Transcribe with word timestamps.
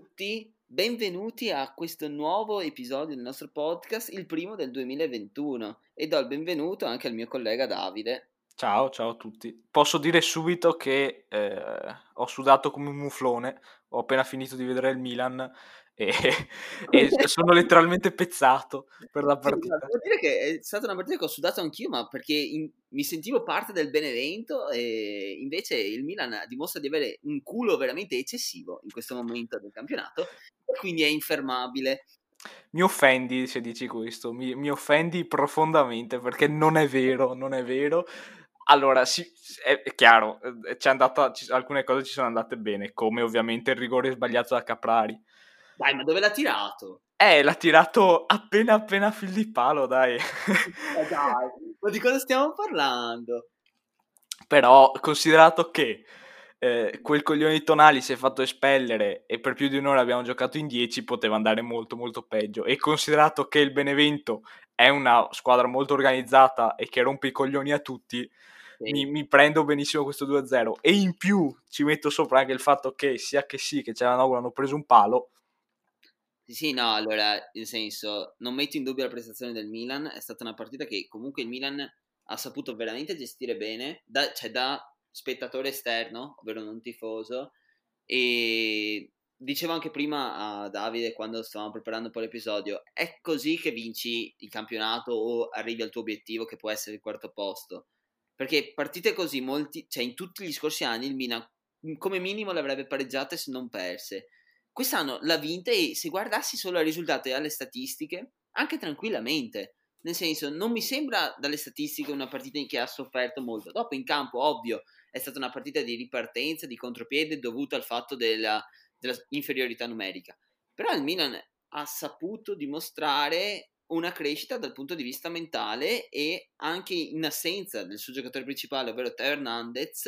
Tutti, 0.00 0.50
benvenuti 0.64 1.50
a 1.50 1.74
questo 1.74 2.08
nuovo 2.08 2.60
episodio 2.60 3.14
del 3.14 3.22
nostro 3.22 3.48
podcast, 3.48 4.10
il 4.10 4.24
primo 4.24 4.54
del 4.54 4.70
2021 4.70 5.80
e 5.92 6.06
do 6.08 6.18
il 6.18 6.26
benvenuto 6.26 6.86
anche 6.86 7.06
al 7.06 7.12
mio 7.12 7.28
collega 7.28 7.66
Davide. 7.66 8.30
Ciao, 8.54 8.88
ciao 8.88 9.10
a 9.10 9.14
tutti. 9.16 9.66
Posso 9.70 9.98
dire 9.98 10.22
subito 10.22 10.78
che 10.78 11.26
eh, 11.28 11.96
ho 12.14 12.26
sudato 12.26 12.70
come 12.70 12.88
un 12.88 12.96
muflone, 12.96 13.60
ho 13.88 13.98
appena 13.98 14.24
finito 14.24 14.56
di 14.56 14.64
vedere 14.64 14.88
il 14.88 14.96
Milan 14.96 15.52
e, 16.00 16.12
e 16.90 17.28
sono 17.28 17.52
letteralmente 17.52 18.12
pezzato 18.12 18.86
per 19.12 19.24
la 19.24 19.36
partita. 19.36 19.78
Sì, 19.78 19.86
devo 19.86 19.98
dire 20.02 20.18
che 20.18 20.38
è 20.38 20.62
stata 20.62 20.86
una 20.86 20.94
partita 20.94 21.18
che 21.18 21.24
ho 21.24 21.28
sudato 21.28 21.60
anch'io, 21.60 21.90
ma 21.90 22.08
perché 22.08 22.34
in, 22.34 22.70
mi 22.88 23.04
sentivo 23.04 23.42
parte 23.42 23.72
del 23.72 23.90
Benevento 23.90 24.70
e 24.70 25.36
invece 25.38 25.76
il 25.76 26.04
Milan 26.04 26.44
dimostra 26.48 26.80
di 26.80 26.86
avere 26.86 27.18
un 27.22 27.42
culo 27.42 27.76
veramente 27.76 28.16
eccessivo 28.16 28.80
in 28.84 28.90
questo 28.90 29.14
momento 29.14 29.58
del 29.58 29.72
campionato 29.72 30.22
e 30.22 30.78
quindi 30.78 31.02
è 31.02 31.08
infermabile. 31.08 32.06
Mi 32.70 32.80
offendi 32.80 33.46
se 33.46 33.60
dici 33.60 33.86
questo, 33.86 34.32
mi, 34.32 34.54
mi 34.54 34.70
offendi 34.70 35.26
profondamente 35.26 36.18
perché 36.18 36.48
non 36.48 36.78
è 36.78 36.88
vero, 36.88 37.34
non 37.34 37.52
è 37.52 37.62
vero. 37.62 38.06
Allora, 38.70 39.04
sì, 39.04 39.28
è, 39.64 39.82
è 39.82 39.94
chiaro, 39.94 40.40
eh, 40.42 40.76
andata, 40.88 41.32
ci, 41.32 41.50
alcune 41.50 41.84
cose 41.84 42.04
ci 42.04 42.12
sono 42.12 42.28
andate 42.28 42.56
bene, 42.56 42.92
come 42.92 43.20
ovviamente 43.20 43.72
il 43.72 43.76
rigore 43.76 44.12
sbagliato 44.12 44.54
da 44.54 44.62
Caprari 44.62 45.20
dai, 45.80 45.94
ma 45.94 46.04
dove 46.04 46.20
l'ha 46.20 46.30
tirato? 46.30 47.04
Eh, 47.16 47.42
l'ha 47.42 47.54
tirato 47.54 48.26
appena 48.26 48.74
appena 48.74 49.10
fil 49.10 49.30
di 49.30 49.50
palo, 49.50 49.86
dai. 49.86 50.16
eh, 50.16 51.08
dai. 51.08 51.48
Ma 51.80 51.90
di 51.90 51.98
cosa 51.98 52.18
stiamo 52.18 52.52
parlando? 52.52 53.48
Però, 54.46 54.92
considerato 55.00 55.70
che 55.70 56.04
eh, 56.58 56.98
quel 57.00 57.22
coglione 57.22 57.54
di 57.54 57.64
Tonali 57.64 58.02
si 58.02 58.12
è 58.12 58.16
fatto 58.16 58.42
espellere 58.42 59.24
e 59.24 59.40
per 59.40 59.54
più 59.54 59.68
di 59.68 59.78
un'ora 59.78 60.00
abbiamo 60.00 60.20
giocato 60.20 60.58
in 60.58 60.66
10, 60.66 61.02
poteva 61.04 61.36
andare 61.36 61.62
molto 61.62 61.96
molto 61.96 62.24
peggio. 62.24 62.66
E 62.66 62.76
considerato 62.76 63.48
che 63.48 63.60
il 63.60 63.72
Benevento 63.72 64.42
è 64.74 64.90
una 64.90 65.26
squadra 65.30 65.66
molto 65.66 65.94
organizzata 65.94 66.74
e 66.74 66.90
che 66.90 67.00
rompe 67.00 67.28
i 67.28 67.32
coglioni 67.32 67.72
a 67.72 67.78
tutti, 67.78 68.30
sì. 68.76 68.92
mi, 68.92 69.06
mi, 69.06 69.26
prendo 69.26 69.64
benissimo 69.64 70.04
questo 70.04 70.26
2-0. 70.26 70.72
E 70.82 70.92
in 70.92 71.16
più 71.16 71.50
ci 71.70 71.84
metto 71.84 72.10
sopra 72.10 72.40
anche 72.40 72.52
il 72.52 72.60
fatto 72.60 72.92
che 72.92 73.16
sia 73.16 73.46
che 73.46 73.56
sì, 73.56 73.80
che 73.80 73.94
Cialanoglu 73.94 74.34
hanno 74.34 74.50
preso 74.50 74.74
un 74.74 74.84
palo, 74.84 75.30
sì, 76.52 76.72
no, 76.72 76.94
allora, 76.94 77.38
nel 77.52 77.66
senso, 77.66 78.34
non 78.38 78.54
metto 78.54 78.76
in 78.76 78.84
dubbio 78.84 79.04
la 79.04 79.10
prestazione 79.10 79.52
del 79.52 79.68
Milan, 79.68 80.06
è 80.06 80.20
stata 80.20 80.44
una 80.44 80.54
partita 80.54 80.84
che 80.84 81.06
comunque 81.08 81.42
il 81.42 81.48
Milan 81.48 81.80
ha 81.80 82.36
saputo 82.36 82.74
veramente 82.76 83.16
gestire 83.16 83.56
bene, 83.56 84.02
da, 84.06 84.32
cioè 84.32 84.50
da 84.50 84.80
spettatore 85.10 85.68
esterno, 85.68 86.36
ovvero 86.40 86.62
non 86.62 86.80
tifoso, 86.80 87.52
e 88.04 89.12
dicevo 89.36 89.72
anche 89.72 89.90
prima 89.90 90.62
a 90.62 90.68
Davide 90.68 91.12
quando 91.12 91.42
stavamo 91.42 91.70
preparando 91.70 92.06
un 92.06 92.12
po' 92.12 92.20
l'episodio, 92.20 92.82
è 92.92 93.18
così 93.20 93.58
che 93.58 93.70
vinci 93.70 94.34
il 94.38 94.48
campionato 94.48 95.12
o 95.12 95.48
arrivi 95.48 95.82
al 95.82 95.90
tuo 95.90 96.02
obiettivo 96.02 96.44
che 96.44 96.56
può 96.56 96.70
essere 96.70 96.96
il 96.96 97.02
quarto 97.02 97.30
posto. 97.32 97.88
Perché 98.34 98.72
partite 98.74 99.12
così, 99.12 99.40
molti, 99.40 99.86
cioè 99.88 100.02
in 100.02 100.14
tutti 100.14 100.44
gli 100.44 100.52
scorsi 100.52 100.84
anni 100.84 101.06
il 101.06 101.14
Milan 101.14 101.46
come 101.96 102.18
minimo 102.18 102.52
le 102.52 102.60
avrebbe 102.60 102.86
pareggiate 102.86 103.36
se 103.36 103.50
non 103.50 103.68
perse 103.68 104.26
quest'anno 104.72 105.18
l'ha 105.22 105.36
vinta 105.36 105.70
e 105.70 105.94
se 105.94 106.08
guardassi 106.08 106.56
solo 106.56 106.78
ai 106.78 106.84
risultati 106.84 107.28
e 107.28 107.32
alle 107.32 107.50
statistiche, 107.50 108.32
anche 108.52 108.78
tranquillamente. 108.78 109.76
Nel 110.02 110.14
senso, 110.14 110.48
non 110.48 110.72
mi 110.72 110.80
sembra 110.80 111.34
dalle 111.38 111.58
statistiche 111.58 112.10
una 112.10 112.26
partita 112.26 112.58
in 112.58 112.66
cui 112.66 112.78
ha 112.78 112.86
sofferto 112.86 113.42
molto. 113.42 113.70
Dopo 113.70 113.94
in 113.94 114.04
campo, 114.04 114.42
ovvio, 114.42 114.82
è 115.10 115.18
stata 115.18 115.38
una 115.38 115.50
partita 115.50 115.82
di 115.82 115.94
ripartenza, 115.94 116.66
di 116.66 116.76
contropiede 116.76 117.38
dovuta 117.38 117.76
al 117.76 117.84
fatto 117.84 118.16
della, 118.16 118.64
della 118.98 119.14
inferiorità 119.30 119.86
numerica. 119.86 120.36
Però 120.74 120.92
il 120.94 121.02
Milan 121.02 121.38
ha 121.72 121.84
saputo 121.84 122.54
dimostrare 122.54 123.72
una 123.88 124.12
crescita 124.12 124.56
dal 124.56 124.72
punto 124.72 124.94
di 124.94 125.02
vista 125.02 125.28
mentale 125.28 126.08
e 126.08 126.52
anche 126.56 126.94
in 126.94 127.24
assenza 127.24 127.82
del 127.84 127.98
suo 127.98 128.12
giocatore 128.12 128.44
principale, 128.44 128.90
ovvero 128.90 129.12
Teo 129.12 129.32
Hernandez, 129.32 130.06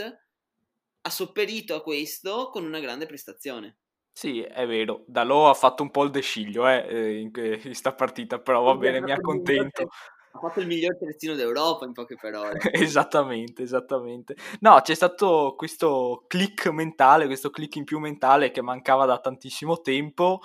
ha 1.05 1.11
sopperito 1.11 1.75
a 1.75 1.83
questo 1.83 2.49
con 2.51 2.65
una 2.65 2.81
grande 2.81 3.07
prestazione. 3.07 3.82
Sì, 4.13 4.43
è 4.43 4.67
vero. 4.67 5.05
Dalò 5.07 5.49
ha 5.49 5.55
fatto 5.55 5.83
un 5.83 5.91
po' 5.91 6.05
il 6.05 6.11
desciglio 6.11 6.69
eh, 6.69 6.87
eh 6.89 7.19
in 7.19 7.33
questa 7.33 7.95
partita, 7.95 8.39
però 8.39 8.63
va 8.63 8.75
bene, 8.75 9.01
mi 9.01 9.11
accontento. 9.11 9.89
Ha 10.35 10.39
fatto 10.39 10.61
il 10.61 10.67
miglior 10.67 10.97
terzino 10.97 11.35
d'Europa 11.35 11.85
in 11.85 11.93
poche 11.93 12.17
parole. 12.21 12.59
esattamente, 12.73 13.63
esattamente. 13.63 14.37
No, 14.61 14.81
c'è 14.83 14.95
stato 14.95 15.55
questo 15.57 16.25
click 16.27 16.69
mentale, 16.69 17.27
questo 17.27 17.51
click 17.51 17.77
in 17.77 17.85
più 17.85 17.99
mentale 17.99 18.51
che 18.51 18.63
mancava 18.63 19.07
da 19.07 19.19
tantissimo 19.19 19.81
tempo 19.81 20.41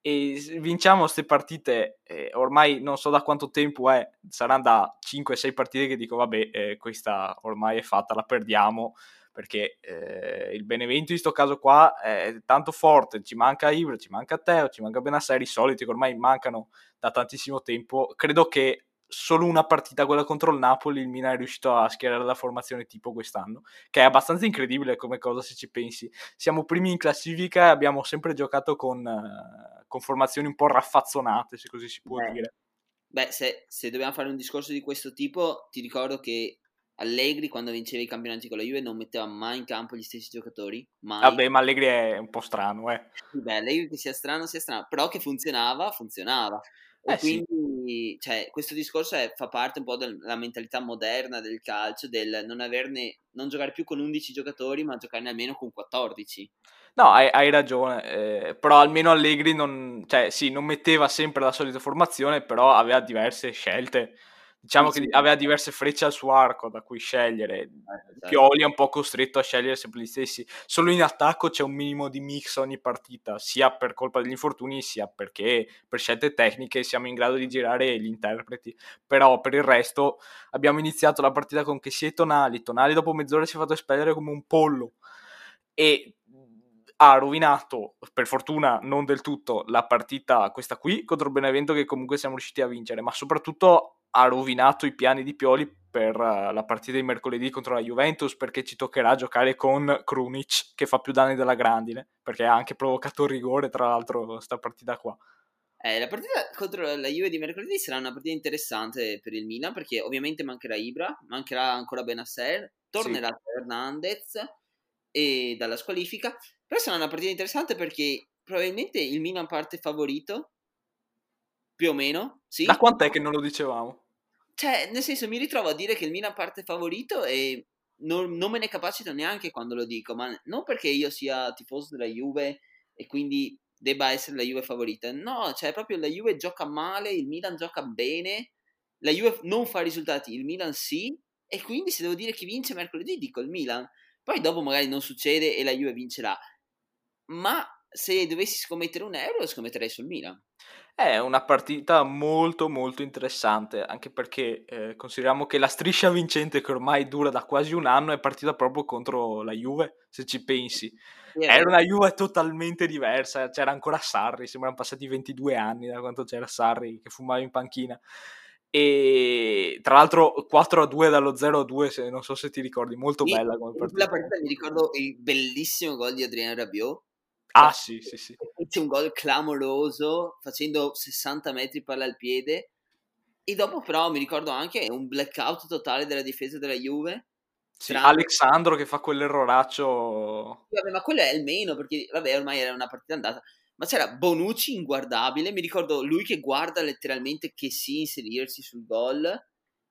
e 0.00 0.58
vinciamo 0.60 1.02
queste 1.02 1.24
partite, 1.24 2.00
eh, 2.02 2.30
ormai 2.34 2.82
non 2.82 2.96
so 2.96 3.08
da 3.08 3.22
quanto 3.22 3.50
tempo 3.50 3.88
è, 3.88 4.08
saranno 4.28 4.62
da 4.62 4.96
5-6 4.98 5.54
partite 5.54 5.86
che 5.86 5.96
dico 5.96 6.16
vabbè, 6.16 6.50
eh, 6.52 6.76
questa 6.76 7.36
ormai 7.42 7.78
è 7.78 7.82
fatta, 7.82 8.14
la 8.14 8.24
perdiamo 8.24 8.94
perché 9.32 9.78
eh, 9.80 10.54
il 10.54 10.64
Benevento 10.64 11.12
in 11.12 11.18
questo 11.18 11.32
caso 11.32 11.58
qua 11.58 11.98
è 11.98 12.36
tanto 12.44 12.70
forte, 12.70 13.22
ci 13.22 13.34
manca 13.34 13.70
Ibra, 13.70 13.96
ci 13.96 14.10
manca 14.10 14.38
Teo, 14.38 14.68
ci 14.68 14.82
manca 14.82 15.00
Benasseri, 15.00 15.42
i 15.44 15.46
soliti 15.46 15.84
che 15.84 15.90
ormai 15.90 16.14
mancano 16.14 16.68
da 16.98 17.10
tantissimo 17.10 17.62
tempo, 17.62 18.12
credo 18.14 18.46
che 18.46 18.84
solo 19.12 19.44
una 19.44 19.64
partita, 19.64 20.06
quella 20.06 20.24
contro 20.24 20.52
il 20.52 20.58
Napoli, 20.58 21.02
il 21.02 21.08
Milan 21.08 21.34
è 21.34 21.36
riuscito 21.36 21.74
a 21.76 21.88
schierare 21.88 22.24
la 22.24 22.34
formazione 22.34 22.86
tipo 22.86 23.12
quest'anno, 23.12 23.62
che 23.90 24.00
è 24.00 24.04
abbastanza 24.04 24.46
incredibile 24.46 24.96
come 24.96 25.18
cosa 25.18 25.42
se 25.42 25.54
ci 25.54 25.70
pensi. 25.70 26.10
Siamo 26.36 26.64
primi 26.64 26.90
in 26.90 26.96
classifica 26.96 27.66
e 27.66 27.70
abbiamo 27.70 28.02
sempre 28.02 28.32
giocato 28.32 28.74
con, 28.74 29.04
uh, 29.04 29.84
con 29.86 30.00
formazioni 30.00 30.48
un 30.48 30.54
po' 30.54 30.66
raffazzonate, 30.66 31.58
se 31.58 31.68
così 31.68 31.88
si 31.88 32.00
può 32.00 32.18
beh, 32.18 32.32
dire. 32.32 32.54
Beh, 33.06 33.30
se, 33.30 33.66
se 33.68 33.90
dobbiamo 33.90 34.12
fare 34.12 34.30
un 34.30 34.36
discorso 34.36 34.72
di 34.72 34.80
questo 34.80 35.12
tipo, 35.12 35.68
ti 35.70 35.82
ricordo 35.82 36.18
che 36.18 36.58
Allegri 37.02 37.48
quando 37.48 37.72
vinceva 37.72 38.02
i 38.02 38.06
campionati 38.06 38.48
con 38.48 38.58
la 38.58 38.64
Juve 38.64 38.80
non 38.80 38.96
metteva 38.96 39.26
mai 39.26 39.58
in 39.58 39.64
campo 39.64 39.96
gli 39.96 40.02
stessi 40.02 40.30
giocatori. 40.30 40.86
Mai. 41.00 41.20
Vabbè, 41.20 41.48
ma 41.48 41.58
Allegri 41.58 41.86
è 41.86 42.16
un 42.16 42.30
po' 42.30 42.40
strano, 42.40 42.90
eh. 42.90 43.08
Beh, 43.32 43.56
Allegri 43.56 43.88
che 43.88 43.96
sia 43.96 44.12
strano, 44.12 44.46
sia 44.46 44.60
strano, 44.60 44.86
però 44.88 45.08
che 45.08 45.18
funzionava, 45.18 45.90
funzionava. 45.90 46.60
E 47.04 47.14
eh, 47.14 47.18
quindi, 47.18 48.10
sì. 48.12 48.18
cioè, 48.20 48.48
questo 48.52 48.74
discorso 48.74 49.16
è, 49.16 49.32
fa 49.34 49.48
parte 49.48 49.80
un 49.80 49.84
po' 49.84 49.96
della 49.96 50.36
mentalità 50.36 50.80
moderna 50.80 51.40
del 51.40 51.60
calcio, 51.60 52.08
del 52.08 52.44
non 52.46 52.60
averne, 52.60 53.18
non 53.32 53.48
giocare 53.48 53.72
più 53.72 53.82
con 53.82 53.98
11 53.98 54.32
giocatori, 54.32 54.84
ma 54.84 54.96
giocarne 54.96 55.28
almeno 55.28 55.54
con 55.54 55.72
14. 55.72 56.50
No, 56.94 57.10
hai, 57.10 57.28
hai 57.32 57.50
ragione, 57.50 58.04
eh, 58.04 58.54
però 58.54 58.78
almeno 58.78 59.10
Allegri 59.10 59.54
non, 59.54 60.04
cioè, 60.06 60.30
sì, 60.30 60.50
non 60.50 60.64
metteva 60.64 61.08
sempre 61.08 61.42
la 61.42 61.50
solita 61.50 61.80
formazione, 61.80 62.42
però 62.42 62.72
aveva 62.72 63.00
diverse 63.00 63.50
scelte 63.50 64.14
diciamo 64.64 64.92
sì, 64.92 65.00
che 65.00 65.06
sì. 65.06 65.16
aveva 65.16 65.34
diverse 65.34 65.72
frecce 65.72 66.04
al 66.04 66.12
suo 66.12 66.32
arco 66.34 66.68
da 66.68 66.82
cui 66.82 67.00
scegliere. 67.00 67.58
Eh, 67.62 67.70
certo. 68.12 68.28
Pioli 68.28 68.62
è 68.62 68.64
un 68.64 68.74
po' 68.74 68.88
costretto 68.88 69.40
a 69.40 69.42
scegliere 69.42 69.74
sempre 69.74 70.00
gli 70.00 70.06
stessi. 70.06 70.46
Solo 70.66 70.92
in 70.92 71.02
attacco 71.02 71.50
c'è 71.50 71.64
un 71.64 71.72
minimo 71.72 72.08
di 72.08 72.20
mix 72.20 72.56
ogni 72.56 72.78
partita, 72.78 73.38
sia 73.40 73.72
per 73.72 73.92
colpa 73.92 74.20
degli 74.22 74.30
infortuni, 74.30 74.80
sia 74.80 75.08
perché 75.08 75.66
per 75.88 75.98
scelte 75.98 76.32
tecniche 76.32 76.84
siamo 76.84 77.08
in 77.08 77.14
grado 77.14 77.34
di 77.34 77.48
girare 77.48 77.98
gli 77.98 78.06
interpreti. 78.06 78.74
Però 79.04 79.40
per 79.40 79.54
il 79.54 79.64
resto 79.64 80.18
abbiamo 80.50 80.78
iniziato 80.78 81.22
la 81.22 81.32
partita 81.32 81.64
con 81.64 81.80
che 81.80 81.90
sia 81.90 82.12
Tonali. 82.12 82.62
Tonali 82.62 82.94
dopo 82.94 83.12
mezz'ora 83.12 83.44
si 83.44 83.56
è 83.56 83.58
fatto 83.58 83.72
espellere 83.72 84.14
come 84.14 84.30
un 84.30 84.46
pollo. 84.46 84.92
E 85.74 86.14
ha 86.96 87.18
rovinato, 87.18 87.96
per 88.12 88.28
fortuna 88.28 88.78
non 88.80 89.04
del 89.04 89.22
tutto, 89.22 89.64
la 89.66 89.84
partita 89.86 90.48
questa 90.52 90.76
qui 90.76 91.04
contro 91.04 91.30
Benevento 91.30 91.72
che 91.72 91.84
comunque 91.84 92.16
siamo 92.16 92.36
riusciti 92.36 92.60
a 92.60 92.68
vincere, 92.68 93.00
ma 93.00 93.10
soprattutto 93.10 94.01
ha 94.14 94.26
rovinato 94.26 94.86
i 94.86 94.94
piani 94.94 95.22
di 95.22 95.34
Pioli 95.34 95.70
per 95.92 96.16
uh, 96.16 96.52
la 96.52 96.64
partita 96.64 96.96
di 96.96 97.02
mercoledì 97.02 97.50
contro 97.50 97.74
la 97.74 97.82
Juventus 97.82 98.36
perché 98.36 98.64
ci 98.64 98.76
toccherà 98.76 99.14
giocare 99.14 99.54
con 99.54 100.00
Krunic 100.04 100.72
che 100.74 100.86
fa 100.86 100.98
più 100.98 101.12
danni 101.12 101.34
della 101.34 101.54
grandine 101.54 102.08
perché 102.22 102.44
ha 102.44 102.54
anche 102.54 102.74
provocato 102.74 103.26
rigore 103.26 103.68
tra 103.68 103.88
l'altro 103.88 104.24
questa 104.24 104.58
partita 104.58 104.96
qua. 104.96 105.16
Eh, 105.84 105.98
la 105.98 106.06
partita 106.06 106.48
contro 106.54 106.82
la 106.94 107.08
Juve 107.08 107.28
di 107.28 107.38
mercoledì 107.38 107.76
sarà 107.76 107.98
una 107.98 108.12
partita 108.12 108.34
interessante 108.34 109.18
per 109.20 109.32
il 109.34 109.44
Milan 109.46 109.72
perché 109.72 110.00
ovviamente 110.00 110.44
mancherà 110.44 110.76
Ibra, 110.76 111.14
mancherà 111.26 111.72
ancora 111.72 112.04
Benasser, 112.04 112.72
tornerà 112.88 113.26
sì. 113.26 113.58
Hernandez 113.58 114.44
e 115.10 115.56
dalla 115.58 115.76
squalifica, 115.76 116.36
però 116.64 116.80
sarà 116.80 116.96
una 116.96 117.08
partita 117.08 117.30
interessante 117.30 117.74
perché 117.74 118.28
probabilmente 118.44 119.00
il 119.00 119.20
Milan 119.20 119.46
parte 119.46 119.78
favorito 119.78 120.52
più 121.74 121.90
o 121.90 121.94
meno, 121.94 122.42
sì. 122.46 122.64
Da 122.64 122.76
quant'è 122.76 123.10
che 123.10 123.18
non 123.18 123.32
lo 123.32 123.40
dicevamo? 123.40 124.01
Cioè, 124.62 124.90
nel 124.92 125.02
senso, 125.02 125.26
mi 125.26 125.38
ritrovo 125.38 125.70
a 125.70 125.74
dire 125.74 125.96
che 125.96 126.04
il 126.04 126.12
Milan 126.12 126.34
parte 126.34 126.62
favorito 126.62 127.24
e 127.24 127.66
non, 128.02 128.36
non 128.36 128.48
me 128.48 128.60
ne 128.60 128.68
capacito 128.68 129.12
neanche 129.12 129.50
quando 129.50 129.74
lo 129.74 129.84
dico, 129.84 130.14
ma 130.14 130.32
non 130.44 130.62
perché 130.62 130.88
io 130.88 131.10
sia 131.10 131.52
tifoso 131.52 131.96
della 131.96 132.08
Juve 132.08 132.60
e 132.94 133.06
quindi 133.06 133.58
debba 133.76 134.12
essere 134.12 134.36
la 134.36 134.44
Juve 134.44 134.62
favorita. 134.62 135.10
No, 135.10 135.52
cioè 135.56 135.72
proprio 135.72 135.96
la 135.96 136.06
Juve 136.06 136.36
gioca 136.36 136.64
male, 136.64 137.10
il 137.10 137.26
Milan 137.26 137.56
gioca 137.56 137.82
bene, 137.82 138.52
la 138.98 139.10
Juve 139.10 139.40
non 139.42 139.66
fa 139.66 139.80
risultati, 139.80 140.32
il 140.32 140.44
Milan 140.44 140.72
sì, 140.72 141.12
e 141.44 141.60
quindi 141.60 141.90
se 141.90 142.04
devo 142.04 142.14
dire 142.14 142.32
chi 142.32 142.44
vince 142.44 142.72
mercoledì 142.72 143.16
dico 143.16 143.40
il 143.40 143.48
Milan. 143.48 143.84
Poi 144.22 144.40
dopo 144.40 144.62
magari 144.62 144.86
non 144.86 145.00
succede 145.00 145.56
e 145.56 145.64
la 145.64 145.72
Juve 145.72 145.92
vincerà. 145.92 146.38
Ma 147.32 147.66
se 147.90 148.28
dovessi 148.28 148.58
scommettere 148.58 149.02
un 149.02 149.16
euro, 149.16 149.44
scommetterei 149.44 149.88
sul 149.88 150.06
Milan. 150.06 150.40
È 150.94 151.18
una 151.18 151.42
partita 151.42 152.02
molto 152.02 152.68
molto 152.68 153.02
interessante, 153.02 153.82
anche 153.82 154.10
perché 154.10 154.64
eh, 154.66 154.94
consideriamo 154.94 155.46
che 155.46 155.56
la 155.56 155.66
striscia 155.66 156.10
vincente 156.10 156.60
che 156.60 156.70
ormai 156.70 157.08
dura 157.08 157.30
da 157.30 157.44
quasi 157.44 157.74
un 157.74 157.86
anno 157.86 158.12
è 158.12 158.20
partita 158.20 158.54
proprio 158.54 158.84
contro 158.84 159.42
la 159.42 159.52
Juve, 159.52 159.96
se 160.10 160.26
ci 160.26 160.44
pensi. 160.44 160.92
Yeah. 161.34 161.54
Era 161.54 161.70
una 161.70 161.80
Juve 161.80 162.12
totalmente 162.12 162.86
diversa, 162.86 163.48
c'era 163.48 163.70
ancora 163.70 163.96
Sarri, 163.96 164.46
sembrano 164.46 164.76
passati 164.76 165.08
22 165.08 165.56
anni 165.56 165.88
da 165.88 165.98
quando 165.98 166.24
c'era 166.24 166.46
Sarri 166.46 167.00
che 167.02 167.08
fumava 167.08 167.40
in 167.40 167.50
panchina. 167.50 167.98
E 168.68 169.80
tra 169.82 169.94
l'altro 169.94 170.46
4 170.46 170.82
a 170.82 170.86
2 170.86 171.08
dallo 171.08 171.34
0 171.34 171.60
a 171.60 171.64
2, 171.64 171.90
se, 171.90 172.10
non 172.10 172.22
so 172.22 172.34
se 172.34 172.50
ti 172.50 172.60
ricordi, 172.60 172.96
molto 172.96 173.26
sì, 173.26 173.32
bella 173.32 173.56
come 173.56 173.74
partita. 173.76 174.04
La 174.04 174.10
partita 174.10 174.40
mi 174.42 174.48
ricordo 174.48 174.90
il 174.92 175.16
bellissimo 175.18 175.96
gol 175.96 176.14
di 176.14 176.22
Adriano 176.22 176.54
Rabiot 176.54 177.02
Ah 177.54 177.72
sì, 177.72 178.00
sì, 178.00 178.16
sì. 178.16 178.34
C'è 178.72 178.80
un 178.80 178.86
gol 178.86 179.12
clamoroso 179.12 180.38
facendo 180.40 180.94
60 180.94 181.52
metri 181.52 181.82
palla 181.82 182.04
al 182.04 182.16
piede 182.16 182.70
e 183.44 183.54
dopo 183.54 183.82
però 183.82 184.10
mi 184.10 184.18
ricordo 184.18 184.50
anche 184.50 184.86
un 184.88 185.08
blackout 185.08 185.66
totale 185.66 186.06
della 186.06 186.22
difesa 186.22 186.58
della 186.58 186.72
Juve. 186.72 187.26
Sì, 187.76 187.92
tra... 187.92 188.04
Alexandro 188.04 188.74
che 188.74 188.86
fa 188.86 189.00
quell'erroraccio. 189.00 190.68
Vabbè, 190.70 190.90
ma 190.90 191.02
quello 191.02 191.20
è 191.20 191.34
il 191.34 191.42
meno 191.42 191.76
perché 191.76 192.08
vabbè 192.10 192.34
ormai 192.34 192.60
era 192.60 192.72
una 192.72 192.86
partita 192.86 193.12
andata. 193.12 193.42
Ma 193.74 193.84
c'era 193.84 194.08
Bonucci 194.08 194.72
inguardabile, 194.72 195.52
mi 195.52 195.60
ricordo 195.60 196.02
lui 196.02 196.24
che 196.24 196.40
guarda 196.40 196.80
letteralmente 196.80 197.52
che 197.54 197.70
si 197.70 198.00
inserirsi 198.00 198.62
sul 198.62 198.86
gol 198.86 199.38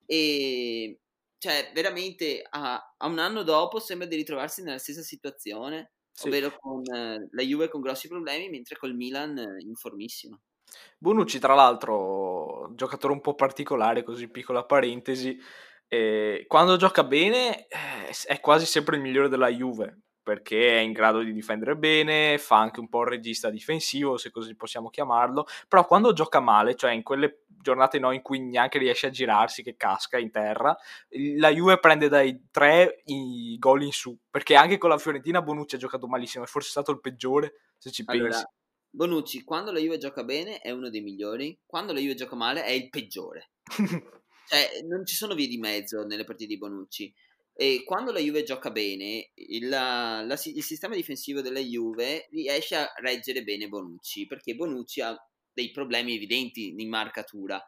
e 0.08 1.00
cioè 1.38 1.70
veramente 1.76 2.42
a, 2.50 2.96
a 2.98 3.06
un 3.06 3.20
anno 3.20 3.44
dopo 3.44 3.78
sembra 3.80 4.08
di 4.08 4.16
ritrovarsi 4.16 4.64
nella 4.64 4.80
stessa 4.80 5.04
situazione 5.04 5.92
sì. 6.22 6.28
ovvero 6.28 6.56
con 6.60 6.82
eh, 6.94 7.28
la 7.32 7.44
Juve 7.44 7.70
con 7.70 7.82
grossi 7.82 8.08
problemi, 8.08 8.50
mentre 8.50 8.78
col 8.78 8.96
Milan 8.96 9.38
eh, 9.38 9.58
in 9.60 9.76
formissimo. 9.76 10.42
Bonucci, 10.98 11.40
tra 11.40 11.54
l'altro, 11.54 12.72
giocatore 12.76 13.14
un 13.14 13.22
po' 13.22 13.36
particolare, 13.36 14.04
così 14.04 14.30
piccola 14.30 14.64
parentesi, 14.64 15.38
eh, 15.88 16.46
quando 16.48 16.78
gioca 16.78 17.04
bene 17.04 17.68
eh, 17.68 18.16
è 18.26 18.40
quasi 18.40 18.66
sempre 18.66 18.96
il 18.96 19.02
migliore 19.02 19.28
della 19.28 19.50
Juve, 19.50 20.00
perché 20.24 20.78
è 20.78 20.80
in 20.80 20.92
grado 20.92 21.22
di 21.22 21.34
difendere 21.34 21.76
bene, 21.76 22.38
fa 22.38 22.58
anche 22.60 22.80
un 22.80 22.90
po' 22.90 23.02
il 23.02 23.10
regista 23.10 23.50
difensivo, 23.50 24.18
se 24.18 24.32
così 24.32 24.56
possiamo 24.56 24.90
chiamarlo, 24.90 25.46
però 25.68 25.86
quando 25.86 26.14
gioca 26.14 26.40
male, 26.40 26.76
cioè 26.76 26.92
in 26.92 27.04
quelle 27.04 27.44
giornate 27.48 28.00
no, 28.00 28.12
in 28.12 28.22
cui 28.22 28.40
neanche 28.40 28.80
riesce 28.80 29.08
a 29.08 29.12
girarsi, 29.12 29.64
che 29.64 29.76
casca 29.76 30.18
in 30.18 30.32
terra, 30.32 30.76
la 31.38 31.50
Juve 31.50 31.80
prende 31.80 32.10
dai 32.10 32.48
tre 32.52 33.02
i 33.06 33.56
gol 33.60 33.84
in 33.84 33.92
su, 33.92 34.18
perché 34.30 34.56
anche 34.56 34.78
con 34.78 34.90
la 34.90 34.98
Fiorentina 34.98 35.42
Bonucci 35.42 35.76
ha 35.76 35.80
giocato 35.80 36.08
malissimo, 36.08 36.44
è 36.44 36.48
forse 36.48 36.70
stato 36.70 36.92
il 36.92 37.00
peggiore, 37.00 37.54
se 37.78 37.92
ci 37.92 38.04
allora, 38.06 38.30
pensi. 38.30 38.46
Bonucci, 38.94 39.44
quando 39.44 39.72
la 39.72 39.80
Juve 39.80 39.98
gioca 39.98 40.24
bene 40.24 40.60
è 40.60 40.70
uno 40.72 40.90
dei 40.90 41.02
migliori, 41.02 41.58
quando 41.66 41.94
la 41.94 42.00
Juve 42.00 42.16
gioca 42.16 42.36
male 42.36 42.64
è 42.64 42.72
il 42.72 42.90
peggiore. 42.90 43.52
cioè, 44.48 44.82
non 44.86 45.06
ci 45.06 45.16
sono 45.16 45.34
vie 45.34 45.48
di 45.48 45.58
mezzo 45.58 46.04
nelle 46.04 46.26
partite 46.26 46.54
di 46.54 46.58
Bonucci. 46.58 47.14
E 47.62 47.84
quando 47.84 48.12
la 48.12 48.20
Juve 48.20 48.42
gioca 48.42 48.72
bene, 48.72 49.34
il, 49.36 49.70
la, 49.70 50.24
la, 50.24 50.34
il 50.46 50.64
sistema 50.64 50.96
difensivo 50.96 51.42
della 51.42 51.60
Juve 51.60 52.28
riesce 52.32 52.76
a 52.76 52.92
reggere 52.96 53.44
bene 53.44 53.68
Bonucci, 53.68 54.26
perché 54.26 54.56
Bonucci 54.56 55.00
ha 55.02 55.16
dei 55.54 55.70
problemi 55.70 56.16
evidenti 56.16 56.74
in 56.76 56.90
marcatura. 56.90 57.64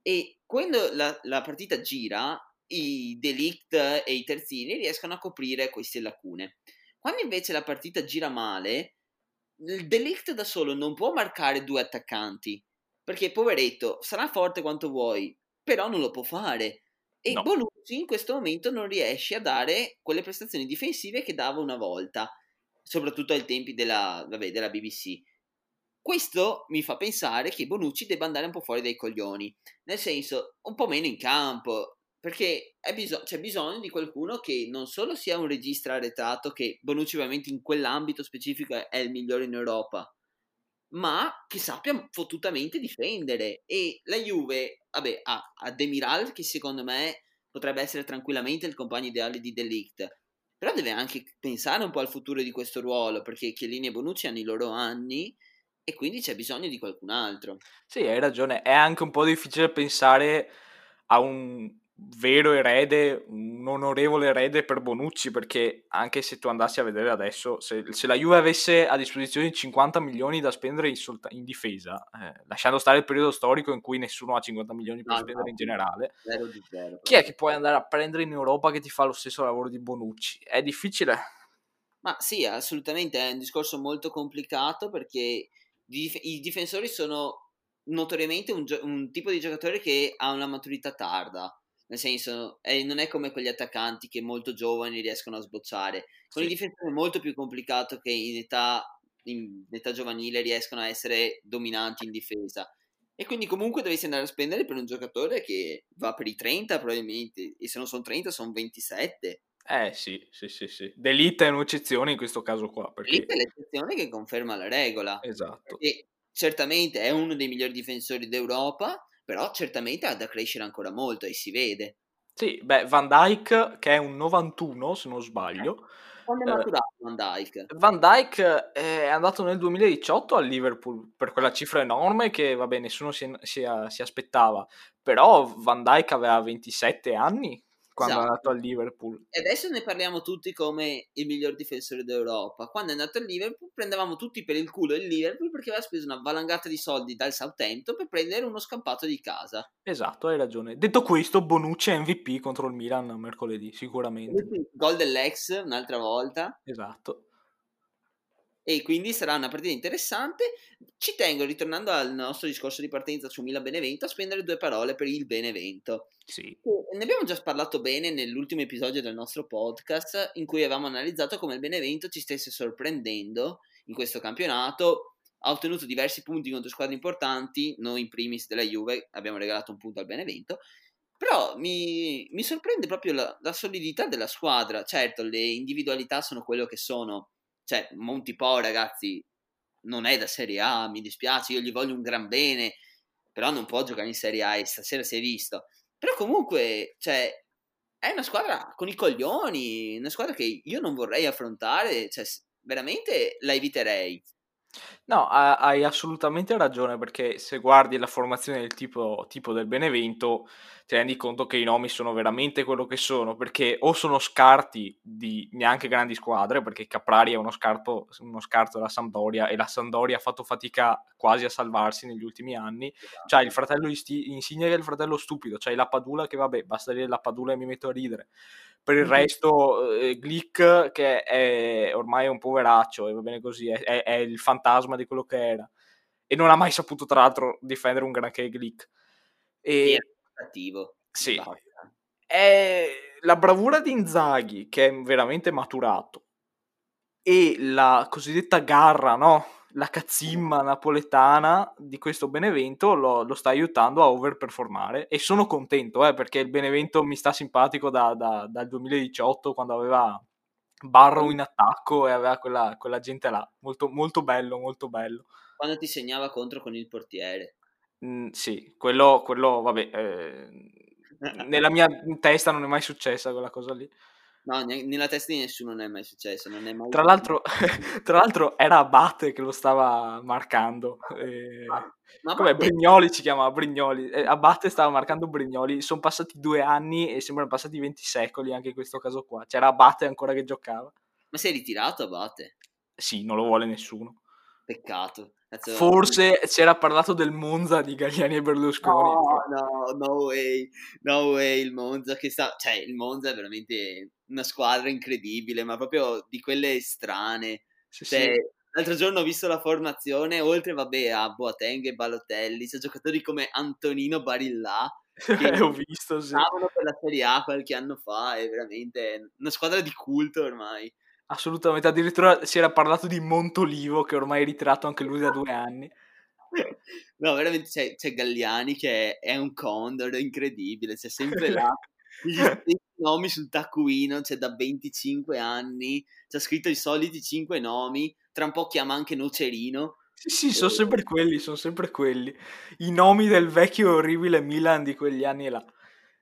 E 0.00 0.38
quando 0.46 0.94
la, 0.94 1.18
la 1.22 1.40
partita 1.40 1.80
gira, 1.80 2.40
i 2.68 3.18
delict 3.18 3.74
e 3.74 4.14
i 4.14 4.22
terzini 4.22 4.76
riescono 4.76 5.14
a 5.14 5.18
coprire 5.18 5.70
queste 5.70 6.00
lacune. 6.00 6.58
Quando 6.96 7.20
invece 7.20 7.52
la 7.52 7.64
partita 7.64 8.04
gira 8.04 8.28
male, 8.28 8.98
il 9.66 9.88
delict 9.88 10.34
da 10.34 10.44
solo 10.44 10.72
non 10.72 10.94
può 10.94 11.12
marcare 11.12 11.64
due 11.64 11.80
attaccanti, 11.80 12.64
perché 13.02 13.32
poveretto 13.32 13.98
sarà 14.02 14.28
forte 14.28 14.62
quanto 14.62 14.88
vuoi, 14.88 15.36
però 15.64 15.88
non 15.88 15.98
lo 15.98 16.12
può 16.12 16.22
fare. 16.22 16.81
E 17.24 17.32
no. 17.32 17.42
Bonucci 17.42 18.00
in 18.00 18.06
questo 18.06 18.34
momento 18.34 18.70
non 18.70 18.88
riesce 18.88 19.36
a 19.36 19.40
dare 19.40 19.98
quelle 20.02 20.22
prestazioni 20.22 20.66
difensive 20.66 21.22
che 21.22 21.34
dava 21.34 21.60
una 21.60 21.76
volta, 21.76 22.28
soprattutto 22.82 23.32
ai 23.32 23.44
tempi 23.44 23.74
della, 23.74 24.26
vabbè, 24.28 24.50
della 24.50 24.70
BBC. 24.70 25.22
Questo 26.02 26.64
mi 26.70 26.82
fa 26.82 26.96
pensare 26.96 27.50
che 27.50 27.66
Bonucci 27.66 28.06
debba 28.06 28.26
andare 28.26 28.46
un 28.46 28.50
po' 28.50 28.60
fuori 28.60 28.82
dai 28.82 28.96
coglioni, 28.96 29.54
nel 29.84 29.98
senso 29.98 30.56
un 30.62 30.74
po' 30.74 30.88
meno 30.88 31.06
in 31.06 31.16
campo, 31.16 31.98
perché 32.18 32.74
bis- 32.92 33.22
c'è 33.22 33.38
bisogno 33.38 33.78
di 33.78 33.88
qualcuno 33.88 34.38
che 34.38 34.66
non 34.68 34.86
solo 34.88 35.14
sia 35.14 35.38
un 35.38 35.46
regista 35.46 35.94
arretato, 35.94 36.50
che 36.50 36.80
Bonucci 36.82 37.14
ovviamente 37.16 37.50
in 37.50 37.62
quell'ambito 37.62 38.24
specifico 38.24 38.90
è 38.90 38.98
il 38.98 39.12
migliore 39.12 39.44
in 39.44 39.54
Europa, 39.54 40.12
ma 40.92 41.30
che 41.46 41.58
sappia 41.58 42.08
fottutamente 42.10 42.78
difendere. 42.78 43.62
E 43.66 44.00
la 44.04 44.16
Juve, 44.16 44.86
vabbè, 44.90 45.20
ha, 45.22 45.52
ha 45.54 45.70
Demiral 45.70 46.32
che 46.32 46.42
secondo 46.42 46.82
me 46.82 47.22
potrebbe 47.50 47.82
essere 47.82 48.04
tranquillamente 48.04 48.66
il 48.66 48.74
compagno 48.74 49.08
ideale 49.08 49.38
di 49.38 49.52
Delict, 49.52 50.20
però 50.56 50.72
deve 50.74 50.90
anche 50.90 51.24
pensare 51.38 51.84
un 51.84 51.90
po' 51.90 52.00
al 52.00 52.08
futuro 52.08 52.42
di 52.42 52.50
questo 52.50 52.80
ruolo, 52.80 53.22
perché 53.22 53.52
Chiellini 53.52 53.88
e 53.88 53.90
Bonucci 53.90 54.26
hanno 54.26 54.38
i 54.38 54.44
loro 54.44 54.70
anni 54.70 55.34
e 55.84 55.94
quindi 55.94 56.20
c'è 56.20 56.36
bisogno 56.36 56.68
di 56.68 56.78
qualcun 56.78 57.10
altro. 57.10 57.58
Sì, 57.86 58.00
hai 58.00 58.20
ragione. 58.20 58.62
È 58.62 58.72
anche 58.72 59.02
un 59.02 59.10
po' 59.10 59.24
difficile 59.24 59.70
pensare 59.70 60.50
a 61.06 61.18
un 61.18 61.70
vero 62.16 62.52
erede, 62.52 63.24
un 63.28 63.66
onorevole 63.66 64.28
erede 64.28 64.64
per 64.64 64.80
Bonucci, 64.80 65.30
perché 65.30 65.84
anche 65.88 66.22
se 66.22 66.38
tu 66.38 66.48
andassi 66.48 66.80
a 66.80 66.84
vedere 66.84 67.10
adesso, 67.10 67.60
se, 67.60 67.84
se 67.90 68.06
la 68.06 68.14
Juve 68.14 68.36
avesse 68.36 68.86
a 68.86 68.96
disposizione 68.96 69.52
50 69.52 70.00
milioni 70.00 70.40
da 70.40 70.50
spendere 70.50 70.88
in, 70.88 70.96
solta- 70.96 71.28
in 71.32 71.44
difesa, 71.44 72.08
eh, 72.12 72.42
lasciando 72.46 72.78
stare 72.78 72.98
il 72.98 73.04
periodo 73.04 73.30
storico 73.30 73.72
in 73.72 73.80
cui 73.80 73.98
nessuno 73.98 74.36
ha 74.36 74.40
50 74.40 74.74
milioni 74.74 75.02
per 75.02 75.14
no, 75.14 75.20
spendere 75.20 75.44
no, 75.44 75.50
in 75.50 75.56
generale, 75.56 76.14
zero 76.22 76.48
zero, 76.68 77.00
chi 77.02 77.14
è 77.14 77.24
che 77.24 77.34
puoi 77.34 77.54
andare 77.54 77.76
a 77.76 77.82
prendere 77.82 78.22
in 78.22 78.32
Europa 78.32 78.70
che 78.70 78.80
ti 78.80 78.90
fa 78.90 79.04
lo 79.04 79.12
stesso 79.12 79.44
lavoro 79.44 79.68
di 79.68 79.78
Bonucci? 79.78 80.38
È 80.42 80.62
difficile. 80.62 81.16
Ma 82.00 82.16
sì, 82.18 82.44
assolutamente, 82.44 83.18
è 83.18 83.32
un 83.32 83.38
discorso 83.38 83.78
molto 83.78 84.10
complicato 84.10 84.90
perché 84.90 85.48
i 85.86 86.40
difensori 86.40 86.88
sono 86.88 87.50
notoriamente 87.84 88.52
un, 88.52 88.64
gio- 88.64 88.80
un, 88.82 89.10
tipo 89.10 89.30
di 89.30 89.40
giocatore 89.40 89.80
che 89.80 90.14
ha 90.16 90.32
una 90.32 90.46
maturità 90.46 90.92
tarda. 90.92 91.56
Nel 91.92 92.00
senso, 92.00 92.58
eh, 92.62 92.84
non 92.84 92.96
è 92.96 93.06
come 93.06 93.32
quegli 93.32 93.48
attaccanti 93.48 94.08
che 94.08 94.22
molto 94.22 94.54
giovani 94.54 95.02
riescono 95.02 95.36
a 95.36 95.42
sbocciare. 95.42 96.06
Con 96.30 96.40
sì. 96.40 96.48
i 96.48 96.50
difensori 96.50 96.88
è 96.88 96.94
molto 96.94 97.20
più 97.20 97.34
complicato 97.34 97.98
che 97.98 98.10
in 98.10 98.38
età, 98.38 98.82
in 99.24 99.66
età 99.70 99.92
giovanile 99.92 100.40
riescono 100.40 100.80
a 100.80 100.88
essere 100.88 101.42
dominanti 101.42 102.06
in 102.06 102.10
difesa. 102.10 102.66
E 103.14 103.26
quindi 103.26 103.44
comunque 103.44 103.82
dovresti 103.82 104.06
andare 104.06 104.22
a 104.22 104.26
spendere 104.26 104.64
per 104.64 104.76
un 104.76 104.86
giocatore 104.86 105.42
che 105.42 105.84
va 105.96 106.14
per 106.14 106.26
i 106.28 106.34
30 106.34 106.78
probabilmente, 106.78 107.56
e 107.58 107.68
se 107.68 107.76
non 107.76 107.86
sono 107.86 108.00
30 108.00 108.30
sono 108.30 108.52
27. 108.52 109.42
Eh 109.68 109.92
sì, 109.92 110.26
sì, 110.30 110.48
sì, 110.48 110.68
sì. 110.68 110.90
D'Elite 110.96 111.44
è 111.44 111.50
un'eccezione 111.50 112.12
in 112.12 112.16
questo 112.16 112.40
caso 112.40 112.70
qua. 112.70 112.90
Perché... 112.90 113.10
D'Elite 113.10 113.34
è 113.34 113.36
l'eccezione 113.36 113.94
che 113.96 114.08
conferma 114.08 114.56
la 114.56 114.68
regola. 114.68 115.20
Esatto. 115.22 115.78
E 115.78 116.06
certamente 116.32 117.02
è 117.02 117.10
uno 117.10 117.34
dei 117.34 117.48
migliori 117.48 117.72
difensori 117.72 118.28
d'Europa, 118.28 119.06
però 119.32 119.50
certamente 119.50 120.04
ha 120.04 120.14
da 120.14 120.28
crescere 120.28 120.62
ancora 120.62 120.90
molto 120.90 121.24
e 121.24 121.32
si 121.32 121.50
vede. 121.50 121.96
Sì, 122.34 122.60
beh, 122.62 122.84
Van 122.84 123.08
Dyke 123.08 123.76
che 123.78 123.92
è 123.92 123.96
un 123.96 124.14
91 124.16 124.94
se 124.94 125.08
non 125.08 125.22
sbaglio. 125.22 125.88
Quando 126.22 126.44
è 126.44 126.48
eh, 126.48 126.52
maturato 126.52 126.94
Van 126.98 127.16
Dyke? 127.16 127.66
Van 127.74 127.98
Dyke 127.98 128.72
è 128.72 129.06
andato 129.06 129.42
nel 129.42 129.56
2018 129.56 130.36
al 130.36 130.44
Liverpool 130.44 131.12
per 131.16 131.32
quella 131.32 131.50
cifra 131.50 131.80
enorme 131.80 132.28
che 132.28 132.54
vabbè 132.54 132.78
nessuno 132.78 133.10
si, 133.10 133.34
si, 133.40 133.64
si 133.88 134.02
aspettava, 134.02 134.66
però 135.02 135.50
Van 135.56 135.82
Dyke 135.82 136.12
aveva 136.12 136.38
27 136.42 137.14
anni 137.14 137.62
quando 137.92 138.14
esatto. 138.14 138.26
è 138.26 138.28
andato 138.28 138.50
al 138.50 138.58
Liverpool. 138.58 139.26
E 139.30 139.40
adesso 139.40 139.68
ne 139.68 139.82
parliamo 139.82 140.22
tutti 140.22 140.52
come 140.52 141.08
il 141.12 141.26
miglior 141.26 141.54
difensore 141.54 142.04
d'Europa. 142.04 142.66
Quando 142.66 142.90
è 142.90 142.92
andato 142.92 143.18
al 143.18 143.24
Liverpool 143.24 143.70
prendevamo 143.72 144.16
tutti 144.16 144.44
per 144.44 144.56
il 144.56 144.70
culo 144.70 144.94
il 144.94 145.06
Liverpool 145.06 145.50
perché 145.50 145.70
aveva 145.70 145.84
speso 145.84 146.04
una 146.04 146.20
valangata 146.22 146.68
di 146.68 146.76
soldi 146.76 147.14
dal 147.16 147.32
Southampton 147.32 147.96
per 147.96 148.08
prendere 148.08 148.44
uno 148.44 148.58
scampato 148.58 149.06
di 149.06 149.20
casa. 149.20 149.70
Esatto, 149.82 150.28
hai 150.28 150.36
ragione. 150.36 150.76
Detto 150.76 151.02
questo, 151.02 151.44
Bonucci 151.44 151.90
è 151.90 151.98
MVP 151.98 152.40
contro 152.40 152.66
il 152.66 152.74
Milan 152.74 153.06
mercoledì, 153.18 153.72
sicuramente. 153.72 154.70
Gol 154.72 154.96
dell'ex 154.96 155.62
un'altra 155.62 155.98
volta. 155.98 156.60
Esatto 156.64 157.26
e 158.64 158.82
quindi 158.82 159.12
sarà 159.12 159.34
una 159.34 159.48
partita 159.48 159.72
interessante. 159.72 160.44
Ci 160.96 161.14
tengo, 161.16 161.44
ritornando 161.44 161.90
al 161.90 162.14
nostro 162.14 162.46
discorso 162.46 162.80
di 162.80 162.88
partenza 162.88 163.28
su 163.28 163.42
Milan 163.42 163.62
Benevento, 163.62 164.04
a 164.04 164.08
spendere 164.08 164.44
due 164.44 164.56
parole 164.56 164.94
per 164.94 165.08
il 165.08 165.26
Benevento. 165.26 166.08
Sì. 166.24 166.56
Ne 166.92 167.02
abbiamo 167.02 167.24
già 167.24 167.40
parlato 167.42 167.80
bene 167.80 168.10
nell'ultimo 168.10 168.60
episodio 168.60 169.02
del 169.02 169.14
nostro 169.14 169.46
podcast, 169.46 170.32
in 170.34 170.46
cui 170.46 170.62
avevamo 170.62 170.86
analizzato 170.86 171.38
come 171.38 171.54
il 171.54 171.60
Benevento 171.60 172.08
ci 172.08 172.20
stesse 172.20 172.50
sorprendendo 172.50 173.60
in 173.86 173.94
questo 173.94 174.20
campionato. 174.20 175.16
Ha 175.44 175.50
ottenuto 175.50 175.86
diversi 175.86 176.22
punti 176.22 176.50
contro 176.50 176.70
squadre 176.70 176.94
importanti, 176.94 177.74
noi 177.78 178.02
in 178.02 178.08
primis 178.08 178.46
della 178.46 178.62
Juve 178.62 179.08
abbiamo 179.10 179.38
regalato 179.38 179.72
un 179.72 179.78
punto 179.78 179.98
al 179.98 180.06
Benevento, 180.06 180.60
però 181.18 181.56
mi, 181.56 182.28
mi 182.30 182.44
sorprende 182.44 182.86
proprio 182.86 183.12
la, 183.12 183.38
la 183.40 183.52
solidità 183.52 184.06
della 184.06 184.28
squadra. 184.28 184.84
Certo, 184.84 185.24
le 185.24 185.40
individualità 185.40 186.20
sono 186.20 186.44
quello 186.44 186.66
che 186.66 186.76
sono 186.76 187.31
cioè 187.64 187.88
Monti 187.96 188.34
Po 188.36 188.60
ragazzi 188.60 189.24
non 189.84 190.04
è 190.06 190.18
da 190.18 190.26
Serie 190.26 190.60
A, 190.60 190.88
mi 190.88 191.00
dispiace, 191.00 191.52
io 191.54 191.60
gli 191.60 191.72
voglio 191.72 191.94
un 191.94 192.02
gran 192.02 192.28
bene, 192.28 192.74
però 193.32 193.50
non 193.50 193.66
può 193.66 193.82
giocare 193.84 194.08
in 194.08 194.14
Serie 194.14 194.42
A 194.42 194.56
e 194.56 194.66
stasera 194.66 195.02
si 195.02 195.16
è 195.16 195.20
visto. 195.20 195.66
Però 195.98 196.14
comunque, 196.14 196.96
cioè, 196.98 197.32
è 197.98 198.10
una 198.10 198.22
squadra 198.22 198.72
con 198.76 198.88
i 198.88 198.94
coglioni, 198.94 199.98
una 199.98 200.10
squadra 200.10 200.34
che 200.34 200.60
io 200.62 200.80
non 200.80 200.94
vorrei 200.94 201.26
affrontare, 201.26 202.08
cioè, 202.10 202.24
veramente 202.60 203.36
la 203.40 203.54
eviterei. 203.54 204.22
No, 205.06 205.26
hai 205.26 205.84
assolutamente 205.84 206.56
ragione 206.56 206.96
perché 206.96 207.38
se 207.38 207.58
guardi 207.58 207.98
la 207.98 208.06
formazione 208.06 208.60
del 208.60 208.72
tipo, 208.72 209.26
tipo 209.28 209.52
del 209.52 209.66
Benevento 209.66 210.46
ti 210.86 210.94
rendi 210.94 211.16
conto 211.16 211.46
che 211.46 211.58
i 211.58 211.64
nomi 211.64 211.88
sono 211.88 212.12
veramente 212.12 212.64
quello 212.64 212.86
che 212.86 212.96
sono 212.96 213.34
perché 213.36 213.76
o 213.80 213.92
sono 213.92 214.18
scarti 214.18 214.96
di 215.02 215.48
neanche 215.52 215.88
grandi 215.88 216.14
squadre 216.14 216.62
perché 216.62 216.86
Caprari 216.86 217.32
è 217.32 217.36
uno, 217.36 217.50
scarto, 217.50 218.08
uno 218.20 218.40
scarto 218.40 218.78
della 218.78 218.88
Sampdoria 218.88 219.48
e 219.48 219.56
la 219.56 219.66
Sampdoria 219.66 220.16
ha 220.16 220.20
fatto 220.20 220.44
fatica 220.44 221.02
quasi 221.16 221.44
a 221.44 221.50
salvarsi 221.50 222.06
negli 222.06 222.24
ultimi 222.24 222.56
anni 222.56 222.92
esatto. 222.94 223.24
c'hai 223.26 223.46
il 223.46 223.52
fratello 223.52 223.88
Insigne 223.88 224.68
e 224.68 224.74
il 224.74 224.82
fratello 224.82 225.16
stupido 225.16 225.56
c'hai 225.58 225.74
la 225.74 225.86
Padula 225.86 226.26
che 226.26 226.36
vabbè 226.36 226.62
basta 226.62 226.92
dire 226.92 227.08
la 227.08 227.18
Padula 227.18 227.52
e 227.52 227.56
mi 227.56 227.66
metto 227.66 227.88
a 227.88 227.92
ridere 227.92 228.28
per 228.82 228.96
il 228.96 229.06
resto, 229.06 229.92
eh, 229.92 230.14
Glick, 230.14 230.90
che 230.92 231.22
è 231.22 231.92
ormai 231.94 232.26
un 232.26 232.38
poveraccio, 232.38 233.08
e 233.08 233.12
va 233.12 233.20
bene 233.20 233.40
così, 233.40 233.68
è, 233.68 233.80
è, 233.82 234.02
è, 234.02 234.14
il 234.14 234.38
fantasma 234.38 234.96
di 234.96 235.06
quello 235.06 235.24
che 235.24 235.48
era. 235.48 235.70
E 236.26 236.34
non 236.34 236.50
ha 236.50 236.56
mai 236.56 236.70
saputo, 236.70 237.04
tra 237.04 237.20
l'altro, 237.20 237.58
difendere 237.60 238.04
un 238.04 238.12
granché 238.12 238.48
Glick. 238.48 238.88
E... 239.60 239.98
cattivo. 240.32 240.96
Sì. 241.10 241.40
È 242.26 242.88
la 243.20 243.36
bravura 243.36 243.80
di 243.80 243.92
Inzaghi, 243.92 244.68
che 244.68 244.88
è 244.88 245.02
veramente 245.02 245.50
maturato, 245.50 246.24
e 247.22 247.56
la 247.58 248.08
cosiddetta 248.10 248.58
garra, 248.58 249.14
no? 249.14 249.46
La 249.74 249.86
cazzimma 249.86 250.62
napoletana 250.62 251.72
di 251.76 251.98
questo 251.98 252.28
Benevento 252.28 252.94
lo, 252.94 253.22
lo, 253.22 253.34
sta 253.34 253.50
aiutando 253.50 254.02
a 254.02 254.10
overperformare 254.10 255.08
e 255.08 255.18
sono 255.18 255.46
contento 255.46 256.06
eh, 256.06 256.14
perché 256.14 256.40
il 256.40 256.50
Benevento 256.50 257.02
mi 257.02 257.16
sta 257.16 257.32
simpatico 257.32 257.90
da, 257.90 258.14
da, 258.14 258.46
dal 258.48 258.68
2018 258.68 259.54
quando 259.54 259.74
aveva 259.74 260.22
Barrow 260.84 261.30
in 261.30 261.40
attacco 261.40 262.08
e 262.08 262.12
aveva 262.12 262.38
quella, 262.38 262.76
quella 262.78 262.98
gente 262.98 263.30
là. 263.30 263.48
Molto, 263.60 263.88
molto 263.88 264.22
bello 264.22 264.58
molto 264.58 264.88
bello. 264.88 265.26
Quando 265.56 265.78
ti 265.78 265.86
segnava 265.86 266.28
contro 266.30 266.60
con 266.60 266.74
il 266.74 266.88
portiere. 266.88 267.56
Mm, 268.04 268.30
sì 268.30 268.74
quello, 268.76 269.22
quello 269.24 269.62
vabbè 269.62 269.90
eh, 269.92 270.48
nella 271.46 271.70
mia 271.70 271.88
testa 272.18 272.50
non 272.50 272.64
è 272.64 272.66
mai 272.66 272.80
successa 272.80 273.30
quella 273.30 273.50
cosa 273.50 273.72
lì 273.72 273.88
No, 274.44 274.64
nella 274.64 275.06
testa 275.06 275.32
di 275.32 275.38
nessuno 275.38 275.70
non 275.70 275.82
è 275.82 275.88
mai 275.88 276.02
successo. 276.02 276.48
Non 276.48 276.66
è 276.66 276.72
mai 276.72 276.90
tra, 276.90 277.02
l'altro, 277.02 277.42
tra 278.02 278.18
l'altro 278.18 278.58
era 278.58 278.78
Abate 278.78 279.32
che 279.32 279.40
lo 279.40 279.52
stava 279.52 280.20
marcando. 280.22 280.98
E... 281.16 281.64
Ma, 281.66 281.80
ma 282.22 282.34
Come 282.34 282.50
Abate... 282.50 282.66
Brignoli 282.66 283.10
ci 283.10 283.22
chiamava 283.22 283.52
Brignoli. 283.52 284.12
Abate 284.12 284.68
stava 284.68 284.90
marcando 284.90 285.28
Brignoli. 285.28 285.80
Sono 285.80 286.00
passati 286.00 286.40
due 286.40 286.60
anni 286.60 287.14
e 287.14 287.20
sembrano 287.20 287.48
passati 287.48 287.78
20 287.78 288.02
secoli 288.02 288.52
anche 288.52 288.68
in 288.68 288.74
questo 288.74 288.98
caso 288.98 289.22
qua. 289.22 289.44
C'era 289.46 289.68
Abate 289.68 290.06
ancora 290.06 290.32
che 290.32 290.42
giocava. 290.42 290.92
Ma 291.30 291.38
si 291.38 291.48
è 291.48 291.52
ritirato 291.52 292.02
Abate? 292.02 292.56
Sì, 292.96 293.24
non 293.24 293.36
lo 293.36 293.44
vuole 293.44 293.64
nessuno. 293.64 294.22
Peccato. 294.64 295.34
Cazzo, 295.52 295.72
Forse 295.72 296.40
c'era 296.46 296.78
parlato 296.78 297.12
del 297.12 297.30
Monza 297.30 297.82
di 297.82 297.94
Galliani 297.94 298.36
e 298.36 298.40
Berlusconi. 298.40 299.10
No, 299.10 299.44
no, 299.50 300.06
no 300.06 300.14
way, 300.24 300.66
no 301.02 301.32
way, 301.32 301.60
il 301.60 301.74
Monza 301.74 302.16
che 302.16 302.30
sta... 302.30 302.54
Cioè, 302.56 302.72
il 302.72 302.94
Monza 302.94 303.30
è 303.30 303.34
veramente 303.34 304.12
una 304.28 304.42
squadra 304.42 304.88
incredibile, 304.88 305.62
ma 305.62 305.76
proprio 305.76 306.24
di 306.30 306.40
quelle 306.40 306.80
strane. 306.80 307.64
Sì, 307.86 308.06
cioè, 308.06 308.20
sì. 308.20 308.60
L'altro 308.74 308.94
giorno 308.94 309.20
ho 309.20 309.24
visto 309.24 309.46
la 309.46 309.60
formazione, 309.60 310.40
oltre 310.40 310.72
vabbè 310.72 311.10
a 311.10 311.28
Boateng 311.28 311.84
e 311.84 311.92
Balotelli, 311.92 312.66
c'è 312.66 312.78
giocatori 312.78 313.20
come 313.20 313.48
Antonino 313.52 314.22
Barilla, 314.22 314.90
che 315.14 315.60
ho 315.60 315.70
visto, 315.70 316.18
sì. 316.20 316.32
per 316.32 316.84
la 316.84 316.96
Serie 316.98 317.24
A 317.24 317.44
qualche 317.44 317.74
anno 317.74 317.96
fa, 317.96 318.36
è 318.36 318.48
veramente 318.48 319.32
una 319.38 319.50
squadra 319.50 319.82
di 319.82 319.92
culto 319.92 320.42
ormai. 320.42 320.90
Assolutamente, 321.32 321.88
addirittura 321.88 322.44
si 322.44 322.58
era 322.58 322.70
parlato 322.70 323.06
di 323.06 323.18
Montolivo 323.18 324.02
che 324.02 324.16
ormai 324.16 324.42
è 324.42 324.44
ritirato 324.44 324.86
anche 324.86 325.02
lui 325.02 325.18
da 325.18 325.30
due 325.30 325.50
anni. 325.50 325.90
No, 327.16 327.32
veramente 327.32 327.68
c'è, 327.70 327.94
c'è 327.94 328.12
Galliani 328.12 328.76
che 328.76 329.18
è, 329.18 329.30
è, 329.30 329.36
un 329.36 329.54
condor 329.54 330.14
incredibile, 330.18 330.96
c'è 330.96 331.08
sempre 331.08 331.50
là 331.50 331.72
gli 332.22 332.34
stessi 332.34 332.78
nomi 332.96 333.28
sul 333.30 333.48
taccuino, 333.48 334.20
c'è 334.20 334.36
da 334.36 334.54
25 334.54 335.38
anni, 335.38 336.04
c'è 336.28 336.38
scritto 336.38 336.68
i 336.68 336.74
soliti 336.74 337.22
5 337.22 337.58
nomi, 337.58 338.14
tra 338.32 338.44
un 338.44 338.52
po' 338.52 338.66
chiama 338.66 338.92
anche 338.94 339.14
Nocerino. 339.14 339.96
Sì, 340.14 340.28
sì, 340.28 340.52
sono 340.52 340.70
sempre 340.70 341.02
quelli, 341.02 341.38
sono 341.38 341.56
sempre 341.56 341.90
quelli. 341.90 342.36
I 342.78 342.90
nomi 342.92 343.26
del 343.26 343.48
vecchio 343.48 343.94
orribile 343.94 344.40
Milan 344.40 344.84
di 344.84 344.94
quegli 344.94 345.24
anni 345.24 345.48
là. 345.48 345.64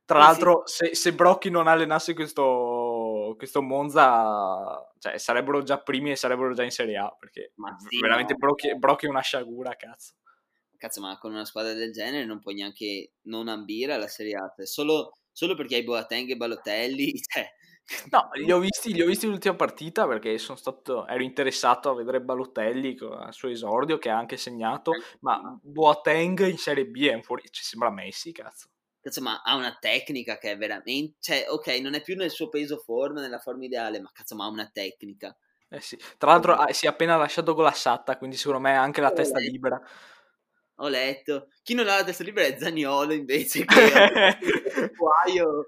Tra 0.05 0.19
l'altro, 0.19 0.62
se, 0.64 0.95
se 0.95 1.12
Brocchi 1.12 1.50
non 1.50 1.69
allenasse 1.69 2.14
questo, 2.14 2.43
questo 3.37 3.63
Monza, 3.63 4.93
cioè, 4.99 5.19
sarebbero 5.19 5.63
già 5.63 5.79
primi 5.79 6.11
e 6.11 6.17
sarebbero 6.17 6.53
già 6.55 6.63
in 6.63 6.71
Serie 6.71 6.97
A, 6.97 7.15
perché 7.19 7.53
sì, 7.89 7.99
veramente 8.01 8.33
no. 8.33 8.39
Brocchi, 8.39 8.77
Brocchi, 8.77 9.07
è 9.07 9.09
una 9.09 9.21
sciagura, 9.21 9.75
cazzo. 9.77 10.15
Cazzo, 10.77 11.01
ma 11.01 11.19
con 11.19 11.33
una 11.33 11.45
squadra 11.45 11.73
del 11.75 11.93
genere 11.93 12.25
non 12.25 12.41
puoi 12.41 12.55
neanche 12.55 13.13
non 13.23 13.49
ambire 13.49 13.95
alla 13.95 14.09
Serie 14.09 14.37
A, 14.37 14.53
cioè, 14.55 14.67
solo, 14.67 15.13
solo 15.33 15.55
perché 15.55 15.77
hai 15.77 15.85
Boateng 15.85 16.31
e 16.31 16.37
Balotelli, 16.37 17.13
cioè... 17.21 17.49
No, 18.11 18.29
li 18.35 18.53
ho 18.53 18.61
visti, 18.61 18.93
li 18.93 19.03
ho 19.03 19.07
visti 19.07 19.27
l'ultima 19.27 19.57
partita 19.57 20.07
perché 20.07 20.39
sono 20.39 20.57
stato, 20.57 21.09
ero 21.09 21.25
interessato 21.25 21.91
a 21.91 21.95
vedere 21.95 22.21
Balotelli 22.21 22.97
al 23.01 23.35
suo 23.35 23.49
esordio 23.49 23.99
che 23.99 24.11
ha 24.11 24.17
anche 24.17 24.37
segnato, 24.37 24.93
ma 25.21 25.59
Boateng 25.61 26.47
in 26.47 26.57
Serie 26.57 26.87
B 26.87 27.05
è 27.07 27.15
un 27.15 27.23
fuori, 27.23 27.43
cioè, 27.51 27.65
sembra 27.65 27.91
Messi, 27.91 28.31
cazzo 28.31 28.69
cazzo, 29.00 29.21
ma 29.23 29.42
ha 29.42 29.57
una 29.57 29.76
tecnica 29.78 30.38
che 30.38 30.52
è 30.52 30.57
veramente, 30.57 31.16
cioè, 31.21 31.47
ok, 31.49 31.66
non 31.80 31.95
è 31.95 32.02
più 32.02 32.16
nel 32.16 32.30
suo 32.30 32.49
peso 32.49 32.78
forma, 32.78 33.21
nella 33.21 33.38
forma 33.38 33.64
ideale, 33.64 34.00
ma 34.00 34.11
cazzo, 34.12 34.35
ma 34.37 34.45
ha 34.45 34.49
una 34.49 34.71
tecnica. 34.73 35.37
Eh 35.69 35.80
sì. 35.80 35.97
Tra 36.19 36.33
l'altro 36.33 36.59
si 36.71 36.87
è 36.87 36.88
appena 36.88 37.16
lasciato 37.16 37.54
con 37.54 37.64
la 37.64 37.73
Satta, 37.73 38.16
quindi 38.19 38.37
secondo 38.37 38.61
me 38.61 38.76
ha 38.76 38.83
anche 38.83 39.00
la 39.00 39.12
testa 39.12 39.38
libera 39.38 39.80
ho 40.81 40.89
letto. 40.89 41.49
Chi 41.63 41.75
non 41.75 41.89
ha 41.89 41.97
la 41.97 42.05
testa 42.05 42.25
libera 42.25 42.47
è 42.47 42.59
Zaniolo 42.59 43.13
invece, 43.13 43.65
che 43.67 43.93
è 43.93 44.39
un 44.77 44.91
guaio 44.97 45.67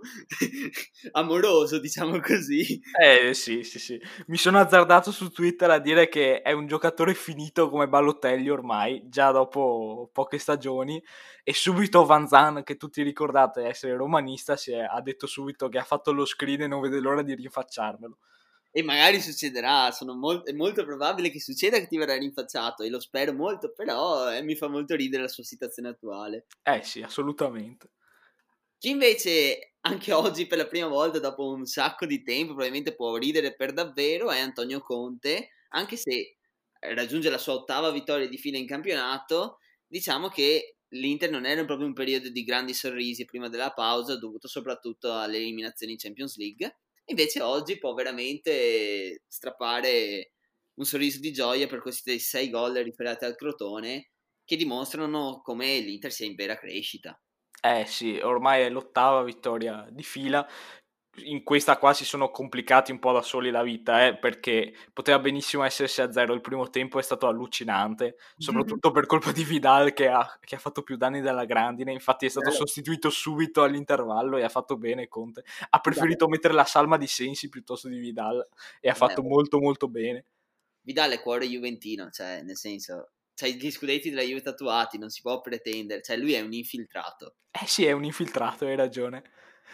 amoroso, 1.12 1.78
diciamo 1.78 2.18
così. 2.20 2.80
Eh 3.00 3.34
sì, 3.34 3.62
sì, 3.62 3.78
sì. 3.78 4.00
Mi 4.26 4.36
sono 4.36 4.58
azzardato 4.58 5.10
su 5.10 5.30
Twitter 5.30 5.70
a 5.70 5.78
dire 5.78 6.08
che 6.08 6.42
è 6.42 6.52
un 6.52 6.66
giocatore 6.66 7.14
finito 7.14 7.68
come 7.68 7.88
Ballotelli 7.88 8.48
ormai, 8.48 9.02
già 9.08 9.30
dopo 9.30 10.10
poche 10.12 10.38
stagioni, 10.38 11.02
e 11.44 11.52
subito 11.52 12.04
Van 12.04 12.26
Zan, 12.26 12.62
che 12.64 12.76
tutti 12.76 13.02
ricordate 13.02 13.64
essere 13.64 13.94
romanista, 13.94 14.54
è, 14.54 14.78
ha 14.78 15.00
detto 15.02 15.26
subito 15.26 15.68
che 15.68 15.78
ha 15.78 15.84
fatto 15.84 16.12
lo 16.12 16.24
screen 16.24 16.62
e 16.62 16.66
non 16.66 16.80
vede 16.80 17.00
l'ora 17.00 17.22
di 17.22 17.34
rinfacciarmelo 17.34 18.18
e 18.74 18.82
magari 18.82 19.20
succederà, 19.20 19.94
molt- 20.16 20.48
è 20.48 20.52
molto 20.52 20.82
probabile 20.84 21.30
che 21.30 21.40
succeda 21.40 21.78
che 21.78 21.86
ti 21.86 21.98
verrà 21.98 22.16
rinfacciato 22.16 22.82
e 22.82 22.88
lo 22.88 23.00
spero 23.00 23.34
molto, 23.34 23.70
però 23.70 24.32
eh, 24.32 24.42
mi 24.42 24.56
fa 24.56 24.66
molto 24.66 24.96
ridere 24.96 25.24
la 25.24 25.28
sua 25.28 25.44
situazione 25.44 25.90
attuale. 25.90 26.46
Eh 26.62 26.82
sì, 26.82 27.02
assolutamente. 27.02 27.90
Chi 28.78 28.88
invece 28.88 29.74
anche 29.82 30.12
oggi 30.12 30.46
per 30.46 30.56
la 30.56 30.66
prima 30.66 30.88
volta 30.88 31.18
dopo 31.18 31.52
un 31.52 31.66
sacco 31.66 32.06
di 32.06 32.22
tempo 32.22 32.52
probabilmente 32.54 32.94
può 32.94 33.14
ridere 33.16 33.54
per 33.54 33.74
davvero 33.74 34.30
è 34.30 34.40
Antonio 34.40 34.80
Conte, 34.80 35.50
anche 35.70 35.96
se 35.96 36.38
raggiunge 36.80 37.28
la 37.28 37.38
sua 37.38 37.52
ottava 37.52 37.90
vittoria 37.90 38.26
di 38.26 38.38
fila 38.38 38.56
in 38.56 38.66
campionato, 38.66 39.58
diciamo 39.86 40.28
che 40.28 40.78
l'Inter 40.88 41.30
non 41.30 41.44
era 41.44 41.64
proprio 41.66 41.86
un 41.86 41.92
periodo 41.92 42.30
di 42.30 42.42
grandi 42.42 42.72
sorrisi 42.72 43.26
prima 43.26 43.50
della 43.50 43.72
pausa, 43.72 44.18
dovuto 44.18 44.48
soprattutto 44.48 45.12
alle 45.12 45.36
eliminazioni 45.36 45.92
in 45.92 45.98
Champions 45.98 46.36
League 46.38 46.78
Invece 47.06 47.42
oggi 47.42 47.78
può 47.78 47.94
veramente 47.94 49.22
strappare 49.26 50.32
un 50.74 50.84
sorriso 50.84 51.20
di 51.20 51.32
gioia 51.32 51.66
per 51.66 51.80
questi 51.80 52.18
sei 52.18 52.48
gol 52.48 52.74
riferiti 52.74 53.24
al 53.24 53.36
Crotone 53.36 54.10
che 54.44 54.56
dimostrano 54.56 55.40
come 55.42 55.78
l'Inter 55.78 56.12
sia 56.12 56.26
in 56.26 56.34
vera 56.34 56.56
crescita. 56.56 57.20
Eh 57.64 57.86
sì, 57.86 58.18
ormai 58.18 58.62
è 58.62 58.70
l'ottava 58.70 59.22
vittoria 59.22 59.86
di 59.90 60.02
fila 60.02 60.46
in 61.16 61.42
questa 61.42 61.76
qua 61.76 61.92
si 61.92 62.04
sono 62.04 62.30
complicati 62.30 62.90
un 62.90 62.98
po' 62.98 63.12
da 63.12 63.22
soli 63.22 63.50
la 63.50 63.62
vita, 63.62 64.06
eh, 64.06 64.16
perché 64.16 64.74
poteva 64.92 65.18
benissimo 65.18 65.62
essersi 65.62 66.00
a 66.00 66.10
zero. 66.10 66.32
Il 66.32 66.40
primo 66.40 66.70
tempo 66.70 66.98
è 66.98 67.02
stato 67.02 67.26
allucinante, 67.26 68.16
soprattutto 68.38 68.90
per 68.90 69.06
colpa 69.06 69.30
di 69.30 69.44
Vidal 69.44 69.92
che 69.92 70.08
ha, 70.08 70.38
che 70.40 70.54
ha 70.54 70.58
fatto 70.58 70.82
più 70.82 70.96
danni 70.96 71.20
della 71.20 71.44
grandine. 71.44 71.92
Infatti 71.92 72.26
è 72.26 72.30
stato 72.30 72.50
Bello. 72.50 72.58
sostituito 72.58 73.10
subito 73.10 73.62
all'intervallo 73.62 74.38
e 74.38 74.42
ha 74.42 74.48
fatto 74.48 74.78
bene 74.78 75.08
Conte. 75.08 75.44
Ha 75.70 75.78
preferito 75.80 76.24
Bello. 76.24 76.30
mettere 76.30 76.54
la 76.54 76.64
salma 76.64 76.96
di 76.96 77.06
Sensi 77.06 77.48
piuttosto 77.48 77.88
di 77.88 77.98
Vidal 77.98 78.46
e 78.80 78.88
ha 78.88 78.94
fatto 78.94 79.20
Bello. 79.20 79.34
molto 79.34 79.60
molto 79.60 79.88
bene. 79.88 80.24
Vidal 80.80 81.12
è 81.12 81.20
cuore 81.20 81.46
juventino, 81.46 82.10
cioè 82.10 82.42
nel 82.42 82.56
senso 82.56 83.10
cioè 83.34 83.50
gli 83.50 83.70
scudetti 83.70 84.10
della 84.10 84.22
Juve 84.22 84.42
tatuati, 84.42 84.98
non 84.98 85.08
si 85.08 85.20
può 85.20 85.40
pretendere, 85.40 86.02
cioè 86.02 86.16
lui 86.16 86.34
è 86.34 86.40
un 86.40 86.52
infiltrato. 86.52 87.36
Eh 87.50 87.66
sì, 87.66 87.84
è 87.84 87.92
un 87.92 88.04
infiltrato, 88.04 88.66
hai 88.66 88.76
ragione. 88.76 89.22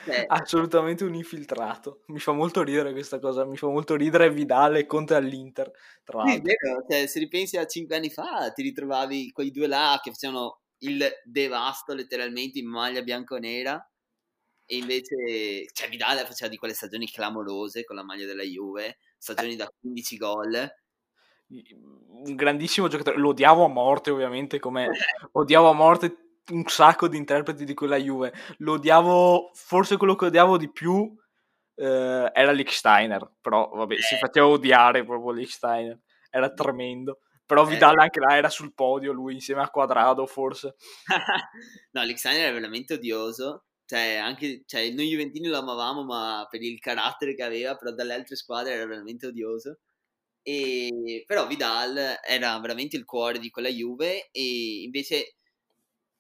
Eh. 0.07 0.25
Assolutamente 0.27 1.05
un 1.05 1.15
infiltrato. 1.15 2.03
Mi 2.07 2.19
fa 2.19 2.33
molto 2.33 2.63
ridere 2.63 2.93
questa 2.93 3.19
cosa, 3.19 3.45
mi 3.45 3.57
fa 3.57 3.69
molto 3.69 3.95
ridere 3.95 4.31
Vidale 4.31 4.87
contro 4.87 5.17
all'Inter, 5.17 5.71
tra 6.05 6.23
l'altro. 6.23 6.45
Sì, 6.45 6.55
cioè, 6.89 7.07
se 7.07 7.19
ripensi 7.19 7.57
a 7.57 7.67
cinque 7.67 7.97
anni 7.97 8.11
fa 8.11 8.51
ti 8.55 8.63
ritrovavi 8.63 9.31
quei 9.33 9.51
due 9.51 9.67
là 9.67 9.99
che 10.03 10.11
facevano 10.11 10.61
il 10.79 11.05
devasto 11.25 11.93
letteralmente 11.93 12.59
in 12.59 12.69
maglia 12.69 13.03
bianco-nera 13.03 13.85
e 14.71 14.77
invece 14.77 15.67
cioè, 15.73 15.89
Vidal 15.89 16.19
faceva 16.27 16.51
di 16.51 16.59
quelle 16.59 16.75
stagioni 16.75 17.09
clamorose 17.09 17.85
con 17.85 17.97
la 17.97 18.05
maglia 18.05 18.27
della 18.27 18.43
Juve, 18.43 18.99
stagioni 19.17 19.57
da 19.57 19.67
15 19.81 20.17
gol. 20.19 20.73
Un 21.49 22.35
grandissimo 22.35 22.89
giocatore, 22.89 23.17
lo 23.17 23.31
odiavo 23.31 23.65
a 23.65 23.69
morte 23.69 24.11
ovviamente, 24.11 24.59
come 24.59 24.91
odiavo 25.33 25.71
a 25.71 25.73
morte 25.73 26.28
un 26.51 26.65
sacco 26.67 27.09
di 27.09 27.17
interpreti 27.17 27.65
di 27.65 27.75
quella 27.75 27.97
Juve. 27.97 28.33
Lo 28.59 28.73
odiavo, 28.75 29.51
forse 29.55 29.97
quello 29.97 30.15
che 30.15 30.27
odiavo 30.27 30.57
di 30.57 30.71
più 30.71 31.15
eh, 31.75 32.31
era 32.33 32.53
Lichsteiner, 32.53 33.35
però 33.41 33.69
vabbè, 33.69 33.95
eh. 33.95 34.03
si 34.03 34.17
faceva 34.17 34.49
odiare 34.49 35.05
proprio 35.05 35.33
Lichsteiner, 35.33 35.99
era 36.31 36.53
tremendo. 36.53 37.21
Però 37.47 37.65
eh. 37.65 37.69
Vidal 37.69 37.99
anche 37.99 38.21
là 38.21 38.37
era 38.37 38.51
sul 38.51 38.75
podio, 38.75 39.13
lui 39.13 39.35
insieme 39.35 39.63
a 39.63 39.71
Quadrado 39.71 40.27
forse. 40.27 40.77
no, 41.93 42.03
Lichsteiner 42.03 42.43
era 42.45 42.53
veramente 42.53 42.95
odioso. 42.95 43.65
Cioè, 43.87 44.17
anche, 44.17 44.65
cioè, 44.67 44.91
noi 44.91 45.09
Juventini 45.09 45.49
lo 45.49 45.59
amavamo, 45.59 46.05
ma 46.05 46.47
per 46.51 46.63
il 46.63 46.79
carattere 46.79 47.35
che 47.35 47.43
aveva, 47.43 47.75
però 47.75 47.91
dalle 47.93 48.13
altre 48.13 48.37
squadre 48.37 48.75
era 48.75 48.85
veramente 48.85 49.29
odioso. 49.29 49.79
E, 50.43 51.25
però 51.27 51.47
Vidal 51.47 52.19
era 52.27 52.59
veramente 52.59 52.97
il 52.97 53.05
cuore 53.05 53.39
di 53.39 53.51
quella 53.51 53.69
Juve 53.69 54.29
e 54.31 54.83
invece 54.83 55.38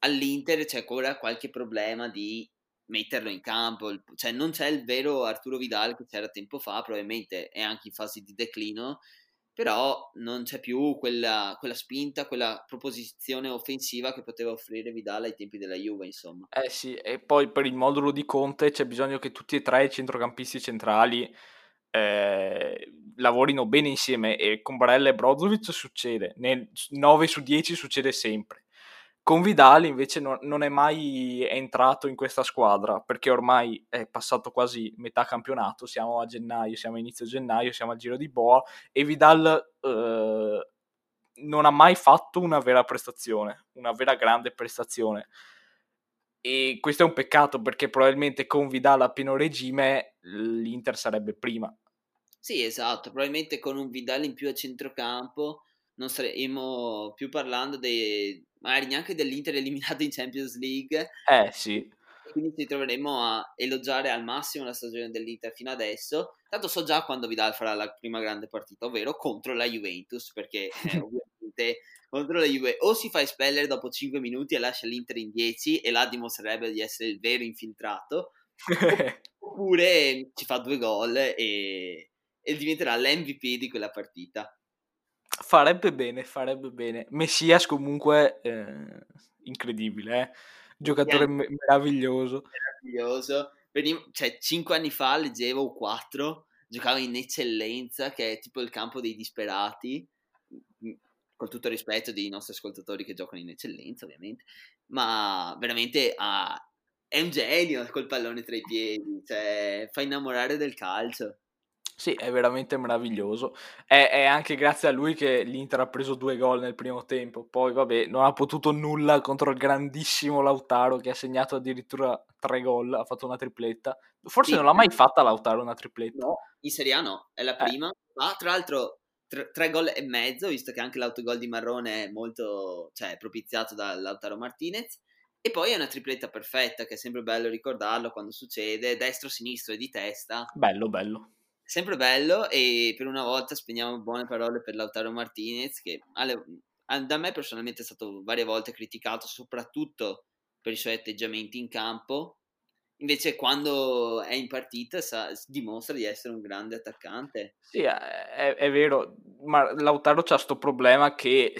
all'Inter 0.00 0.64
c'è 0.64 0.78
ancora 0.78 1.18
qualche 1.18 1.50
problema 1.50 2.08
di 2.08 2.48
metterlo 2.86 3.28
in 3.28 3.40
campo, 3.40 3.90
cioè 4.14 4.32
non 4.32 4.50
c'è 4.50 4.66
il 4.66 4.84
vero 4.84 5.24
Arturo 5.24 5.58
Vidal 5.58 5.96
che 5.96 6.06
c'era 6.06 6.28
tempo 6.28 6.58
fa, 6.58 6.82
probabilmente 6.82 7.48
è 7.48 7.60
anche 7.60 7.88
in 7.88 7.94
fase 7.94 8.20
di 8.20 8.34
declino, 8.34 9.00
però 9.52 10.10
non 10.14 10.44
c'è 10.44 10.60
più 10.60 10.96
quella, 10.98 11.56
quella 11.58 11.74
spinta, 11.74 12.26
quella 12.26 12.62
proposizione 12.66 13.48
offensiva 13.48 14.14
che 14.14 14.22
poteva 14.22 14.52
offrire 14.52 14.92
Vidal 14.92 15.24
ai 15.24 15.34
tempi 15.34 15.58
della 15.58 15.74
Juve, 15.74 16.06
insomma. 16.06 16.46
Eh 16.48 16.70
sì, 16.70 16.94
e 16.94 17.18
poi 17.18 17.50
per 17.50 17.66
il 17.66 17.74
modulo 17.74 18.12
di 18.12 18.24
Conte 18.24 18.70
c'è 18.70 18.86
bisogno 18.86 19.18
che 19.18 19.32
tutti 19.32 19.56
e 19.56 19.62
tre 19.62 19.84
i 19.84 19.90
centrocampisti 19.90 20.60
centrali 20.60 21.28
eh, 21.90 22.92
lavorino 23.16 23.66
bene 23.66 23.88
insieme 23.88 24.36
e 24.36 24.62
con 24.62 24.76
Barella 24.76 25.08
e 25.08 25.14
Brozovic 25.14 25.72
succede, 25.72 26.34
nel 26.36 26.70
9 26.90 27.26
su 27.26 27.42
10 27.42 27.74
succede 27.74 28.12
sempre. 28.12 28.64
Con 29.28 29.42
Vidal 29.42 29.84
invece 29.84 30.20
no, 30.20 30.38
non 30.40 30.62
è 30.62 30.70
mai 30.70 31.46
entrato 31.46 32.08
in 32.08 32.16
questa 32.16 32.42
squadra 32.42 32.98
perché 33.00 33.28
ormai 33.28 33.84
è 33.90 34.06
passato 34.06 34.50
quasi 34.50 34.90
metà 34.96 35.26
campionato, 35.26 35.84
siamo 35.84 36.20
a 36.20 36.24
gennaio, 36.24 36.76
siamo 36.76 36.96
a 36.96 36.98
inizio 36.98 37.26
gennaio, 37.26 37.70
siamo 37.70 37.92
al 37.92 37.98
giro 37.98 38.16
di 38.16 38.30
Boa 38.30 38.62
e 38.90 39.04
Vidal 39.04 39.74
eh, 39.82 40.70
non 41.42 41.64
ha 41.66 41.70
mai 41.70 41.94
fatto 41.94 42.40
una 42.40 42.58
vera 42.60 42.84
prestazione, 42.84 43.66
una 43.72 43.92
vera 43.92 44.14
grande 44.14 44.50
prestazione. 44.50 45.28
E 46.40 46.78
questo 46.80 47.02
è 47.02 47.06
un 47.06 47.12
peccato 47.12 47.60
perché 47.60 47.90
probabilmente 47.90 48.46
con 48.46 48.68
Vidal 48.68 49.02
a 49.02 49.12
pieno 49.12 49.36
regime 49.36 50.16
l'Inter 50.20 50.96
sarebbe 50.96 51.34
prima. 51.34 51.70
Sì, 52.40 52.64
esatto, 52.64 53.10
probabilmente 53.10 53.58
con 53.58 53.76
un 53.76 53.90
Vidal 53.90 54.24
in 54.24 54.32
più 54.32 54.48
a 54.48 54.54
centrocampo 54.54 55.64
non 55.98 56.08
staremo 56.08 57.12
più 57.14 57.28
parlando 57.28 57.76
dei, 57.76 58.47
magari 58.60 58.86
neanche 58.86 59.14
dell'Inter 59.14 59.54
eliminato 59.56 60.02
in 60.02 60.10
Champions 60.10 60.58
League. 60.58 61.10
Eh 61.28 61.50
sì. 61.52 61.88
Quindi 62.30 62.54
ci 62.56 62.66
troveremo 62.66 63.22
a 63.22 63.52
elogiare 63.56 64.10
al 64.10 64.22
massimo 64.22 64.64
la 64.64 64.72
stagione 64.72 65.10
dell'Inter 65.10 65.52
fino 65.54 65.70
adesso. 65.70 66.34
Tanto 66.48 66.68
so 66.68 66.84
già 66.84 67.04
quando 67.04 67.26
Vidal 67.26 67.54
farà 67.54 67.74
la 67.74 67.90
prima 67.92 68.20
grande 68.20 68.48
partita, 68.48 68.86
ovvero 68.86 69.16
contro 69.16 69.54
la 69.54 69.64
Juventus, 69.64 70.32
perché 70.32 70.68
eh, 70.68 70.70
ovviamente 71.00 71.80
contro 72.08 72.38
la 72.38 72.46
Juve 72.46 72.76
o 72.80 72.94
si 72.94 73.10
fa 73.10 73.20
espellere 73.20 73.66
dopo 73.66 73.88
5 73.90 74.20
minuti 74.20 74.54
e 74.54 74.58
lascia 74.58 74.86
l'Inter 74.86 75.16
in 75.16 75.30
10 75.30 75.80
e 75.80 75.90
là 75.90 76.06
dimostrerebbe 76.06 76.70
di 76.70 76.80
essere 76.80 77.10
il 77.10 77.20
vero 77.20 77.42
infiltrato, 77.42 78.32
oppure 79.38 80.30
ci 80.34 80.44
fa 80.44 80.58
due 80.58 80.78
gol 80.78 81.16
e, 81.16 82.10
e 82.40 82.56
diventerà 82.56 82.96
l'MVP 82.96 83.58
di 83.58 83.68
quella 83.68 83.90
partita. 83.90 84.52
Farebbe 85.40 85.92
bene, 85.92 86.24
farebbe 86.24 86.70
bene. 86.70 87.06
Messias 87.10 87.66
comunque 87.66 88.40
eh, 88.42 89.06
incredibile, 89.44 90.20
eh? 90.20 90.30
giocatore 90.78 91.26
me- 91.26 91.48
meraviglioso. 91.48 92.44
Meraviglioso. 92.50 93.52
Venim- 93.72 94.10
cioè, 94.12 94.38
cinque 94.38 94.76
anni 94.76 94.90
fa 94.90 95.16
leggevo 95.16 95.60
o 95.62 95.74
quattro, 95.74 96.46
giocava 96.66 96.98
in 96.98 97.14
eccellenza, 97.16 98.12
che 98.12 98.32
è 98.32 98.38
tipo 98.38 98.60
il 98.60 98.70
campo 98.70 99.00
dei 99.00 99.14
disperati, 99.14 100.06
con 101.36 101.48
tutto 101.48 101.66
il 101.68 101.74
rispetto 101.74 102.12
dei 102.12 102.28
nostri 102.28 102.54
ascoltatori 102.54 103.04
che 103.04 103.14
giocano 103.14 103.40
in 103.40 103.50
eccellenza, 103.50 104.04
ovviamente, 104.04 104.44
ma 104.86 105.56
veramente 105.60 106.14
ha... 106.16 106.56
è 107.06 107.20
un 107.20 107.30
genio 107.30 107.86
col 107.90 108.06
pallone 108.06 108.42
tra 108.42 108.56
i 108.56 108.60
piedi, 108.60 109.22
cioè 109.24 109.88
fa 109.92 110.00
innamorare 110.00 110.56
del 110.56 110.74
calcio. 110.74 111.38
Sì, 112.00 112.12
è 112.12 112.30
veramente 112.30 112.76
meraviglioso. 112.76 113.56
È, 113.84 114.08
è, 114.08 114.24
anche 114.24 114.54
grazie 114.54 114.86
a 114.86 114.92
lui 114.92 115.16
che 115.16 115.42
l'Inter 115.42 115.80
ha 115.80 115.88
preso 115.88 116.14
due 116.14 116.36
gol 116.36 116.60
nel 116.60 116.76
primo 116.76 117.04
tempo. 117.04 117.44
Poi, 117.44 117.72
vabbè, 117.72 118.06
non 118.06 118.24
ha 118.24 118.32
potuto 118.32 118.70
nulla 118.70 119.20
contro 119.20 119.50
il 119.50 119.56
grandissimo 119.56 120.40
Lautaro 120.40 120.98
che 120.98 121.10
ha 121.10 121.14
segnato 121.14 121.56
addirittura 121.56 122.16
tre 122.38 122.60
gol. 122.60 122.94
Ha 122.94 123.04
fatto 123.04 123.26
una 123.26 123.34
tripletta. 123.34 123.98
Forse 124.22 124.50
sì. 124.50 124.56
non 124.56 124.66
l'ha 124.66 124.74
mai 124.74 124.90
fatta 124.90 125.22
Lautaro 125.22 125.60
una 125.60 125.74
tripletta. 125.74 126.24
No, 126.24 126.36
in 126.60 126.70
Serie 126.70 126.92
A 126.92 127.00
no, 127.00 127.30
è 127.34 127.42
la 127.42 127.56
eh. 127.56 127.64
prima. 127.64 127.88
Eh. 127.88 127.96
Ma 128.14 128.32
tra 128.38 128.50
l'altro, 128.50 129.00
tre, 129.26 129.50
tre, 129.50 129.68
gol 129.68 129.90
e 129.92 130.02
mezzo, 130.02 130.46
visto 130.46 130.70
che 130.70 130.80
anche 130.80 131.00
l'autogol 131.00 131.38
di 131.38 131.48
Marrone 131.48 132.04
è 132.04 132.10
molto 132.12 132.92
cioè, 132.94 133.16
propiziato 133.16 133.74
da 133.74 133.94
Lautaro 133.94 134.36
Martinez. 134.36 135.02
E 135.40 135.50
poi 135.50 135.72
è 135.72 135.74
una 135.74 135.88
tripletta 135.88 136.28
perfetta, 136.28 136.84
che 136.84 136.94
è 136.94 136.96
sempre 136.96 137.22
bello 137.22 137.48
ricordarlo 137.48 138.12
quando 138.12 138.30
succede, 138.30 138.96
destro-sinistro 138.96 139.74
e 139.74 139.76
di 139.76 139.88
testa. 139.88 140.46
Bello, 140.54 140.88
bello 140.88 141.32
sempre 141.68 141.96
bello 141.96 142.48
e 142.48 142.94
per 142.96 143.06
una 143.06 143.22
volta 143.22 143.54
spegniamo 143.54 144.00
buone 144.00 144.26
parole 144.26 144.62
per 144.62 144.74
Lautaro 144.74 145.12
Martinez 145.12 145.82
che 145.82 146.00
alle, 146.14 146.42
da 147.04 147.18
me 147.18 147.30
personalmente 147.32 147.82
è 147.82 147.84
stato 147.84 148.22
varie 148.24 148.44
volte 148.44 148.72
criticato 148.72 149.26
soprattutto 149.26 150.24
per 150.62 150.72
i 150.72 150.76
suoi 150.76 150.94
atteggiamenti 150.94 151.58
in 151.58 151.68
campo. 151.68 152.38
Invece 153.00 153.36
quando 153.36 154.22
è 154.22 154.34
in 154.34 154.48
partita 154.48 155.02
sa, 155.02 155.30
dimostra 155.46 155.94
di 155.94 156.04
essere 156.04 156.34
un 156.34 156.40
grande 156.40 156.76
attaccante. 156.76 157.58
Sì 157.60 157.82
è, 157.82 158.54
è 158.54 158.70
vero 158.70 159.16
ma 159.44 159.70
Lautaro 159.74 160.22
c'ha 160.22 160.36
questo 160.36 160.56
problema 160.56 161.14
che 161.14 161.54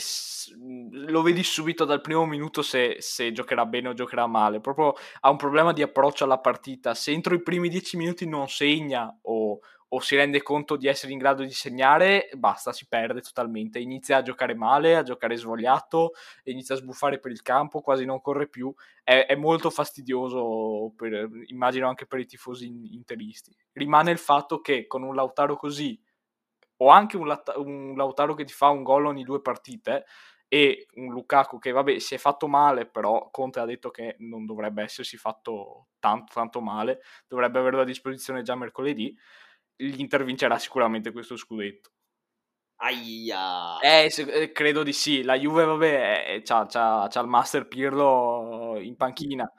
lo 0.90 1.20
vedi 1.20 1.42
subito 1.42 1.84
dal 1.84 2.00
primo 2.00 2.24
minuto 2.24 2.62
se, 2.62 2.96
se, 3.00 3.30
giocherà 3.30 3.66
bene 3.66 3.88
o 3.88 3.94
giocherà 3.94 4.26
male. 4.26 4.60
Proprio 4.60 4.94
ha 5.20 5.30
un 5.30 5.36
problema 5.36 5.74
di 5.74 5.82
approccio 5.82 6.24
alla 6.24 6.38
partita. 6.40 6.94
Se 6.94 7.12
entro 7.12 7.34
i 7.34 7.42
primi 7.42 7.68
dieci 7.68 7.98
minuti 7.98 8.26
non 8.26 8.48
segna 8.48 9.16
o 9.22 9.60
o 9.90 10.01
si 10.01 10.16
rende 10.16 10.42
conto 10.42 10.77
di 10.77 10.87
essere 10.87 11.12
in 11.12 11.18
grado 11.18 11.42
di 11.42 11.51
segnare, 11.51 12.29
basta, 12.35 12.72
si 12.72 12.87
perde 12.87 13.20
totalmente. 13.20 13.79
Inizia 13.79 14.18
a 14.18 14.22
giocare 14.22 14.55
male, 14.55 14.96
a 14.96 15.03
giocare 15.03 15.37
svogliato, 15.37 16.12
inizia 16.44 16.74
a 16.74 16.79
sbuffare 16.79 17.18
per 17.18 17.31
il 17.31 17.40
campo, 17.40 17.81
quasi 17.81 18.05
non 18.05 18.20
corre 18.20 18.48
più. 18.48 18.72
È, 19.03 19.24
è 19.27 19.35
molto 19.35 19.70
fastidioso, 19.70 20.92
per, 20.94 21.29
immagino 21.46 21.88
anche 21.88 22.07
per 22.07 22.18
i 22.20 22.27
tifosi 22.27 22.66
interisti. 22.94 23.57
Rimane 23.72 24.11
il 24.11 24.18
fatto 24.18 24.61
che 24.61 24.87
con 24.87 25.03
un 25.03 25.14
Lautaro 25.14 25.57
così, 25.57 25.98
o 26.79 26.88
anche 26.88 27.16
un, 27.16 27.35
un 27.57 27.94
Lautaro 27.96 28.35
che 28.35 28.44
ti 28.44 28.53
fa 28.53 28.68
un 28.68 28.83
gol 28.83 29.07
ogni 29.07 29.24
due 29.24 29.40
partite, 29.40 30.05
e 30.51 30.87
un 30.94 31.12
Lukaku 31.12 31.59
che 31.59 31.72
vabbè 31.72 31.98
si 31.98 32.14
è 32.14 32.18
fatto 32.18 32.48
male 32.48 32.87
però 32.87 33.29
Conte 33.31 33.61
ha 33.61 33.66
detto 33.66 33.90
che 33.90 34.16
non 34.20 34.46
dovrebbe 34.46 34.83
essersi 34.83 35.18
fatto 35.18 35.88
tanto 35.98 36.33
tanto 36.33 36.62
male 36.62 37.03
dovrebbe 37.27 37.59
averlo 37.59 37.83
a 37.83 37.85
disposizione 37.85 38.40
già 38.40 38.55
mercoledì 38.55 39.14
l'Inter 39.78 40.24
vincerà 40.24 40.58
sicuramente 40.58 41.12
questo 41.12 41.36
scudetto. 41.36 41.90
Aia. 42.80 43.78
Eh, 43.80 44.08
se, 44.10 44.22
eh, 44.22 44.52
credo 44.52 44.82
di 44.82 44.92
sì. 44.92 45.22
La 45.22 45.36
Juve, 45.36 45.64
vabbè, 45.64 46.24
eh, 46.28 46.42
c'ha, 46.42 46.66
c'ha, 46.66 47.08
c'ha, 47.10 47.20
il 47.20 47.26
Master 47.26 47.66
Pirlo 47.66 48.78
in 48.80 48.96
panchina. 48.96 49.50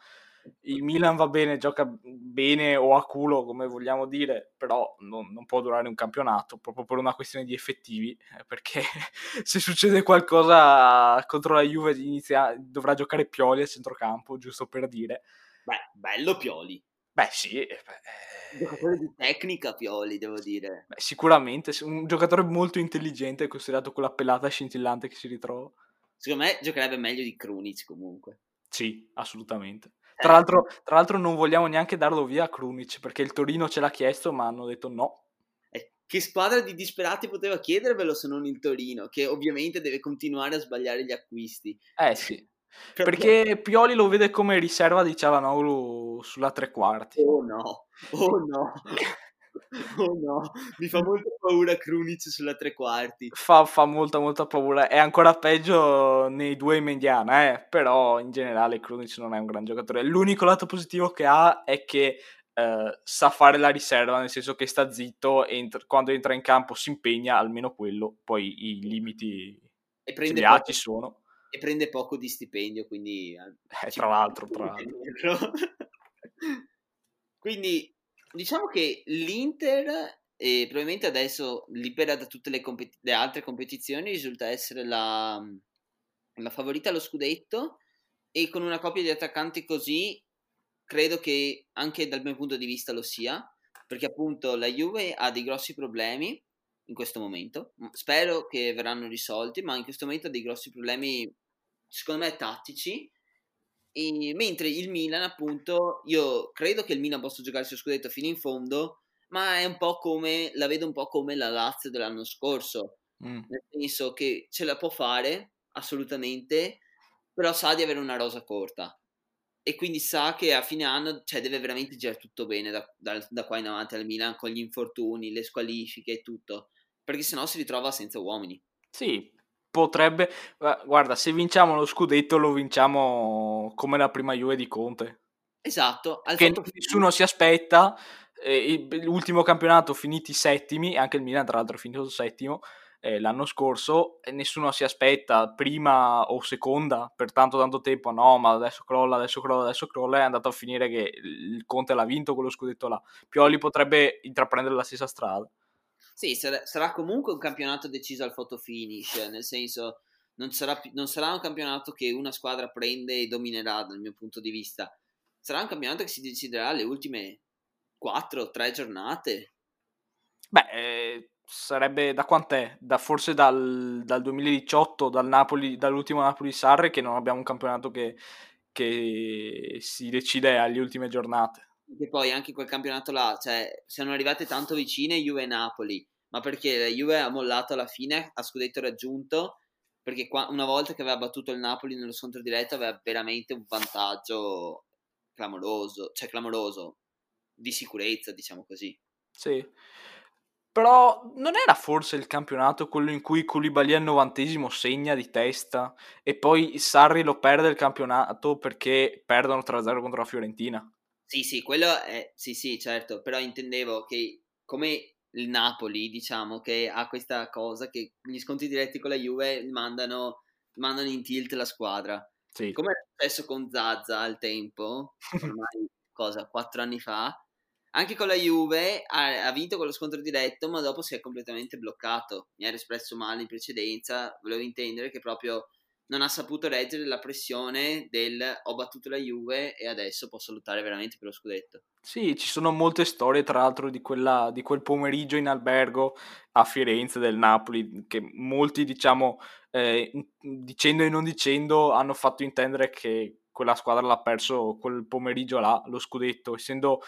Il 0.61 0.83
Milan 0.83 1.15
va 1.15 1.27
bene, 1.27 1.57
gioca 1.57 1.85
bene 1.85 2.75
o 2.77 2.95
a 2.95 3.03
culo, 3.03 3.43
come 3.43 3.67
vogliamo 3.67 4.07
dire, 4.07 4.53
però 4.57 4.95
non, 4.99 5.31
non 5.33 5.45
può 5.45 5.61
durare 5.61 5.87
un 5.87 5.95
campionato 5.95 6.57
proprio 6.57 6.85
per 6.85 6.97
una 6.97 7.13
questione 7.13 7.45
di 7.45 7.53
effettivi. 7.53 8.11
Eh, 8.11 8.45
perché 8.47 8.81
se 9.43 9.59
succede 9.59 10.01
qualcosa 10.01 11.21
contro 11.27 11.55
la 11.55 11.61
Juve, 11.61 11.91
inizia, 11.91 12.55
dovrà 12.57 12.93
giocare 12.93 13.27
Pioli 13.27 13.61
a 13.61 13.65
centrocampo, 13.65 14.37
giusto 14.37 14.65
per 14.67 14.87
dire. 14.87 15.23
Beh, 15.65 15.91
bello 15.93 16.37
Pioli. 16.37 16.81
Beh, 17.19 17.29
sì. 17.31 17.67
Beh, 17.67 18.57
giocatore 18.57 18.97
di 18.97 19.11
tecnica 19.15 19.73
Pioli, 19.73 20.17
devo 20.17 20.39
dire. 20.39 20.85
Beh, 20.87 20.95
sicuramente, 20.99 21.71
un 21.81 22.07
giocatore 22.07 22.43
molto 22.43 22.79
intelligente, 22.79 23.47
considerato 23.47 23.91
quella 23.91 24.11
pelata 24.11 24.47
scintillante 24.47 25.09
che 25.09 25.15
si 25.15 25.27
ritrova. 25.27 25.69
Secondo 26.15 26.45
me 26.45 26.59
giocherebbe 26.61 26.97
meglio 26.97 27.23
di 27.23 27.35
Krunic 27.35 27.85
comunque. 27.85 28.39
Sì, 28.69 29.09
assolutamente. 29.15 29.91
Tra 30.15 30.33
l'altro, 30.33 30.65
tra 30.83 30.95
l'altro 30.95 31.17
non 31.17 31.35
vogliamo 31.35 31.67
neanche 31.67 31.97
darlo 31.97 32.25
via 32.25 32.45
a 32.45 32.49
Krunic 32.49 32.99
perché 32.99 33.21
il 33.21 33.33
Torino 33.33 33.69
ce 33.69 33.79
l'ha 33.79 33.89
chiesto 33.89 34.33
ma 34.33 34.47
hanno 34.47 34.65
detto 34.65 34.89
no. 34.89 35.23
Eh, 35.71 35.93
che 36.05 36.19
squadra 36.19 36.59
di 36.61 36.73
disperati 36.73 37.29
poteva 37.29 37.59
chiedervelo 37.59 38.13
se 38.13 38.27
non 38.27 38.45
il 38.45 38.59
Torino, 38.59 39.07
che 39.07 39.27
ovviamente 39.27 39.79
deve 39.81 39.99
continuare 39.99 40.55
a 40.55 40.59
sbagliare 40.59 41.05
gli 41.05 41.11
acquisti. 41.11 41.77
Eh 41.95 42.15
sì, 42.15 42.45
perché 42.95 43.59
Pioli 43.61 43.93
lo 43.93 44.07
vede 44.07 44.29
come 44.29 44.59
riserva 44.59 45.03
di 45.03 45.15
Cialanoglu 45.15 46.21
sulla 46.21 46.51
tre 46.51 46.71
quarti. 46.71 47.21
Oh 47.21 47.43
no, 47.43 47.87
oh 48.11 48.45
no. 48.45 48.73
Oh 49.97 50.17
no, 50.19 50.51
mi 50.77 50.87
fa 50.87 51.03
molta 51.03 51.29
paura 51.39 51.75
Krunic 51.75 52.21
sulla 52.21 52.55
tre 52.55 52.73
quarti. 52.73 53.29
Fa, 53.33 53.65
fa, 53.65 53.85
molta 53.85 54.19
molta 54.19 54.47
paura. 54.47 54.87
È 54.87 54.97
ancora 54.97 55.33
peggio 55.33 56.27
nei 56.27 56.55
due 56.55 56.77
in 56.77 56.83
mediana, 56.83 57.51
eh? 57.51 57.65
però 57.67 58.19
in 58.19 58.31
generale 58.31 58.79
Krunic 58.79 59.17
non 59.17 59.35
è 59.35 59.39
un 59.39 59.45
gran 59.45 59.65
giocatore. 59.65 60.03
L'unico 60.03 60.45
lato 60.45 60.65
positivo 60.65 61.09
che 61.09 61.25
ha 61.25 61.63
è 61.63 61.83
che 61.83 62.17
eh, 62.53 62.99
sa 63.03 63.29
fare 63.29 63.57
la 63.57 63.69
riserva, 63.69 64.19
nel 64.19 64.29
senso 64.29 64.55
che 64.55 64.65
sta 64.65 64.91
zitto 64.91 65.45
e 65.45 65.57
ent- 65.57 65.85
quando 65.85 66.11
entra 66.11 66.33
in 66.33 66.41
campo 66.41 66.73
si 66.73 66.89
impegna, 66.89 67.37
almeno 67.37 67.73
quello. 67.73 68.17
Poi 68.23 68.69
i 68.69 68.79
limiti 68.81 69.59
e 70.03 70.13
prende 70.13 70.41
poco, 70.41 70.63
ci 70.63 70.73
sono. 70.73 71.18
E 71.49 71.57
prende 71.57 71.89
poco 71.89 72.17
di 72.17 72.29
stipendio, 72.29 72.85
quindi... 72.85 73.33
Eh, 73.33 73.89
tra 73.89 74.07
l'altro, 74.07 74.47
tra 74.47 74.65
l'altro. 74.65 75.51
quindi 77.39 77.93
Diciamo 78.31 78.67
che 78.67 79.01
l'Inter, 79.07 80.21
e 80.35 80.65
probabilmente 80.65 81.07
adesso 81.07 81.65
libera 81.69 82.15
da 82.15 82.27
tutte 82.27 82.51
le, 82.51 82.61
compet- 82.61 82.97
le 83.01 83.13
altre 83.13 83.41
competizioni, 83.41 84.11
risulta 84.11 84.45
essere 84.45 84.85
la, 84.85 85.43
la 86.35 86.49
favorita 86.51 86.89
allo 86.89 86.99
scudetto 86.99 87.79
e 88.31 88.49
con 88.49 88.61
una 88.61 88.77
coppia 88.77 89.01
di 89.01 89.09
attaccanti 89.09 89.65
così 89.65 90.23
credo 90.85 91.17
che 91.19 91.69
anche 91.73 92.07
dal 92.07 92.21
mio 92.21 92.35
punto 92.35 92.55
di 92.55 92.67
vista 92.67 92.93
lo 92.93 93.01
sia, 93.01 93.43
perché 93.87 94.05
appunto 94.05 94.55
la 94.55 94.67
Juve 94.67 95.13
ha 95.13 95.31
dei 95.31 95.43
grossi 95.43 95.73
problemi 95.73 96.39
in 96.89 96.95
questo 96.95 97.19
momento, 97.19 97.73
spero 97.91 98.47
che 98.47 98.73
verranno 98.73 99.07
risolti, 99.07 99.61
ma 99.61 99.77
in 99.77 99.83
questo 99.83 100.05
momento 100.05 100.27
ha 100.27 100.31
dei 100.31 100.41
grossi 100.41 100.71
problemi 100.71 101.31
secondo 101.87 102.25
me 102.25 102.35
tattici 102.35 103.09
e 103.91 104.33
mentre 104.35 104.69
il 104.69 104.89
Milan, 104.89 105.23
appunto, 105.23 106.01
io 106.05 106.51
credo 106.51 106.83
che 106.83 106.93
il 106.93 106.99
Milan 106.99 107.21
possa 107.21 107.41
giocare 107.41 107.63
il 107.63 107.67
suo 107.67 107.77
scudetto 107.77 108.09
fino 108.09 108.27
in 108.27 108.37
fondo, 108.37 109.03
ma 109.29 109.57
è 109.57 109.65
un 109.65 109.77
po' 109.77 109.97
come, 109.97 110.51
la 110.55 110.67
vedo 110.67 110.85
un 110.85 110.93
po' 110.93 111.07
come 111.07 111.35
la 111.35 111.49
Lazio 111.49 111.89
dell'anno 111.89 112.23
scorso, 112.23 112.99
mm. 113.25 113.41
nel 113.47 113.63
senso 113.69 114.13
che 114.13 114.47
ce 114.49 114.63
la 114.65 114.77
può 114.77 114.89
fare, 114.89 115.53
assolutamente, 115.73 116.79
però 117.33 117.53
sa 117.53 117.75
di 117.75 117.83
avere 117.83 117.99
una 117.99 118.15
rosa 118.15 118.43
corta. 118.43 118.93
E 119.61 119.75
quindi 119.75 119.99
sa 119.99 120.35
che 120.35 120.53
a 120.53 120.61
fine 120.61 120.83
anno 120.83 121.21
cioè, 121.23 121.41
deve 121.41 121.59
veramente 121.59 121.95
girare 121.95 122.17
tutto 122.17 122.45
bene 122.45 122.71
da, 122.71 122.83
da, 122.97 123.25
da 123.29 123.45
qua 123.45 123.57
in 123.57 123.67
avanti 123.67 123.95
al 123.95 124.05
Milan 124.05 124.35
con 124.35 124.49
gli 124.49 124.57
infortuni, 124.57 125.31
le 125.31 125.43
squalifiche 125.43 126.13
e 126.13 126.21
tutto, 126.21 126.69
perché 127.09 127.23
sennò 127.23 127.47
si 127.47 127.57
ritrova 127.57 127.89
senza 127.89 128.19
uomini. 128.19 128.61
Sì, 128.87 129.33
potrebbe 129.71 130.29
guarda 130.85 131.15
se 131.15 131.33
vinciamo 131.33 131.73
lo 131.73 131.87
scudetto 131.87 132.37
lo 132.37 132.53
vinciamo 132.53 133.71
come 133.73 133.97
la 133.97 134.11
prima 134.11 134.33
Juve 134.33 134.55
di 134.55 134.67
Conte. 134.67 135.21
Esatto 135.59 136.21
che 136.35 136.53
nessuno 136.71 137.09
si 137.09 137.23
aspetta 137.23 137.97
eh, 138.39 138.87
l'ultimo 139.01 139.41
campionato 139.41 139.95
finiti 139.95 140.33
settimi 140.33 140.97
anche 140.97 141.17
il 141.17 141.23
Milan 141.23 141.47
tra 141.47 141.57
l'altro 141.57 141.77
è 141.77 141.79
finito 141.79 142.07
settimo 142.09 142.59
eh, 142.99 143.19
l'anno 143.19 143.45
scorso 143.45 144.21
e 144.21 144.31
nessuno 144.31 144.71
si 144.71 144.83
aspetta 144.83 145.49
prima 145.49 146.21
o 146.21 146.39
seconda 146.41 147.11
per 147.13 147.31
tanto 147.31 147.57
tanto 147.57 147.81
tempo 147.81 148.11
no 148.11 148.37
ma 148.37 148.51
adesso 148.51 148.83
crolla 148.85 149.15
adesso 149.15 149.41
crolla 149.41 149.63
adesso 149.63 149.87
crolla 149.87 150.19
è 150.19 150.21
andato 150.21 150.49
a 150.49 150.51
finire 150.51 150.87
che 150.87 151.11
il 151.23 151.63
Conte 151.65 151.95
l'ha 151.95 152.05
vinto 152.05 152.35
quello 152.35 152.51
scudetto 152.51 152.87
là. 152.87 153.01
Pioli 153.27 153.57
potrebbe 153.57 154.19
intraprendere 154.21 154.75
la 154.75 154.83
stessa 154.83 155.07
strada 155.07 155.49
sì, 156.19 156.35
sarà, 156.35 156.65
sarà, 156.65 156.91
comunque 156.91 157.31
un 157.31 157.39
campionato 157.39 157.87
deciso 157.87 158.25
al 158.25 158.33
photo 158.33 158.57
finish, 158.57 159.15
nel 159.29 159.45
senso 159.45 160.01
non 160.33 160.51
sarà, 160.51 160.77
non 160.91 161.07
sarà 161.07 161.31
un 161.31 161.39
campionato 161.39 161.93
che 161.93 162.11
una 162.11 162.33
squadra 162.33 162.67
prende 162.67 163.21
e 163.21 163.27
dominerà 163.27 163.83
dal 163.83 164.01
mio 164.01 164.11
punto 164.11 164.41
di 164.41 164.49
vista, 164.51 164.93
sarà 165.39 165.61
un 165.61 165.69
campionato 165.69 166.03
che 166.03 166.09
si 166.09 166.19
deciderà 166.19 166.67
alle 166.67 166.83
ultime 166.83 167.39
4-3 167.97 168.71
giornate. 168.71 169.53
Beh, 170.49 170.67
eh, 170.73 171.29
sarebbe 171.45 172.13
da 172.13 172.25
quant'è? 172.25 172.75
Da, 172.81 172.97
forse 172.97 173.33
dal, 173.33 174.01
dal 174.03 174.21
2018, 174.21 175.07
dal 175.07 175.25
Napoli, 175.25 175.77
dall'ultimo 175.77 176.19
Napoli-Sarre, 176.19 176.89
che 176.89 176.99
non 176.99 177.15
abbiamo 177.15 177.37
un 177.37 177.45
campionato 177.45 177.91
che, 177.91 178.17
che 178.73 179.77
si 179.79 180.09
decide 180.09 180.57
alle 180.57 180.81
ultime 180.81 181.07
giornate 181.07 181.68
che 181.97 182.07
poi 182.09 182.31
anche 182.31 182.51
quel 182.51 182.67
campionato 182.67 183.11
là, 183.11 183.37
cioè, 183.41 183.83
siamo 183.85 184.11
arrivate 184.11 184.45
tanto 184.45 184.75
vicine 184.75 185.21
Juve 185.21 185.43
e 185.43 185.47
Napoli, 185.47 186.05
ma 186.29 186.39
perché 186.39 186.77
la 186.77 186.85
Juve 186.85 187.19
ha 187.19 187.29
mollato 187.29 187.73
alla 187.73 187.87
fine, 187.87 188.31
a 188.33 188.43
scudetto 188.43 188.79
raggiunto, 188.81 189.57
perché 190.01 190.27
qua, 190.27 190.47
una 190.49 190.65
volta 190.65 190.93
che 190.93 191.01
aveva 191.01 191.17
battuto 191.17 191.51
il 191.51 191.59
Napoli 191.59 191.95
nello 191.95 192.13
scontro 192.13 192.41
diretto 192.41 192.75
aveva 192.75 192.99
veramente 193.03 193.53
un 193.53 193.63
vantaggio 193.67 194.85
clamoroso, 195.33 196.11
cioè 196.13 196.29
clamoroso, 196.29 196.97
di 197.53 197.71
sicurezza, 197.71 198.31
diciamo 198.31 198.65
così. 198.65 198.97
Sì. 199.31 199.65
Però 200.71 201.21
non 201.35 201.53
era 201.55 201.73
forse 201.73 202.15
il 202.15 202.27
campionato 202.27 202.87
quello 202.87 203.11
in 203.11 203.21
cui 203.21 203.43
Koulibaly 203.43 203.93
al 203.93 204.03
novantesimo 204.03 204.69
segna 204.69 205.15
di 205.15 205.29
testa 205.29 205.93
e 206.23 206.37
poi 206.37 206.77
Sarri 206.77 207.23
lo 207.23 207.39
perde 207.39 207.67
il 207.67 207.75
campionato 207.75 208.57
perché 208.57 209.23
perdono 209.25 209.61
3-0 209.61 209.99
contro 209.99 210.21
la 210.21 210.25
Fiorentina? 210.25 210.93
Sì, 211.29 211.43
sì, 211.43 211.61
quello 211.61 212.01
è, 212.01 212.33
sì, 212.33 212.55
sì, 212.55 212.79
certo, 212.79 213.21
però 213.21 213.37
intendevo 213.37 214.03
che 214.03 214.45
come 214.65 215.17
il 215.33 215.47
Napoli, 215.47 216.09
diciamo, 216.09 216.59
che 216.59 216.89
ha 216.91 217.07
questa 217.07 217.51
cosa 217.51 217.87
che 217.91 218.13
gli 218.19 218.39
sconti 218.39 218.67
diretti 218.67 218.97
con 218.97 219.11
la 219.11 219.15
Juve 219.15 219.63
mandano, 219.69 220.41
mandano 220.77 221.07
in 221.07 221.21
tilt 221.21 221.51
la 221.51 221.65
squadra. 221.65 222.27
Sì. 222.51 222.71
Come 222.71 222.93
è 222.93 223.27
successo 223.27 223.45
con 223.45 223.69
Zazza 223.69 224.17
al 224.17 224.39
tempo, 224.39 225.17
ormai 225.33 225.87
cosa, 226.11 226.47
quattro 226.47 226.81
anni 226.81 226.99
fa, 226.99 227.31
anche 227.91 228.15
con 228.15 228.25
la 228.25 228.33
Juve 228.33 229.03
ha, 229.05 229.45
ha, 229.45 229.51
vinto 229.51 229.77
con 229.77 229.85
lo 229.85 229.91
scontro 229.91 230.21
diretto, 230.21 230.67
ma 230.67 230.81
dopo 230.81 231.03
si 231.03 231.13
è 231.13 231.19
completamente 231.19 231.77
bloccato. 231.77 232.47
Mi 232.55 232.65
era 232.65 232.75
espresso 232.75 233.15
male 233.15 233.41
in 233.41 233.47
precedenza, 233.47 234.35
volevo 234.41 234.63
intendere 234.63 235.11
che 235.11 235.19
proprio 235.19 235.67
non 236.09 236.21
ha 236.21 236.27
saputo 236.27 236.67
reggere 236.67 237.05
la 237.05 237.19
pressione 237.19 238.07
del 238.09 238.41
ho 238.63 238.75
battuto 238.75 239.09
la 239.09 239.17
Juve 239.17 239.75
e 239.75 239.87
adesso 239.87 240.27
posso 240.27 240.51
lottare 240.51 240.81
veramente 240.81 241.17
per 241.17 241.27
lo 241.27 241.33
scudetto. 241.33 241.83
Sì, 242.01 242.35
ci 242.35 242.47
sono 242.47 242.71
molte 242.71 243.05
storie 243.05 243.43
tra 243.43 243.59
l'altro 243.59 243.89
di, 243.89 244.01
quella, 244.01 244.49
di 244.51 244.61
quel 244.61 244.81
pomeriggio 244.81 245.37
in 245.37 245.47
albergo 245.47 246.15
a 246.53 246.63
Firenze 246.63 247.19
del 247.19 247.35
Napoli 247.35 248.05
che 248.07 248.21
molti 248.33 248.85
diciamo 248.85 249.39
eh, 249.71 250.11
dicendo 250.39 251.03
e 251.03 251.09
non 251.09 251.23
dicendo 251.23 251.91
hanno 251.91 252.13
fatto 252.13 252.43
intendere 252.43 252.89
che 252.89 253.41
quella 253.51 253.75
squadra 253.75 254.07
l'ha 254.07 254.21
perso 254.21 254.77
quel 254.79 255.05
pomeriggio 255.05 255.59
là, 255.59 255.81
lo 255.87 255.99
scudetto, 255.99 256.55
essendo 256.55 257.01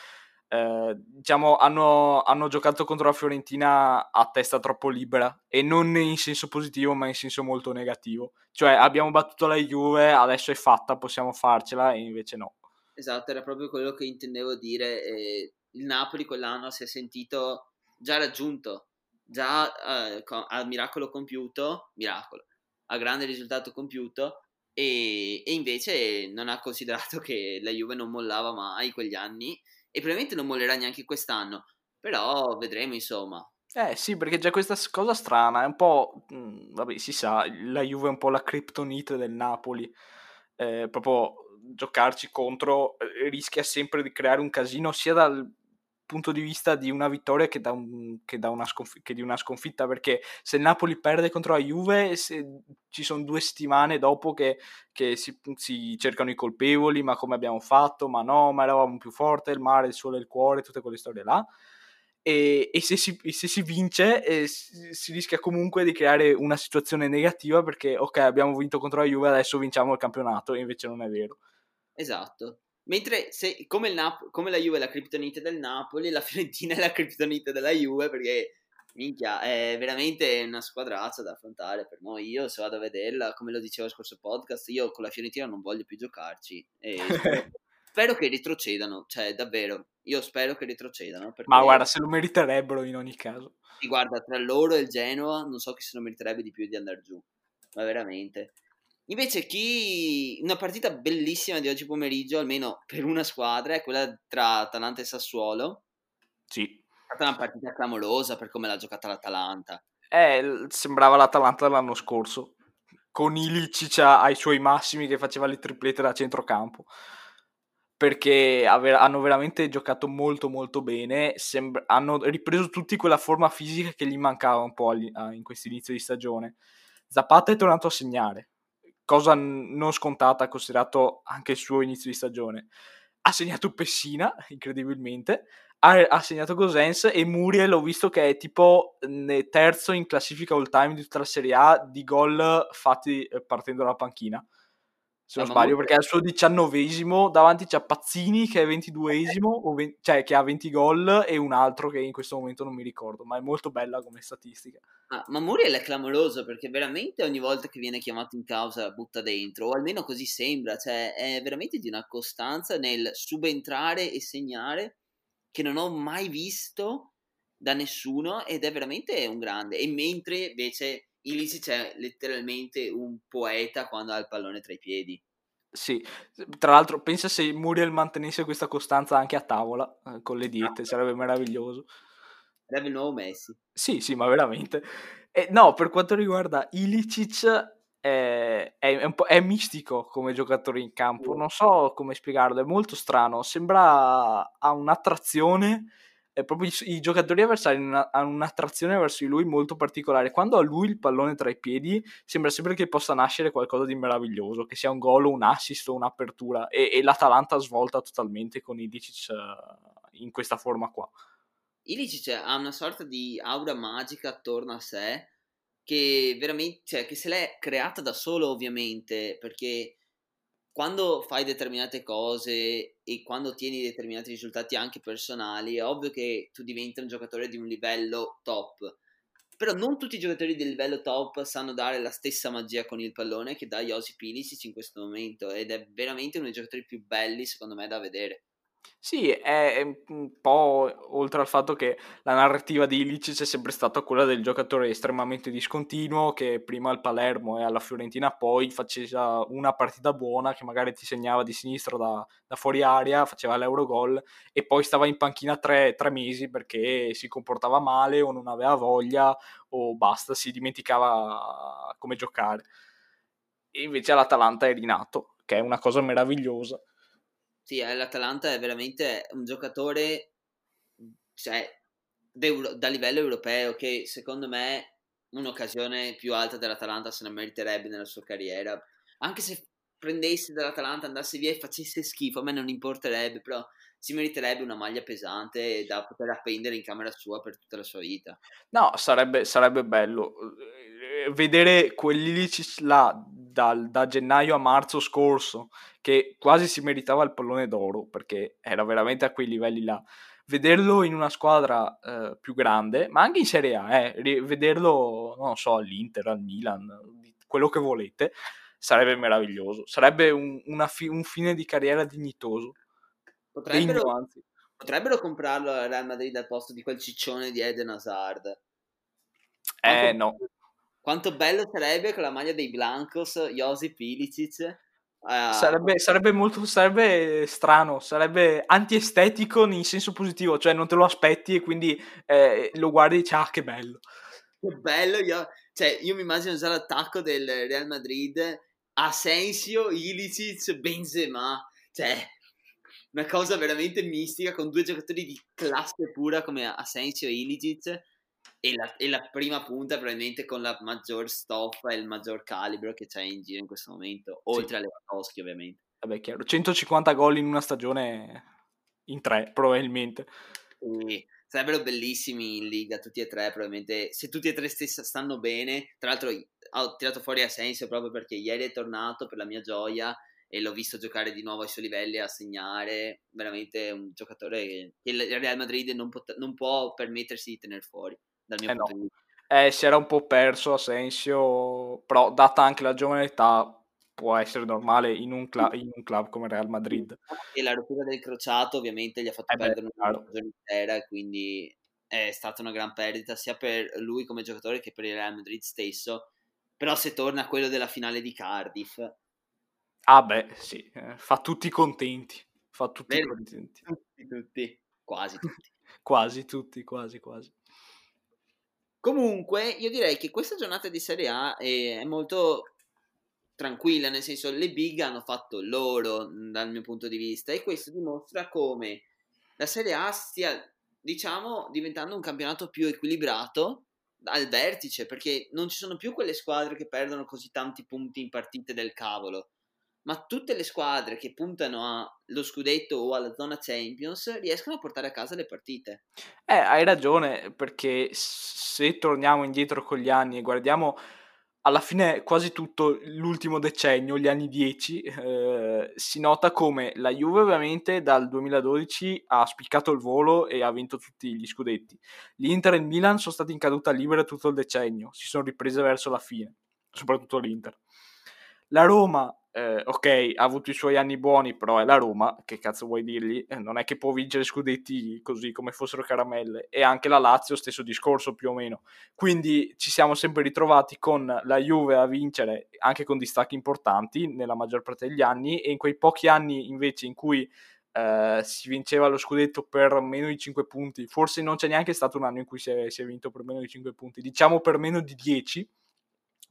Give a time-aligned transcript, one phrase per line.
[0.53, 6.17] eh, diciamo, hanno, hanno, giocato contro la Fiorentina a testa troppo libera e non in
[6.17, 8.33] senso positivo ma in senso molto negativo.
[8.51, 12.55] Cioè abbiamo battuto la Juve, adesso è fatta, possiamo farcela e invece no.
[12.93, 15.01] Esatto, era proprio quello che intendevo dire.
[15.01, 18.87] Eh, il Napoli quell'anno si è sentito già raggiunto,
[19.23, 19.73] già
[20.17, 22.43] eh, a miracolo compiuto, miracolo,
[22.87, 24.41] a grande risultato compiuto
[24.73, 29.57] e, e invece non ha considerato che la Juve non mollava mai quegli anni
[29.91, 31.65] e probabilmente non mollerà neanche quest'anno,
[31.99, 33.45] però vedremo insomma.
[33.73, 37.45] Eh sì, perché c'è questa cosa strana, è un po', mh, mhmm, vabbè si sa,
[37.63, 39.89] la Juve è un po' la kryptonite del Napoli,
[40.57, 41.35] eh, proprio
[41.73, 45.49] giocarci contro eh, rischia sempre di creare un casino sia dal
[46.11, 49.21] punto di vista di una vittoria che, da un, che, da una sconf- che di
[49.21, 52.45] una sconfitta perché se il Napoli perde contro la Juve se,
[52.89, 54.59] ci sono due settimane dopo che,
[54.91, 58.09] che si, si, cercano i colpevoli ma come abbiamo fatto?
[58.09, 61.23] Ma no ma eravamo più forti il mare il sole il cuore tutte quelle storie
[61.23, 61.45] là.
[62.23, 66.57] E, e se, si, se, si, vince eh, si, si, rischia comunque di creare una
[66.57, 70.87] situazione negativa perché ok abbiamo vinto contro la Juve adesso vinciamo il campionato e invece
[70.87, 71.37] non è vero.
[71.93, 72.59] Esatto
[72.91, 76.75] Mentre se, come, il Nap- come la Juve è la criptonite del Napoli, la Fiorentina
[76.75, 78.57] è la criptonite della Juve perché
[78.95, 82.27] minchia, è veramente una squadrazza da affrontare per noi.
[82.27, 85.45] Io se vado a vederla, come lo dicevo al scorso podcast, io con la Fiorentina
[85.45, 86.67] non voglio più giocarci.
[86.77, 87.05] Spero,
[87.89, 91.31] spero che retrocedano, cioè davvero, io spero che retrocedano.
[91.31, 91.45] Perché...
[91.47, 93.55] Ma guarda, se lo meriterebbero in ogni caso.
[93.87, 96.75] Guarda, tra loro e il Genoa non so chi se lo meriterebbe di più di
[96.75, 97.17] andare giù,
[97.75, 98.51] ma veramente.
[99.05, 104.59] Invece chi una partita bellissima di oggi pomeriggio, almeno per una squadra, è quella tra
[104.59, 105.83] Atalanta e Sassuolo.
[106.45, 106.63] Sì.
[106.63, 109.83] È stata una partita clamorosa per come l'ha giocata l'Atalanta.
[110.07, 112.55] Eh, sembrava l'Atalanta dell'anno scorso,
[113.11, 116.85] con Ilicic ai suoi massimi che faceva le triplette da centrocampo.
[117.97, 124.07] Perché hanno veramente giocato molto molto bene, sembra, hanno ripreso tutti quella forma fisica che
[124.07, 126.55] gli mancava un po' in questo inizio di stagione.
[127.07, 128.50] Zapata è tornato a segnare,
[129.11, 132.67] cosa non scontata considerato anche il suo inizio di stagione.
[133.23, 135.43] Ha segnato Pessina, incredibilmente,
[135.79, 138.97] ha, ha segnato Gosens e Muriel ho visto che è tipo
[139.49, 143.83] terzo in classifica all time di tutta la Serie A di gol fatti eh, partendo
[143.83, 144.41] dalla panchina
[145.31, 149.97] se non sbaglio, perché è il suo diciannovesimo, davanti c'è Pazzini che è ventiduesimo, ve-
[150.01, 153.23] cioè che ha 20 gol, e un altro che in questo momento non mi ricordo,
[153.23, 154.81] ma è molto bella come statistica.
[155.07, 159.21] Ah, ma Muriel è clamoroso perché veramente ogni volta che viene chiamato in causa butta
[159.21, 164.97] dentro, o almeno così sembra, cioè è veramente di una costanza nel subentrare e segnare
[165.49, 167.13] che non ho mai visto
[167.55, 169.77] da nessuno ed è veramente un grande.
[169.77, 175.21] E mentre invece Ilicic è letteralmente un poeta quando ha il pallone tra i piedi.
[175.73, 176.05] Sì,
[176.57, 180.83] tra l'altro pensa se Muriel mantenesse questa costanza anche a tavola eh, con le diete,
[180.83, 181.85] sarebbe meraviglioso.
[182.65, 183.55] Sarebbe il nuovo Messi.
[183.71, 184.83] Sì, sì, ma veramente.
[185.31, 187.45] E, no, per quanto riguarda Ilicic
[188.01, 192.95] è, è, è, è, mistico come giocatore in campo, non so come spiegarlo, è molto
[192.95, 195.85] strano, sembra ha un'attrazione
[196.33, 200.31] è proprio i, i giocatori avversari hanno un'attrazione verso di lui molto particolare.
[200.31, 203.95] Quando ha lui il pallone tra i piedi, sembra sempre che possa nascere qualcosa di
[203.95, 206.67] meraviglioso, che sia un gol, un assist o un'apertura.
[206.67, 211.09] E, e l'Atalanta svolta totalmente con Ilicic uh, in questa forma qua.
[211.83, 215.27] Ilicic ha una sorta di aura magica attorno a sé
[215.83, 219.97] che veramente, cioè, che se l'è creata da solo ovviamente, perché
[220.71, 226.63] quando fai determinate cose e quando ottieni determinati risultati anche personali, è ovvio che tu
[226.63, 228.97] diventi un giocatore di un livello top.
[229.57, 233.11] Però non tutti i giocatori di livello top sanno dare la stessa magia con il
[233.11, 237.05] pallone che dà Josip Ilicic in questo momento ed è veramente uno dei giocatori più
[237.05, 238.45] belli secondo me da vedere.
[239.03, 244.01] Sì, è un po' oltre al fatto che la narrativa di Ilicic è sempre stata
[244.01, 249.73] quella del giocatore estremamente discontinuo che prima al Palermo e alla Fiorentina poi faceva una
[249.73, 254.21] partita buona che magari ti segnava di sinistra da, da fuori aria, faceva l'Eurogol
[254.53, 258.75] e poi stava in panchina tre, tre mesi perché si comportava male o non aveva
[258.75, 259.35] voglia
[259.69, 262.63] o basta, si dimenticava come giocare.
[263.69, 266.79] E invece l'Atalanta è rinato, che è una cosa meravigliosa.
[267.63, 270.31] Sì, eh, l'Atalanta è veramente un giocatore
[271.33, 271.67] cioè,
[272.31, 274.97] da livello europeo che secondo me
[275.29, 278.79] un'occasione più alta dell'Atalanta se ne meriterebbe nella sua carriera.
[279.19, 283.65] Anche se prendesse dall'Atalanta, andasse via e facesse schifo, a me non importerebbe, però
[283.97, 287.99] si meriterebbe una maglia pesante da poter appendere in camera sua per tutta la sua
[287.99, 288.37] vita.
[288.69, 290.33] No, sarebbe, sarebbe bello
[291.33, 293.15] vedere quell'Ilicic là
[293.51, 295.69] dal, da gennaio a marzo scorso,
[296.01, 300.01] che quasi si meritava il pallone d'oro, perché era veramente a quei livelli là.
[300.45, 305.55] Vederlo in una squadra eh, più grande, ma anche in Serie A, eh, vederlo, non
[305.55, 306.89] so, all'Inter, al Milan,
[307.47, 308.33] quello che volete,
[308.77, 309.85] sarebbe meraviglioso.
[309.85, 312.73] Sarebbe un, fi- un fine di carriera dignitoso.
[313.51, 314.29] Potrebbero, Digno,
[314.75, 318.59] potrebbero comprarlo al Real Madrid al posto di quel ciccione di Eden Hazard.
[319.81, 320.35] Eh no,
[321.01, 324.89] quanto bello sarebbe con la maglia dei Blancos, Josip Ilicic.
[325.19, 331.05] Uh, sarebbe, sarebbe, molto sarebbe strano, sarebbe antiestetico in senso positivo, cioè non te lo
[331.05, 333.99] aspetti e quindi eh, lo guardi e dici ah che bello.
[334.59, 338.59] Che bello, io, cioè, io mi immagino già l'attacco del Real Madrid,
[338.93, 342.17] Asensio, Ilicic, Benzema, cioè
[343.11, 348.01] una cosa veramente mistica con due giocatori di classe pura come Asensio e Ilicic
[348.63, 352.93] e la, e la, prima punta probabilmente con la maggior stoffa e il maggior calibro
[352.93, 354.75] che c'è in giro in questo momento, oltre sì.
[354.75, 355.79] alle Lewandowski ovviamente.
[355.99, 358.43] Vabbè, chiaro, 150 gol in una stagione
[359.05, 360.27] in tre probabilmente.
[360.79, 365.39] Sì, sarebbero bellissimi in Liga tutti e tre probabilmente, se tutti e tre stessi stanno
[365.39, 369.61] bene, tra l'altro ho tirato fuori Asensio proprio perché ieri è tornato per la mia
[369.61, 370.15] gioia
[370.47, 374.93] e l'ho visto giocare di nuovo ai suoi livelli a segnare, veramente un giocatore che,
[375.01, 378.17] che il Real Madrid non, pot- non, può permettersi di tenere fuori
[378.51, 378.93] dal mio eh punto no.
[378.93, 379.17] di vista.
[379.47, 383.77] Eh, si era un po' perso Asensio, però data anche la giovane età
[384.13, 387.17] può essere normale in un, cl- in un club come Real Madrid.
[387.53, 390.23] E la rottura del crociato ovviamente gli ha fatto Eh beh, perdere una chiaro.
[390.23, 391.75] stagione intera e quindi
[392.07, 395.61] è stata una gran perdita sia per lui come giocatore che per il Real Madrid
[395.61, 396.31] stesso.
[396.77, 398.97] Però se torna a quello della finale di Cardiff,
[400.05, 403.19] Ah beh, sì, eh, fa tutti contenti, fa tutti Vero?
[403.19, 403.83] contenti.
[403.83, 405.69] tutti, tutti, quasi tutti.
[406.03, 407.51] Quasi tutti, quasi, quasi.
[409.01, 412.75] Comunque, io direi che questa giornata di Serie A è, molto
[413.55, 417.63] tranquilla, nel senso le big hanno fatto loro mh, dal mio punto di vista e
[417.63, 419.01] questo dimostra come
[419.55, 423.85] la Serie A stia, diciamo, diventando un campionato più equilibrato
[424.25, 428.29] al vertice, perché non ci sono più quelle squadre che perdono così tanti punti in
[428.29, 429.49] partite del cavolo,
[430.03, 435.07] ma tutte le squadre che puntano allo scudetto o alla zona Champions riescono a portare
[435.07, 436.05] a casa le partite.
[436.45, 440.97] Eh, hai ragione, perché se torniamo indietro con gli anni e guardiamo
[441.63, 447.41] alla fine quasi tutto l'ultimo decennio, gli anni 10, eh, si nota come la Juve
[447.41, 451.99] ovviamente dal 2012 ha spiccato il volo e ha vinto tutti gli scudetti.
[452.37, 455.83] L'Inter e il Milan sono stati in caduta libera tutto il decennio, si sono riprese
[455.83, 456.55] verso la fine,
[456.89, 457.77] soprattutto l'Inter.
[458.69, 462.57] La Roma, eh, ok, ha avuto i suoi anni buoni, però è la Roma, che
[462.57, 463.45] cazzo vuoi dirgli?
[463.49, 466.67] Eh, non è che può vincere scudetti così come fossero caramelle.
[466.69, 468.81] E anche la Lazio, stesso discorso più o meno.
[469.13, 474.55] Quindi ci siamo sempre ritrovati con la Juve a vincere anche con distacchi importanti nella
[474.55, 477.49] maggior parte degli anni e in quei pochi anni invece in cui
[477.91, 482.17] eh, si vinceva lo scudetto per meno di 5 punti, forse non c'è neanche stato
[482.17, 484.61] un anno in cui si è, si è vinto per meno di 5 punti, diciamo
[484.61, 485.67] per meno di 10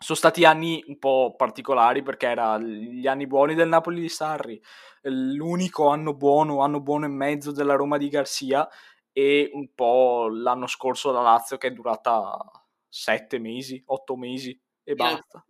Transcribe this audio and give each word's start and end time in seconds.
sono 0.03 0.17
stati 0.17 0.45
anni 0.45 0.83
un 0.87 0.99
po' 0.99 1.35
particolari 1.37 2.03
perché 2.03 2.27
erano 2.27 2.65
gli 2.65 3.07
anni 3.07 3.27
buoni 3.27 3.55
del 3.55 3.69
Napoli 3.69 4.01
di 4.01 4.09
Sarri, 4.09 4.61
l'unico 5.03 5.89
anno 5.89 6.15
buono, 6.15 6.63
anno 6.63 6.81
buono 6.81 7.05
e 7.05 7.09
mezzo 7.09 7.53
della 7.53 7.75
Roma 7.75 7.99
di 7.99 8.09
Garcia 8.09 8.67
e 9.13 9.51
un 9.53 9.75
po' 9.75 10.29
l'anno 10.31 10.67
scorso 10.67 11.13
la 11.13 11.21
Lazio 11.21 11.59
che 11.59 11.69
è 11.69 11.73
durata 11.73 12.35
sette 12.89 13.39
mesi, 13.39 13.83
otto 13.87 14.17
mesi 14.17 14.59
e 14.83 14.95
basta. 14.95 15.45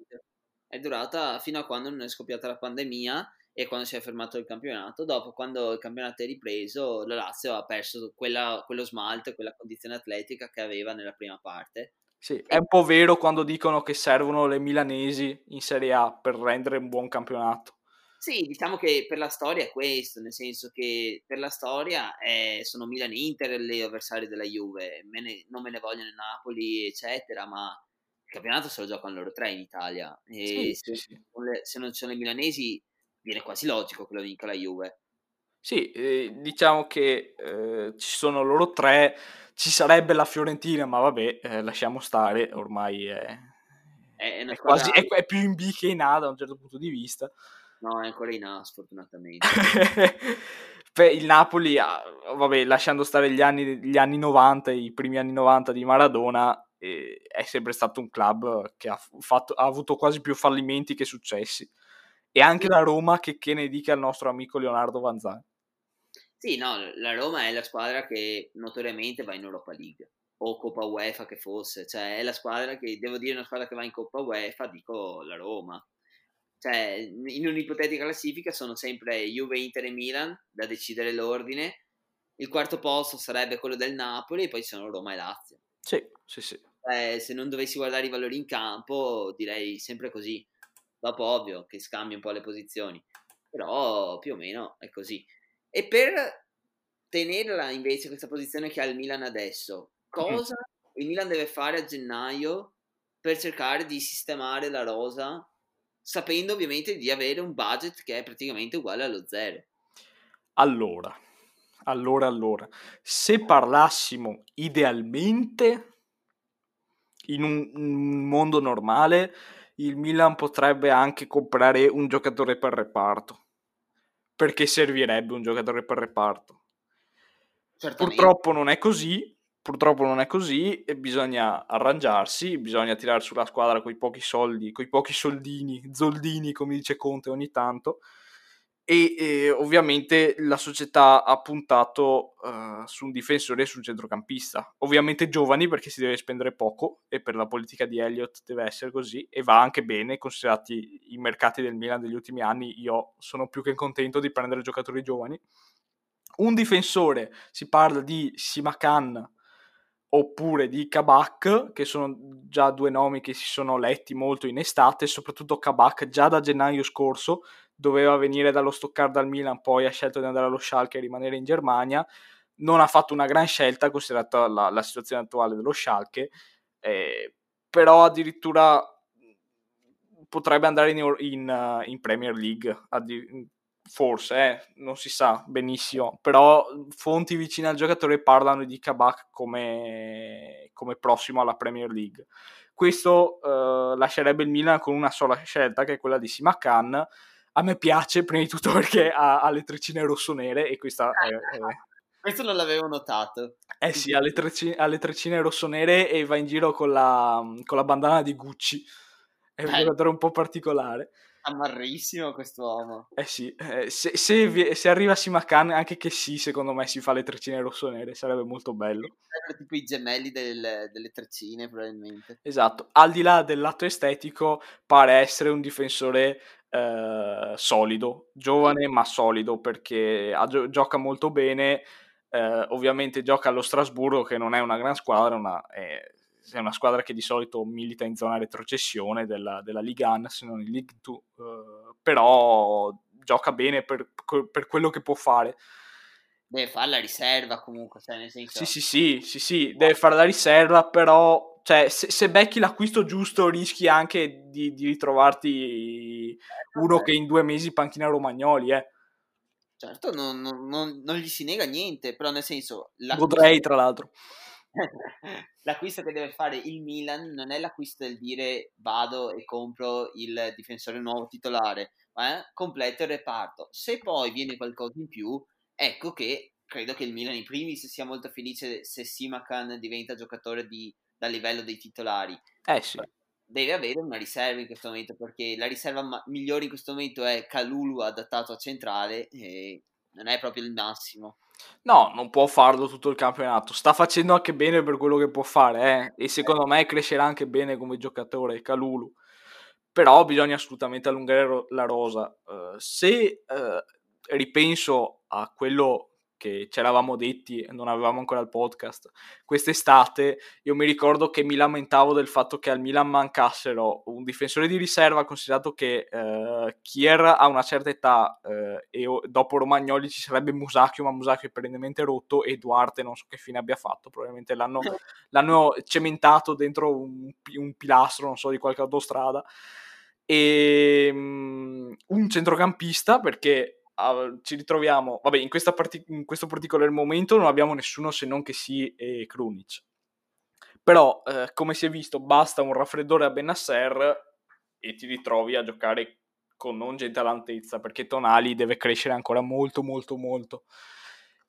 È 0.67 0.79
durata 0.81 1.39
fino 1.39 1.59
a 1.61 1.67
quando 1.67 1.91
non 1.91 2.01
è 2.03 2.09
scoppiata 2.09 2.49
la 2.49 2.59
pandemia 2.59 3.33
e 3.53 3.67
quando 3.69 3.87
si 3.87 3.95
è 3.97 4.01
fermato 4.01 4.37
il 4.37 4.47
campionato. 4.47 5.05
Dopo, 5.05 5.33
quando 5.33 5.73
il 5.73 5.79
campionato 5.79 6.23
è 6.25 6.27
ripreso, 6.27 7.05
la 7.07 7.15
Lazio 7.15 7.55
ha 7.55 7.65
perso 7.65 8.13
quella- 8.17 8.63
quello 8.67 8.85
smalto 8.85 9.35
quella 9.35 9.55
condizione 9.55 9.95
atletica 9.95 10.51
che 10.51 10.61
aveva 10.61 10.93
nella 10.93 11.13
prima 11.13 11.39
parte. 11.39 11.95
Sì, 12.23 12.37
è 12.47 12.57
un 12.57 12.67
po' 12.67 12.85
vero 12.85 13.17
quando 13.17 13.43
dicono 13.43 13.83
che 13.83 13.95
servono 13.95 14.47
le 14.47 14.59
milanesi 14.61 15.43
in 15.49 15.61
Serie 15.61 15.93
A 15.93 16.13
per 16.13 16.37
rendere 16.37 16.77
un 16.77 16.89
buon 16.89 17.09
campionato. 17.09 17.79
Sì, 18.17 18.43
diciamo 18.47 18.77
che 18.77 19.07
per 19.09 19.17
la 19.17 19.29
storia 19.31 19.65
è 19.65 19.71
questo, 19.71 20.21
nel 20.21 20.33
senso 20.35 20.69
che 20.71 21.25
per 21.27 21.39
la 21.39 21.49
storia 21.49 22.19
eh, 22.19 22.61
sono 22.65 22.87
Milan 22.87 23.13
e 23.13 23.19
Inter 23.19 23.59
le 23.59 23.83
avversarie 23.83 24.29
della 24.29 24.45
Juve, 24.45 25.03
me 25.11 25.23
ne- 25.23 25.47
non 25.49 25.63
me 25.63 25.71
ne 25.71 25.81
vogliono 25.81 26.09
il 26.09 26.15
Napoli, 26.15 26.85
eccetera, 26.87 27.47
ma 27.47 27.69
il 28.23 28.31
campionato 28.31 28.69
se 28.69 28.83
lo 28.83 28.87
giocano 28.87 29.15
loro 29.15 29.33
tre 29.33 29.53
in 29.53 29.61
Italia. 29.61 30.21
E 30.27 30.75
Sì, 30.75 30.75
se, 30.75 30.95
sì, 30.95 31.15
le- 31.43 31.61
se 31.65 31.79
non 31.79 31.93
ci 31.93 32.01
sono 32.01 32.13
i 32.13 32.17
milanesi, 32.19 32.83
viene 33.23 33.41
quasi 33.41 33.65
logico 33.67 34.07
che 34.07 34.15
lo 34.15 34.21
vinca 34.21 34.45
la 34.45 34.53
Juve. 34.53 35.01
Sì, 35.63 35.91
eh, 35.93 36.33
diciamo 36.39 36.87
che 36.87 37.35
eh, 37.37 37.93
ci 37.99 38.17
sono 38.17 38.43
loro 38.43 38.73
tre, 38.73 39.15
ci 39.61 39.69
sarebbe 39.69 40.15
la 40.15 40.25
Fiorentina, 40.25 40.87
ma 40.87 41.01
vabbè, 41.01 41.41
eh, 41.43 41.61
lasciamo 41.61 42.01
stare, 42.01 42.49
ormai 42.55 43.05
è, 43.05 43.39
È 44.17 44.43
è 44.47 44.57
quasi, 44.57 44.91
è, 44.91 45.25
più 45.27 45.37
in 45.37 45.55
B 45.55 45.71
che 45.73 45.89
in 45.89 46.01
A 46.01 46.19
da 46.19 46.31
un 46.31 46.37
certo 46.39 46.57
punto 46.57 46.79
di 46.79 46.89
vista. 46.89 47.31
No, 47.81 48.01
è 48.01 48.07
ancora 48.07 48.35
in 48.35 48.43
A, 48.43 48.65
sfortunatamente. 48.65 49.47
Il 51.13 51.27
Napoli, 51.27 51.77
vabbè, 51.77 52.65
lasciando 52.65 53.05
stare 53.05 53.31
gli 53.31 53.43
anni, 53.43 53.77
gli 53.77 53.99
anni 53.99 54.17
90, 54.17 54.71
i 54.71 54.95
primi 54.95 55.19
anni 55.19 55.33
90 55.33 55.73
di 55.73 55.85
Maradona, 55.85 56.59
eh, 56.79 57.21
è 57.31 57.43
sempre 57.43 57.73
stato 57.75 58.01
un 58.01 58.09
club 58.09 58.73
che 58.79 58.89
ha, 58.89 58.99
fatto- 59.19 59.53
ha 59.53 59.65
avuto 59.67 59.95
quasi 59.97 60.23
più 60.23 60.35
fallimenti 60.35 60.95
che 60.95 61.05
successi. 61.05 61.71
E 62.33 62.41
anche 62.41 62.67
la 62.67 62.81
Roma, 62.81 63.21
che, 63.21 63.37
che 63.37 63.53
ne 63.53 63.69
dica 63.69 63.93
il 63.93 64.01
nostro 64.01 64.31
amico 64.31 64.59
Leonardo 64.59 65.01
Vanzani. 65.01 65.43
Sì, 66.43 66.57
no, 66.57 66.91
la 66.95 67.15
Roma 67.15 67.49
è 67.49 67.53
la 67.53 67.63
squadra 67.63 68.07
che 68.07 68.51
notoriamente 68.55 69.25
va 69.25 69.35
in 69.35 69.45
Europa 69.45 69.73
League 69.73 70.13
o 70.39 70.57
Coppa 70.57 70.87
UEFA 70.87 71.27
che 71.27 71.37
fosse, 71.37 71.87
cioè 71.87 72.17
è 72.17 72.23
la 72.23 72.33
squadra 72.33 72.79
che, 72.79 72.99
devo 72.99 73.19
dire 73.19 73.35
una 73.35 73.45
squadra 73.45 73.69
che 73.69 73.75
va 73.75 73.85
in 73.85 73.91
Coppa 73.91 74.23
UEFA, 74.23 74.69
dico 74.69 75.21
la 75.21 75.37
Roma. 75.37 75.87
Cioè, 76.59 77.11
in 77.27 77.47
un'ipotetica 77.47 78.05
classifica 78.05 78.53
sono 78.53 78.75
sempre 78.75 79.23
Juve, 79.27 79.59
Inter 79.59 79.85
e 79.85 79.91
Milan 79.91 80.35
da 80.51 80.65
decidere 80.65 81.13
l'ordine. 81.13 81.85
Il 82.37 82.49
quarto 82.49 82.79
posto 82.79 83.19
sarebbe 83.19 83.59
quello 83.59 83.77
del 83.77 83.93
Napoli 83.93 84.45
e 84.45 84.49
poi 84.49 84.63
ci 84.63 84.69
sono 84.69 84.89
Roma 84.89 85.13
e 85.13 85.17
Lazio. 85.17 85.59
Sì, 85.79 86.03
sì, 86.25 86.41
sì. 86.41 86.59
Eh, 86.91 87.21
se 87.21 87.35
non 87.35 87.51
dovessi 87.51 87.77
guardare 87.77 88.07
i 88.07 88.11
valori 88.11 88.39
in 88.39 88.47
campo, 88.47 89.35
direi 89.37 89.79
sempre 89.79 90.11
così. 90.11 90.47
Dopo, 90.99 91.23
ovvio 91.23 91.67
che 91.67 91.79
scambi 91.79 92.15
un 92.15 92.21
po' 92.23 92.31
le 92.31 92.41
posizioni, 92.41 93.03
però 93.47 94.19
più 94.19 94.33
o 94.33 94.37
meno 94.37 94.77
è 94.79 94.89
così. 94.89 95.23
E 95.71 95.87
per 95.87 96.47
tenerla 97.09 97.71
invece 97.71 98.09
questa 98.09 98.29
posizione 98.29 98.69
che 98.69 98.81
ha 98.81 98.85
il 98.85 98.97
Milan 98.97 99.23
adesso, 99.23 99.93
cosa 100.09 100.55
il 100.95 101.07
Milan 101.07 101.29
deve 101.29 101.47
fare 101.47 101.79
a 101.79 101.85
gennaio 101.85 102.75
per 103.21 103.39
cercare 103.39 103.87
di 103.87 104.01
sistemare 104.01 104.69
la 104.69 104.83
rosa, 104.83 105.47
sapendo 106.01 106.55
ovviamente 106.55 106.97
di 106.97 107.11
avere 107.11 107.41
un 107.41 107.55
budget 107.55 108.03
che 108.03 108.19
è 108.19 108.23
praticamente 108.23 108.77
uguale 108.77 109.05
allo 109.05 109.27
zero? 109.27 109.65
Allora, 110.55 111.17
allora, 111.85 112.27
allora, 112.27 112.69
se 113.03 113.45
parlassimo 113.45 114.45
idealmente 114.55 115.87
in 117.27 117.43
un, 117.43 117.71
un 117.75 118.29
mondo 118.29 118.61
normale, 118.61 119.35
il 119.77 119.97
Milan 119.97 120.35
potrebbe 120.35 120.91
anche 120.91 121.27
comprare 121.27 121.87
un 121.87 122.09
giocatore 122.09 122.59
per 122.59 122.75
reparto. 122.75 123.45
Perché 124.41 124.67
servirebbe 124.67 125.35
un 125.35 125.43
giocatore 125.43 125.85
per 125.85 125.99
reparto. 125.99 126.63
Certamente. 127.77 128.15
Purtroppo 128.15 128.53
non 128.53 128.71
è 128.71 128.79
così, 128.79 129.37
purtroppo 129.61 130.05
non 130.05 130.19
è 130.19 130.27
così 130.27 130.83
e 130.83 130.97
bisogna 130.97 131.67
arrangiarsi, 131.67 132.57
bisogna 132.57 132.95
tirare 132.95 133.21
sulla 133.21 133.45
squadra 133.45 133.83
quei 133.83 133.97
pochi 133.97 134.21
soldi, 134.21 134.73
quei 134.73 134.89
pochi 134.89 135.13
soldini, 135.13 135.91
zoldini 135.93 136.53
come 136.53 136.75
dice 136.75 136.97
Conte 136.97 137.29
ogni 137.29 137.51
tanto 137.51 137.99
e, 138.91 139.15
e 139.17 139.51
ovviamente 139.53 140.35
la 140.39 140.57
società 140.57 141.23
ha 141.23 141.41
puntato 141.41 142.35
uh, 142.43 142.85
su 142.87 143.05
un 143.05 143.13
difensore 143.13 143.63
e 143.63 143.67
su 143.67 143.77
un 143.77 143.85
centrocampista, 143.85 144.75
ovviamente 144.79 145.29
giovani 145.29 145.69
perché 145.69 145.91
si 145.91 146.01
deve 146.01 146.17
spendere 146.17 146.51
poco 146.51 147.03
e 147.07 147.23
per 147.23 147.37
la 147.37 147.47
politica 147.47 147.87
di 147.87 148.01
Elliott 148.01 148.43
deve 148.45 148.65
essere 148.65 148.91
così 148.91 149.25
e 149.31 149.45
va 149.45 149.61
anche 149.61 149.85
bene 149.85 150.19
considerati 150.19 151.13
i 151.13 151.19
mercati 151.19 151.63
del 151.63 151.77
Milan 151.77 152.01
degli 152.01 152.15
ultimi 152.15 152.43
anni, 152.43 152.81
io 152.81 153.13
sono 153.19 153.47
più 153.47 153.63
che 153.63 153.77
contento 153.77 154.19
di 154.19 154.33
prendere 154.33 154.61
giocatori 154.61 155.05
giovani. 155.05 155.41
Un 156.39 156.55
difensore, 156.55 157.33
si 157.53 157.69
parla 157.69 158.01
di 158.01 158.33
Simakan 158.35 159.25
oppure 160.13 160.67
di 160.67 160.89
Kabak, 160.89 161.73
che 161.73 161.85
sono 161.85 162.17
già 162.49 162.73
due 162.73 162.91
nomi 162.91 163.21
che 163.21 163.35
si 163.35 163.47
sono 163.47 163.79
letti 163.79 164.15
molto 164.15 164.49
in 164.49 164.59
estate, 164.59 165.07
soprattutto 165.07 165.61
Kabak 165.61 166.09
già 166.09 166.27
da 166.27 166.41
gennaio 166.41 166.83
scorso 166.83 167.43
doveva 167.81 168.17
venire 168.17 168.53
dallo 168.53 168.71
Stoccarda 168.71 169.21
al 169.21 169.29
Milan, 169.29 169.63
poi 169.63 169.87
ha 169.87 169.91
scelto 169.91 170.21
di 170.21 170.27
andare 170.27 170.47
allo 170.47 170.59
Schalke 170.59 170.99
e 170.99 171.01
rimanere 171.01 171.37
in 171.37 171.45
Germania. 171.45 172.07
Non 172.57 172.81
ha 172.81 172.87
fatto 172.87 173.15
una 173.15 173.25
gran 173.25 173.47
scelta 173.47 173.91
considerata 173.91 174.47
la, 174.47 174.69
la 174.69 174.83
situazione 174.83 175.23
attuale 175.23 175.57
dello 175.57 175.73
Schalke, 175.73 176.31
eh, 176.79 177.35
però 177.71 178.05
addirittura 178.05 178.85
potrebbe 180.29 180.67
andare 180.67 180.91
in, 180.91 181.15
in, 181.19 181.83
in 181.87 182.01
Premier 182.01 182.35
League, 182.35 182.83
forse, 183.83 184.37
eh, 184.37 184.61
non 184.77 184.97
si 184.97 185.09
sa 185.09 185.43
benissimo, 185.47 186.19
però 186.21 186.65
fonti 186.95 187.35
vicine 187.35 187.69
al 187.69 187.75
giocatore 187.75 188.23
parlano 188.23 188.65
di 188.65 188.79
Kabak 188.79 189.29
come, 189.31 190.71
come 190.75 190.97
prossimo 190.97 191.41
alla 191.41 191.57
Premier 191.57 191.91
League. 191.91 192.27
Questo 192.75 193.41
eh, 193.43 193.97
lascerebbe 193.97 194.43
il 194.43 194.51
Milan 194.51 194.79
con 194.79 194.95
una 194.95 195.11
sola 195.11 195.35
scelta, 195.43 195.85
che 195.85 195.95
è 195.95 195.99
quella 195.99 196.19
di 196.19 196.29
Simakan. 196.29 197.07
A 197.53 197.63
me 197.63 197.77
piace, 197.77 198.25
prima 198.25 198.43
di 198.43 198.49
tutto 198.49 198.73
perché 198.73 199.11
ha, 199.11 199.41
ha 199.41 199.51
le 199.51 199.65
treccine 199.65 200.03
rossonere 200.03 200.69
e 200.69 200.79
questa 200.79 201.11
è, 201.11 201.29
è... 201.29 201.59
Questo 202.21 202.43
non 202.43 202.55
l'avevo 202.55 202.87
notato. 202.87 203.57
Eh 203.79 203.95
sì, 203.95 204.13
ha 204.13 204.21
le, 204.21 204.33
treccine, 204.33 204.75
ha 204.75 204.87
le 204.87 204.99
treccine 204.99 205.41
rossonere 205.41 206.11
e 206.11 206.27
va 206.27 206.37
in 206.37 206.47
giro 206.47 206.73
con 206.73 206.93
la, 206.93 207.43
con 207.65 207.79
la 207.79 207.85
bandana 207.85 208.21
di 208.21 208.35
Gucci. 208.35 208.85
È 209.55 209.65
un 209.65 209.75
eh. 209.75 209.79
giocatore 209.79 210.11
un 210.11 210.19
po' 210.19 210.31
particolare. 210.31 211.13
Amarrissimo 211.43 212.35
quest'uomo. 212.35 213.09
Eh 213.15 213.25
sì, 213.25 213.55
eh, 213.55 213.89
se, 213.89 214.15
se, 214.19 214.75
se, 214.75 214.89
arriva 214.91 215.15
Simakan, 215.15 215.71
anche 215.71 215.97
che 215.97 216.11
sì, 216.11 216.37
secondo 216.37 216.75
me 216.75 216.87
si 216.87 217.01
fa 217.01 217.15
le 217.15 217.23
treccine 217.23 217.59
rossonere, 217.63 218.15
sarebbe 218.15 218.43
molto 218.43 218.75
bello. 218.75 219.17
Tipo 219.57 219.75
i 219.75 219.83
gemelli 219.83 220.31
del, 220.31 220.91
delle 220.93 221.11
treccine, 221.11 221.71
probabilmente. 221.71 222.41
Esatto, 222.43 222.89
al 222.93 223.11
di 223.11 223.23
là 223.23 223.43
del 223.43 223.61
lato 223.61 223.87
estetico, 223.87 224.63
pare 224.85 225.15
essere 225.15 225.49
un 225.49 225.63
difensore 225.63 226.43
eh, 226.71 227.53
solido, 227.57 228.31
giovane 228.33 228.87
ma 228.89 229.05
solido, 229.05 229.59
perché 229.59 230.33
ha, 230.35 230.47
gioca 230.69 230.97
molto 230.97 231.31
bene, 231.31 231.83
eh, 232.31 232.67
ovviamente 232.69 233.23
gioca 233.23 233.49
allo 233.49 233.63
Strasburgo, 233.63 234.23
che 234.23 234.39
non 234.39 234.55
è 234.55 234.61
una 234.61 234.79
gran 234.79 234.95
squadra, 234.95 235.35
una, 235.37 235.67
è 235.67 236.01
è 236.53 236.59
una 236.59 236.73
squadra 236.73 237.03
che 237.03 237.15
di 237.15 237.21
solito 237.21 237.65
milita 237.65 238.05
in 238.05 238.17
zona 238.17 238.39
retrocessione 238.39 239.27
della, 239.27 239.61
della 239.63 239.81
Liga 239.81 240.11
1, 240.11 240.29
se 240.29 240.47
non 240.47 240.61
in 240.61 240.71
League 240.71 240.97
2, 241.01 241.15
uh, 241.15 241.97
però 242.03 242.93
gioca 243.11 243.53
bene 243.53 243.83
per, 243.83 244.11
per, 244.51 244.67
quello 244.67 244.91
che 244.91 245.03
può 245.03 245.15
fare. 245.15 245.57
Deve 246.47 246.69
fare 246.69 246.89
la 246.89 246.99
riserva 246.99 247.61
comunque, 247.61 248.01
cioè 248.01 248.17
nel 248.17 248.31
senso... 248.31 248.65
Sì, 248.65 248.67
sì, 248.67 248.81
sì, 248.81 249.21
sì, 249.23 249.39
sì 249.39 249.75
deve 249.77 249.95
fare 249.95 250.17
la 250.17 250.25
riserva, 250.25 250.89
però 250.89 251.50
cioè, 251.63 251.89
se, 251.89 252.11
se, 252.11 252.31
becchi 252.31 252.59
l'acquisto 252.59 253.05
giusto 253.05 253.49
rischi 253.49 253.89
anche 253.89 254.45
di, 254.49 254.73
di 254.73 254.87
ritrovarti 254.87 256.37
uno 256.75 257.03
che 257.03 257.13
in 257.13 257.27
due 257.27 257.43
mesi 257.43 257.73
panchina 257.73 258.07
Romagnoli, 258.07 258.73
eh. 258.73 258.87
Certo, 259.77 260.13
non, 260.13 260.41
non, 260.41 261.03
non, 261.03 261.17
gli 261.17 261.29
si 261.29 261.45
nega 261.45 261.65
niente, 261.65 262.15
però 262.15 262.31
nel 262.31 262.43
senso... 262.43 262.93
Godrei, 262.97 263.61
tra 263.61 263.75
l'altro. 263.75 264.11
l'acquisto 265.63 266.03
che 266.03 266.13
deve 266.13 266.33
fare 266.33 266.57
il 266.57 266.83
Milan 266.83 267.33
non 267.33 267.51
è 267.51 267.59
l'acquisto 267.59 268.05
del 268.05 268.19
dire 268.19 268.73
vado 268.77 269.33
e 269.33 269.45
compro 269.45 270.11
il 270.15 270.53
difensore 270.57 271.01
nuovo 271.01 271.27
titolare, 271.27 271.93
ma 272.15 272.39
è 272.39 272.51
completo 272.53 273.03
il 273.03 273.09
reparto. 273.09 273.69
Se 273.71 273.99
poi 273.99 274.31
viene 274.31 274.57
qualcosa 274.57 274.99
in 274.99 275.09
più, 275.09 275.43
ecco 275.75 276.13
che 276.13 276.55
credo 276.65 276.95
che 276.95 277.05
il 277.05 277.13
Milan 277.13 277.35
in 277.35 277.45
primis 277.45 277.87
sia 277.87 278.05
molto 278.05 278.29
felice 278.31 278.85
se 278.85 279.05
Simakan 279.05 279.81
diventa 279.81 280.15
giocatore 280.15 280.67
di, 280.67 280.95
dal 281.21 281.31
livello 281.31 281.61
dei 281.61 281.77
titolari. 281.77 282.37
Eh 282.65 282.81
sì. 282.81 282.99
Deve 283.45 283.75
avere 283.75 284.01
una 284.01 284.17
riserva 284.17 284.61
in 284.61 284.67
questo 284.67 284.89
momento 284.89 285.15
perché 285.15 285.55
la 285.59 285.67
riserva 285.67 286.03
ma- 286.03 286.23
migliore 286.27 286.65
in 286.65 286.71
questo 286.71 286.93
momento 286.93 287.25
è 287.25 287.47
Kalulu 287.47 287.99
adattato 288.01 288.53
a 288.53 288.57
centrale 288.57 289.29
e 289.29 289.83
non 290.13 290.29
è 290.29 290.39
proprio 290.39 290.63
il 290.63 290.73
massimo. 290.73 291.37
No, 291.83 292.11
non 292.15 292.31
può 292.31 292.47
farlo 292.47 292.89
tutto 292.89 293.11
il 293.11 293.17
campionato. 293.17 293.75
Sta 293.75 293.93
facendo 293.93 294.33
anche 294.33 294.55
bene 294.55 294.83
per 294.83 294.97
quello 294.97 295.19
che 295.19 295.29
può 295.29 295.43
fare, 295.43 296.15
eh? 296.17 296.25
e 296.25 296.29
secondo 296.29 296.65
me 296.67 296.87
crescerà 296.87 297.25
anche 297.25 297.47
bene 297.47 297.77
come 297.77 297.99
giocatore 297.99 298.63
Calulu. 298.63 299.13
Però 299.93 300.25
bisogna 300.25 300.55
assolutamente 300.55 301.11
allungare 301.11 301.67
la 301.71 301.85
rosa. 301.85 302.35
Uh, 302.45 302.79
se 302.79 303.45
uh, 303.47 304.35
ripenso 304.35 305.25
a 305.27 305.53
quello 305.55 306.10
che 306.41 306.69
ci 306.71 306.79
eravamo 306.79 307.17
detti, 307.17 307.67
non 307.71 307.87
avevamo 307.87 308.19
ancora 308.19 308.41
il 308.41 308.49
podcast, 308.49 309.11
quest'estate 309.45 310.39
io 310.63 310.75
mi 310.75 310.87
ricordo 310.87 311.29
che 311.29 311.45
mi 311.45 311.55
lamentavo 311.55 312.15
del 312.15 312.29
fatto 312.29 312.59
che 312.59 312.71
al 312.71 312.81
Milan 312.81 313.09
mancassero 313.09 314.05
un 314.07 314.25
difensore 314.25 314.67
di 314.67 314.79
riserva, 314.79 315.27
considerato 315.27 315.75
che 315.75 316.09
eh, 316.11 316.79
Kier 316.81 317.21
ha 317.21 317.47
una 317.47 317.61
certa 317.61 317.91
età 317.91 318.41
eh, 318.43 318.87
e 318.89 319.07
dopo 319.29 319.59
Romagnoli 319.59 320.09
ci 320.09 320.23
sarebbe 320.23 320.51
Musacchio, 320.53 321.05
ma 321.05 321.13
Musacchio 321.13 321.49
è 321.49 321.53
perennemente 321.53 322.03
rotto 322.05 322.43
e 322.43 322.57
Duarte 322.57 323.03
non 323.03 323.17
so 323.17 323.27
che 323.29 323.37
fine 323.37 323.59
abbia 323.59 323.77
fatto, 323.77 324.09
probabilmente 324.09 324.55
l'hanno, 324.55 324.81
l'hanno 325.29 325.75
cementato 325.85 326.55
dentro 326.55 326.97
un, 326.97 327.31
un 327.57 327.75
pilastro, 327.75 328.29
non 328.29 328.39
so, 328.39 328.49
di 328.49 328.57
qualche 328.57 328.81
autostrada. 328.81 329.45
E 330.25 331.11
um, 331.13 331.95
un 332.07 332.29
centrocampista 332.31 333.19
perché 333.19 333.80
ci 334.43 334.57
ritroviamo, 334.57 335.21
vabbè, 335.23 335.39
in, 335.39 335.49
parti- 335.49 336.05
in, 336.09 336.25
questo 336.25 336.47
particolare 336.47 336.91
momento 336.91 337.37
non 337.37 337.47
abbiamo 337.47 337.75
nessuno 337.75 338.11
se 338.11 338.27
non 338.27 338.43
che 338.43 338.53
sì 338.53 338.95
e 338.95 339.27
Krunic. 339.27 339.83
Però, 340.83 341.23
eh, 341.27 341.51
come 341.53 341.75
si 341.75 341.87
è 341.87 341.91
visto, 341.91 342.21
basta 342.21 342.63
un 342.63 342.73
raffreddore 342.73 343.25
a 343.25 343.31
Benasser 343.31 344.29
e 344.79 344.95
ti 344.95 345.07
ritrovi 345.07 345.57
a 345.57 345.63
giocare 345.63 346.21
con 346.57 346.77
non 346.77 346.97
gente 346.97 347.21
all'altezza, 347.21 347.81
perché 347.81 348.07
Tonali 348.07 348.55
deve 348.55 348.77
crescere 348.77 349.15
ancora 349.15 349.41
molto, 349.41 349.83
molto, 349.83 350.17
molto. 350.17 350.65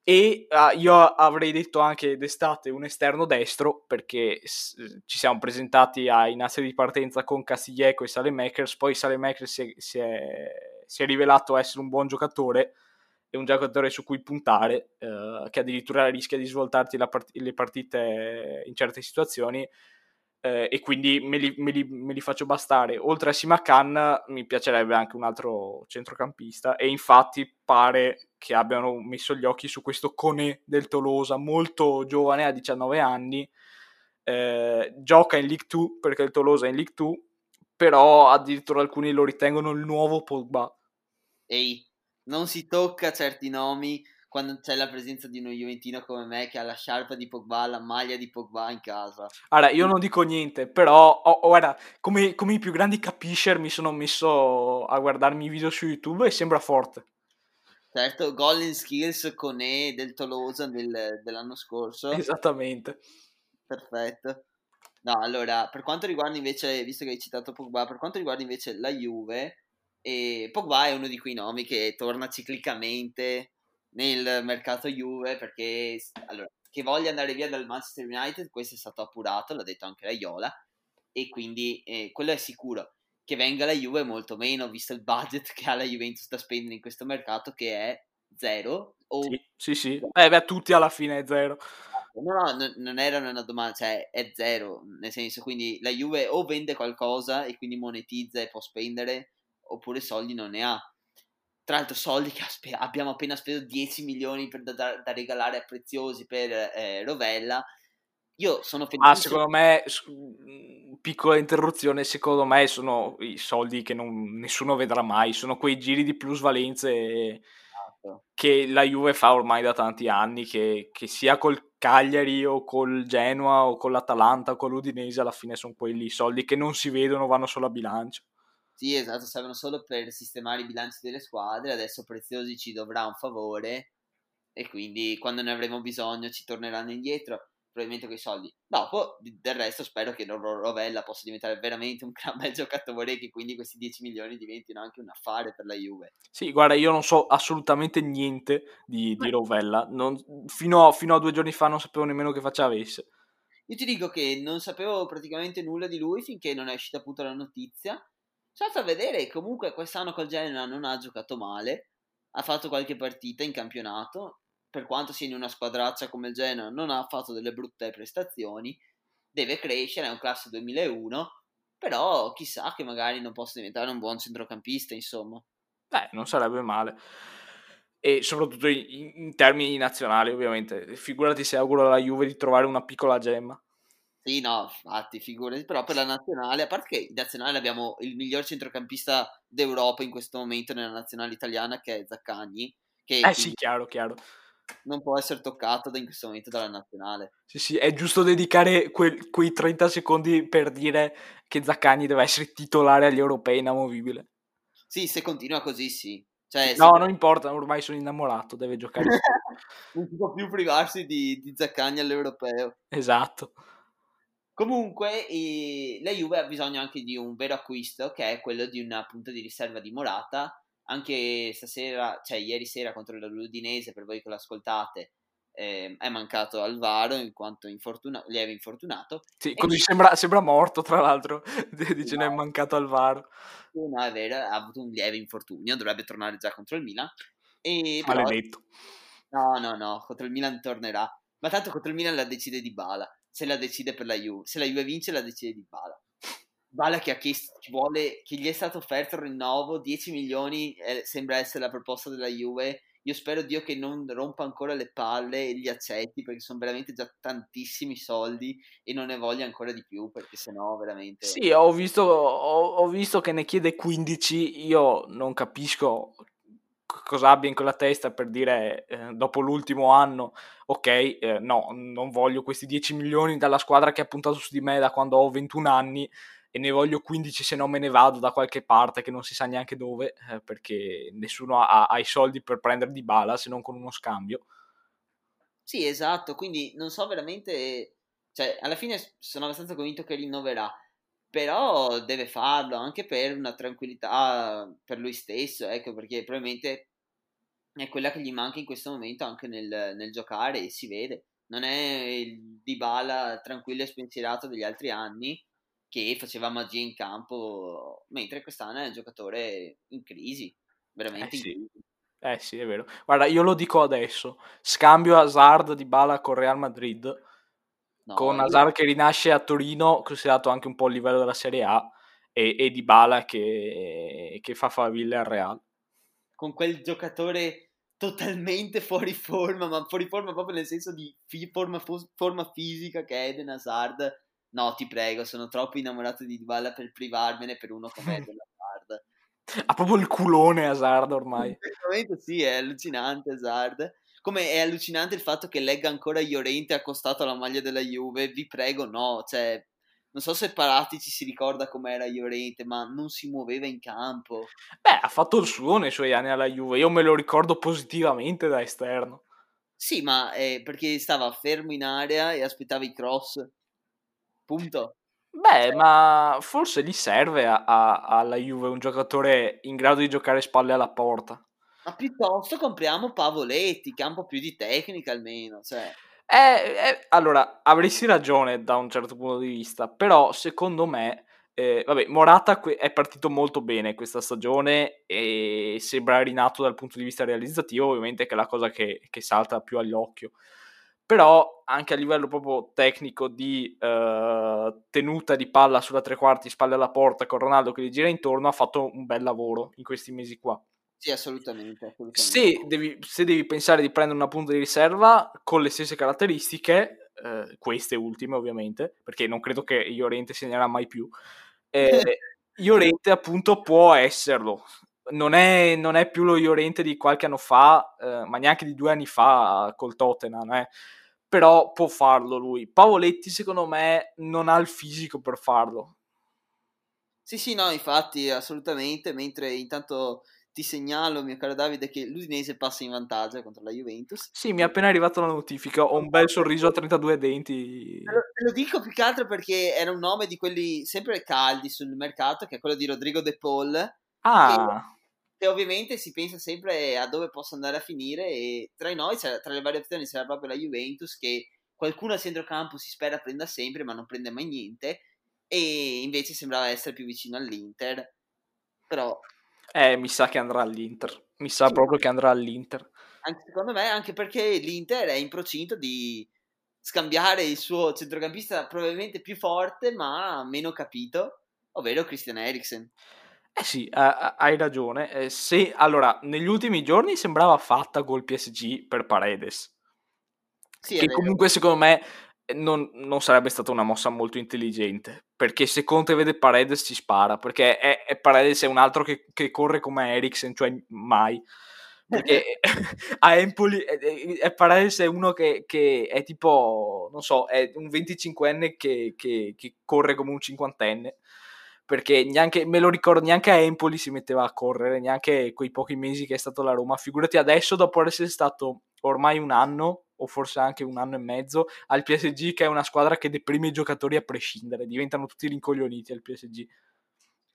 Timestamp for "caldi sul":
441.24-441.96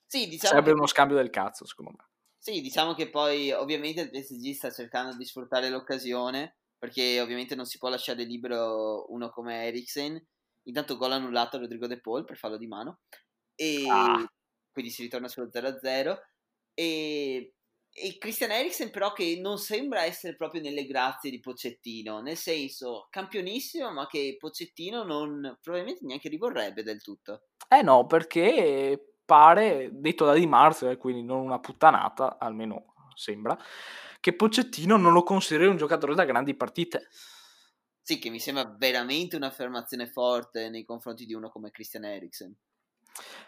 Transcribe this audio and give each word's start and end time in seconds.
Sì, 0.05 0.29
diciamo 0.29 0.53
Sarebbe 0.53 0.71
che... 0.71 0.77
uno 0.77 0.87
scambio 0.87 1.17
del 1.17 1.31
cazzo, 1.31 1.65
secondo 1.65 1.93
me. 1.97 2.09
Sì, 2.39 2.61
diciamo 2.61 2.95
che 2.95 3.09
poi 3.11 3.51
ovviamente 3.53 4.01
il 4.03 4.11
PSG 4.11 4.53
sta 4.53 4.71
cercando 4.71 5.17
di 5.17 5.25
sfruttare 5.25 5.69
l'occasione, 5.69 6.57
perché 6.79 7.21
ovviamente 7.21 7.55
non 7.55 7.65
si 7.65 7.79
può 7.79 7.89
lasciare 7.89 8.25
libero 8.25 9.07
uno 9.13 9.31
come 9.31 9.67
Eriksen. 9.67 10.25
Intanto 10.65 10.97
gol 10.97 11.13
annullato 11.13 11.57
a 11.57 11.61
Rodrigo 11.61 11.87
De 11.87 12.01
Paul 12.01 12.25
per 12.25 12.37
fallo 12.37 12.57
di 12.57 12.67
mano 12.67 13.01
e 13.55 13.85
ah. 13.89 14.29
quindi 14.73 14.91
si 14.91 15.03
ritorna 15.03 15.29
sullo 15.29 15.49
0-0 15.49 16.17
e, 16.75 17.55
e 17.99 18.19
Christian 18.19 18.51
Eriksen 18.51 18.91
però 18.91 19.13
che 19.13 19.39
non 19.41 19.59
sembra 19.59 20.05
essere 20.05 20.37
proprio 20.37 20.61
nelle 20.61 20.85
grazie 20.85 21.31
di 21.31 21.41
Pocettino 21.41 22.21
nel 22.21 22.37
senso 22.37 23.07
campionissimo 23.11 23.91
ma 23.91 24.07
che 24.07 24.37
Pocettino 24.39 25.03
non 25.03 25.59
probabilmente 25.63 26.05
neanche 26.05 26.29
rivorrebbe 26.29 26.83
del 26.83 27.03
tutto 27.03 27.47
eh 27.69 27.83
no 27.83 28.07
perché 28.07 29.15
pare 29.25 29.89
detto 29.93 30.27
da 30.27 30.35
Di 30.35 30.47
Marzio 30.47 30.91
e 30.91 30.99
quindi 30.99 31.23
non 31.23 31.41
una 31.41 31.59
puttanata 31.59 32.37
almeno 32.39 32.95
sembra 33.15 33.59
che 34.21 34.35
Pocettino 34.35 34.97
non 34.97 35.13
lo 35.13 35.23
consideri 35.23 35.67
un 35.67 35.77
giocatore 35.77 36.15
da 36.15 36.25
grandi 36.25 36.55
partite 36.55 37.09
sì, 38.07 38.21
che 38.21 38.31
mi 38.31 38.39
sembra 38.39 38.73
veramente 38.79 39.35
un'affermazione 39.35 40.07
forte 40.07 40.69
nei 40.69 40.85
confronti 40.85 41.27
di 41.27 41.35
uno 41.35 41.49
come 41.49 41.73
Christian 41.73 42.05
Eriksen. 42.05 42.57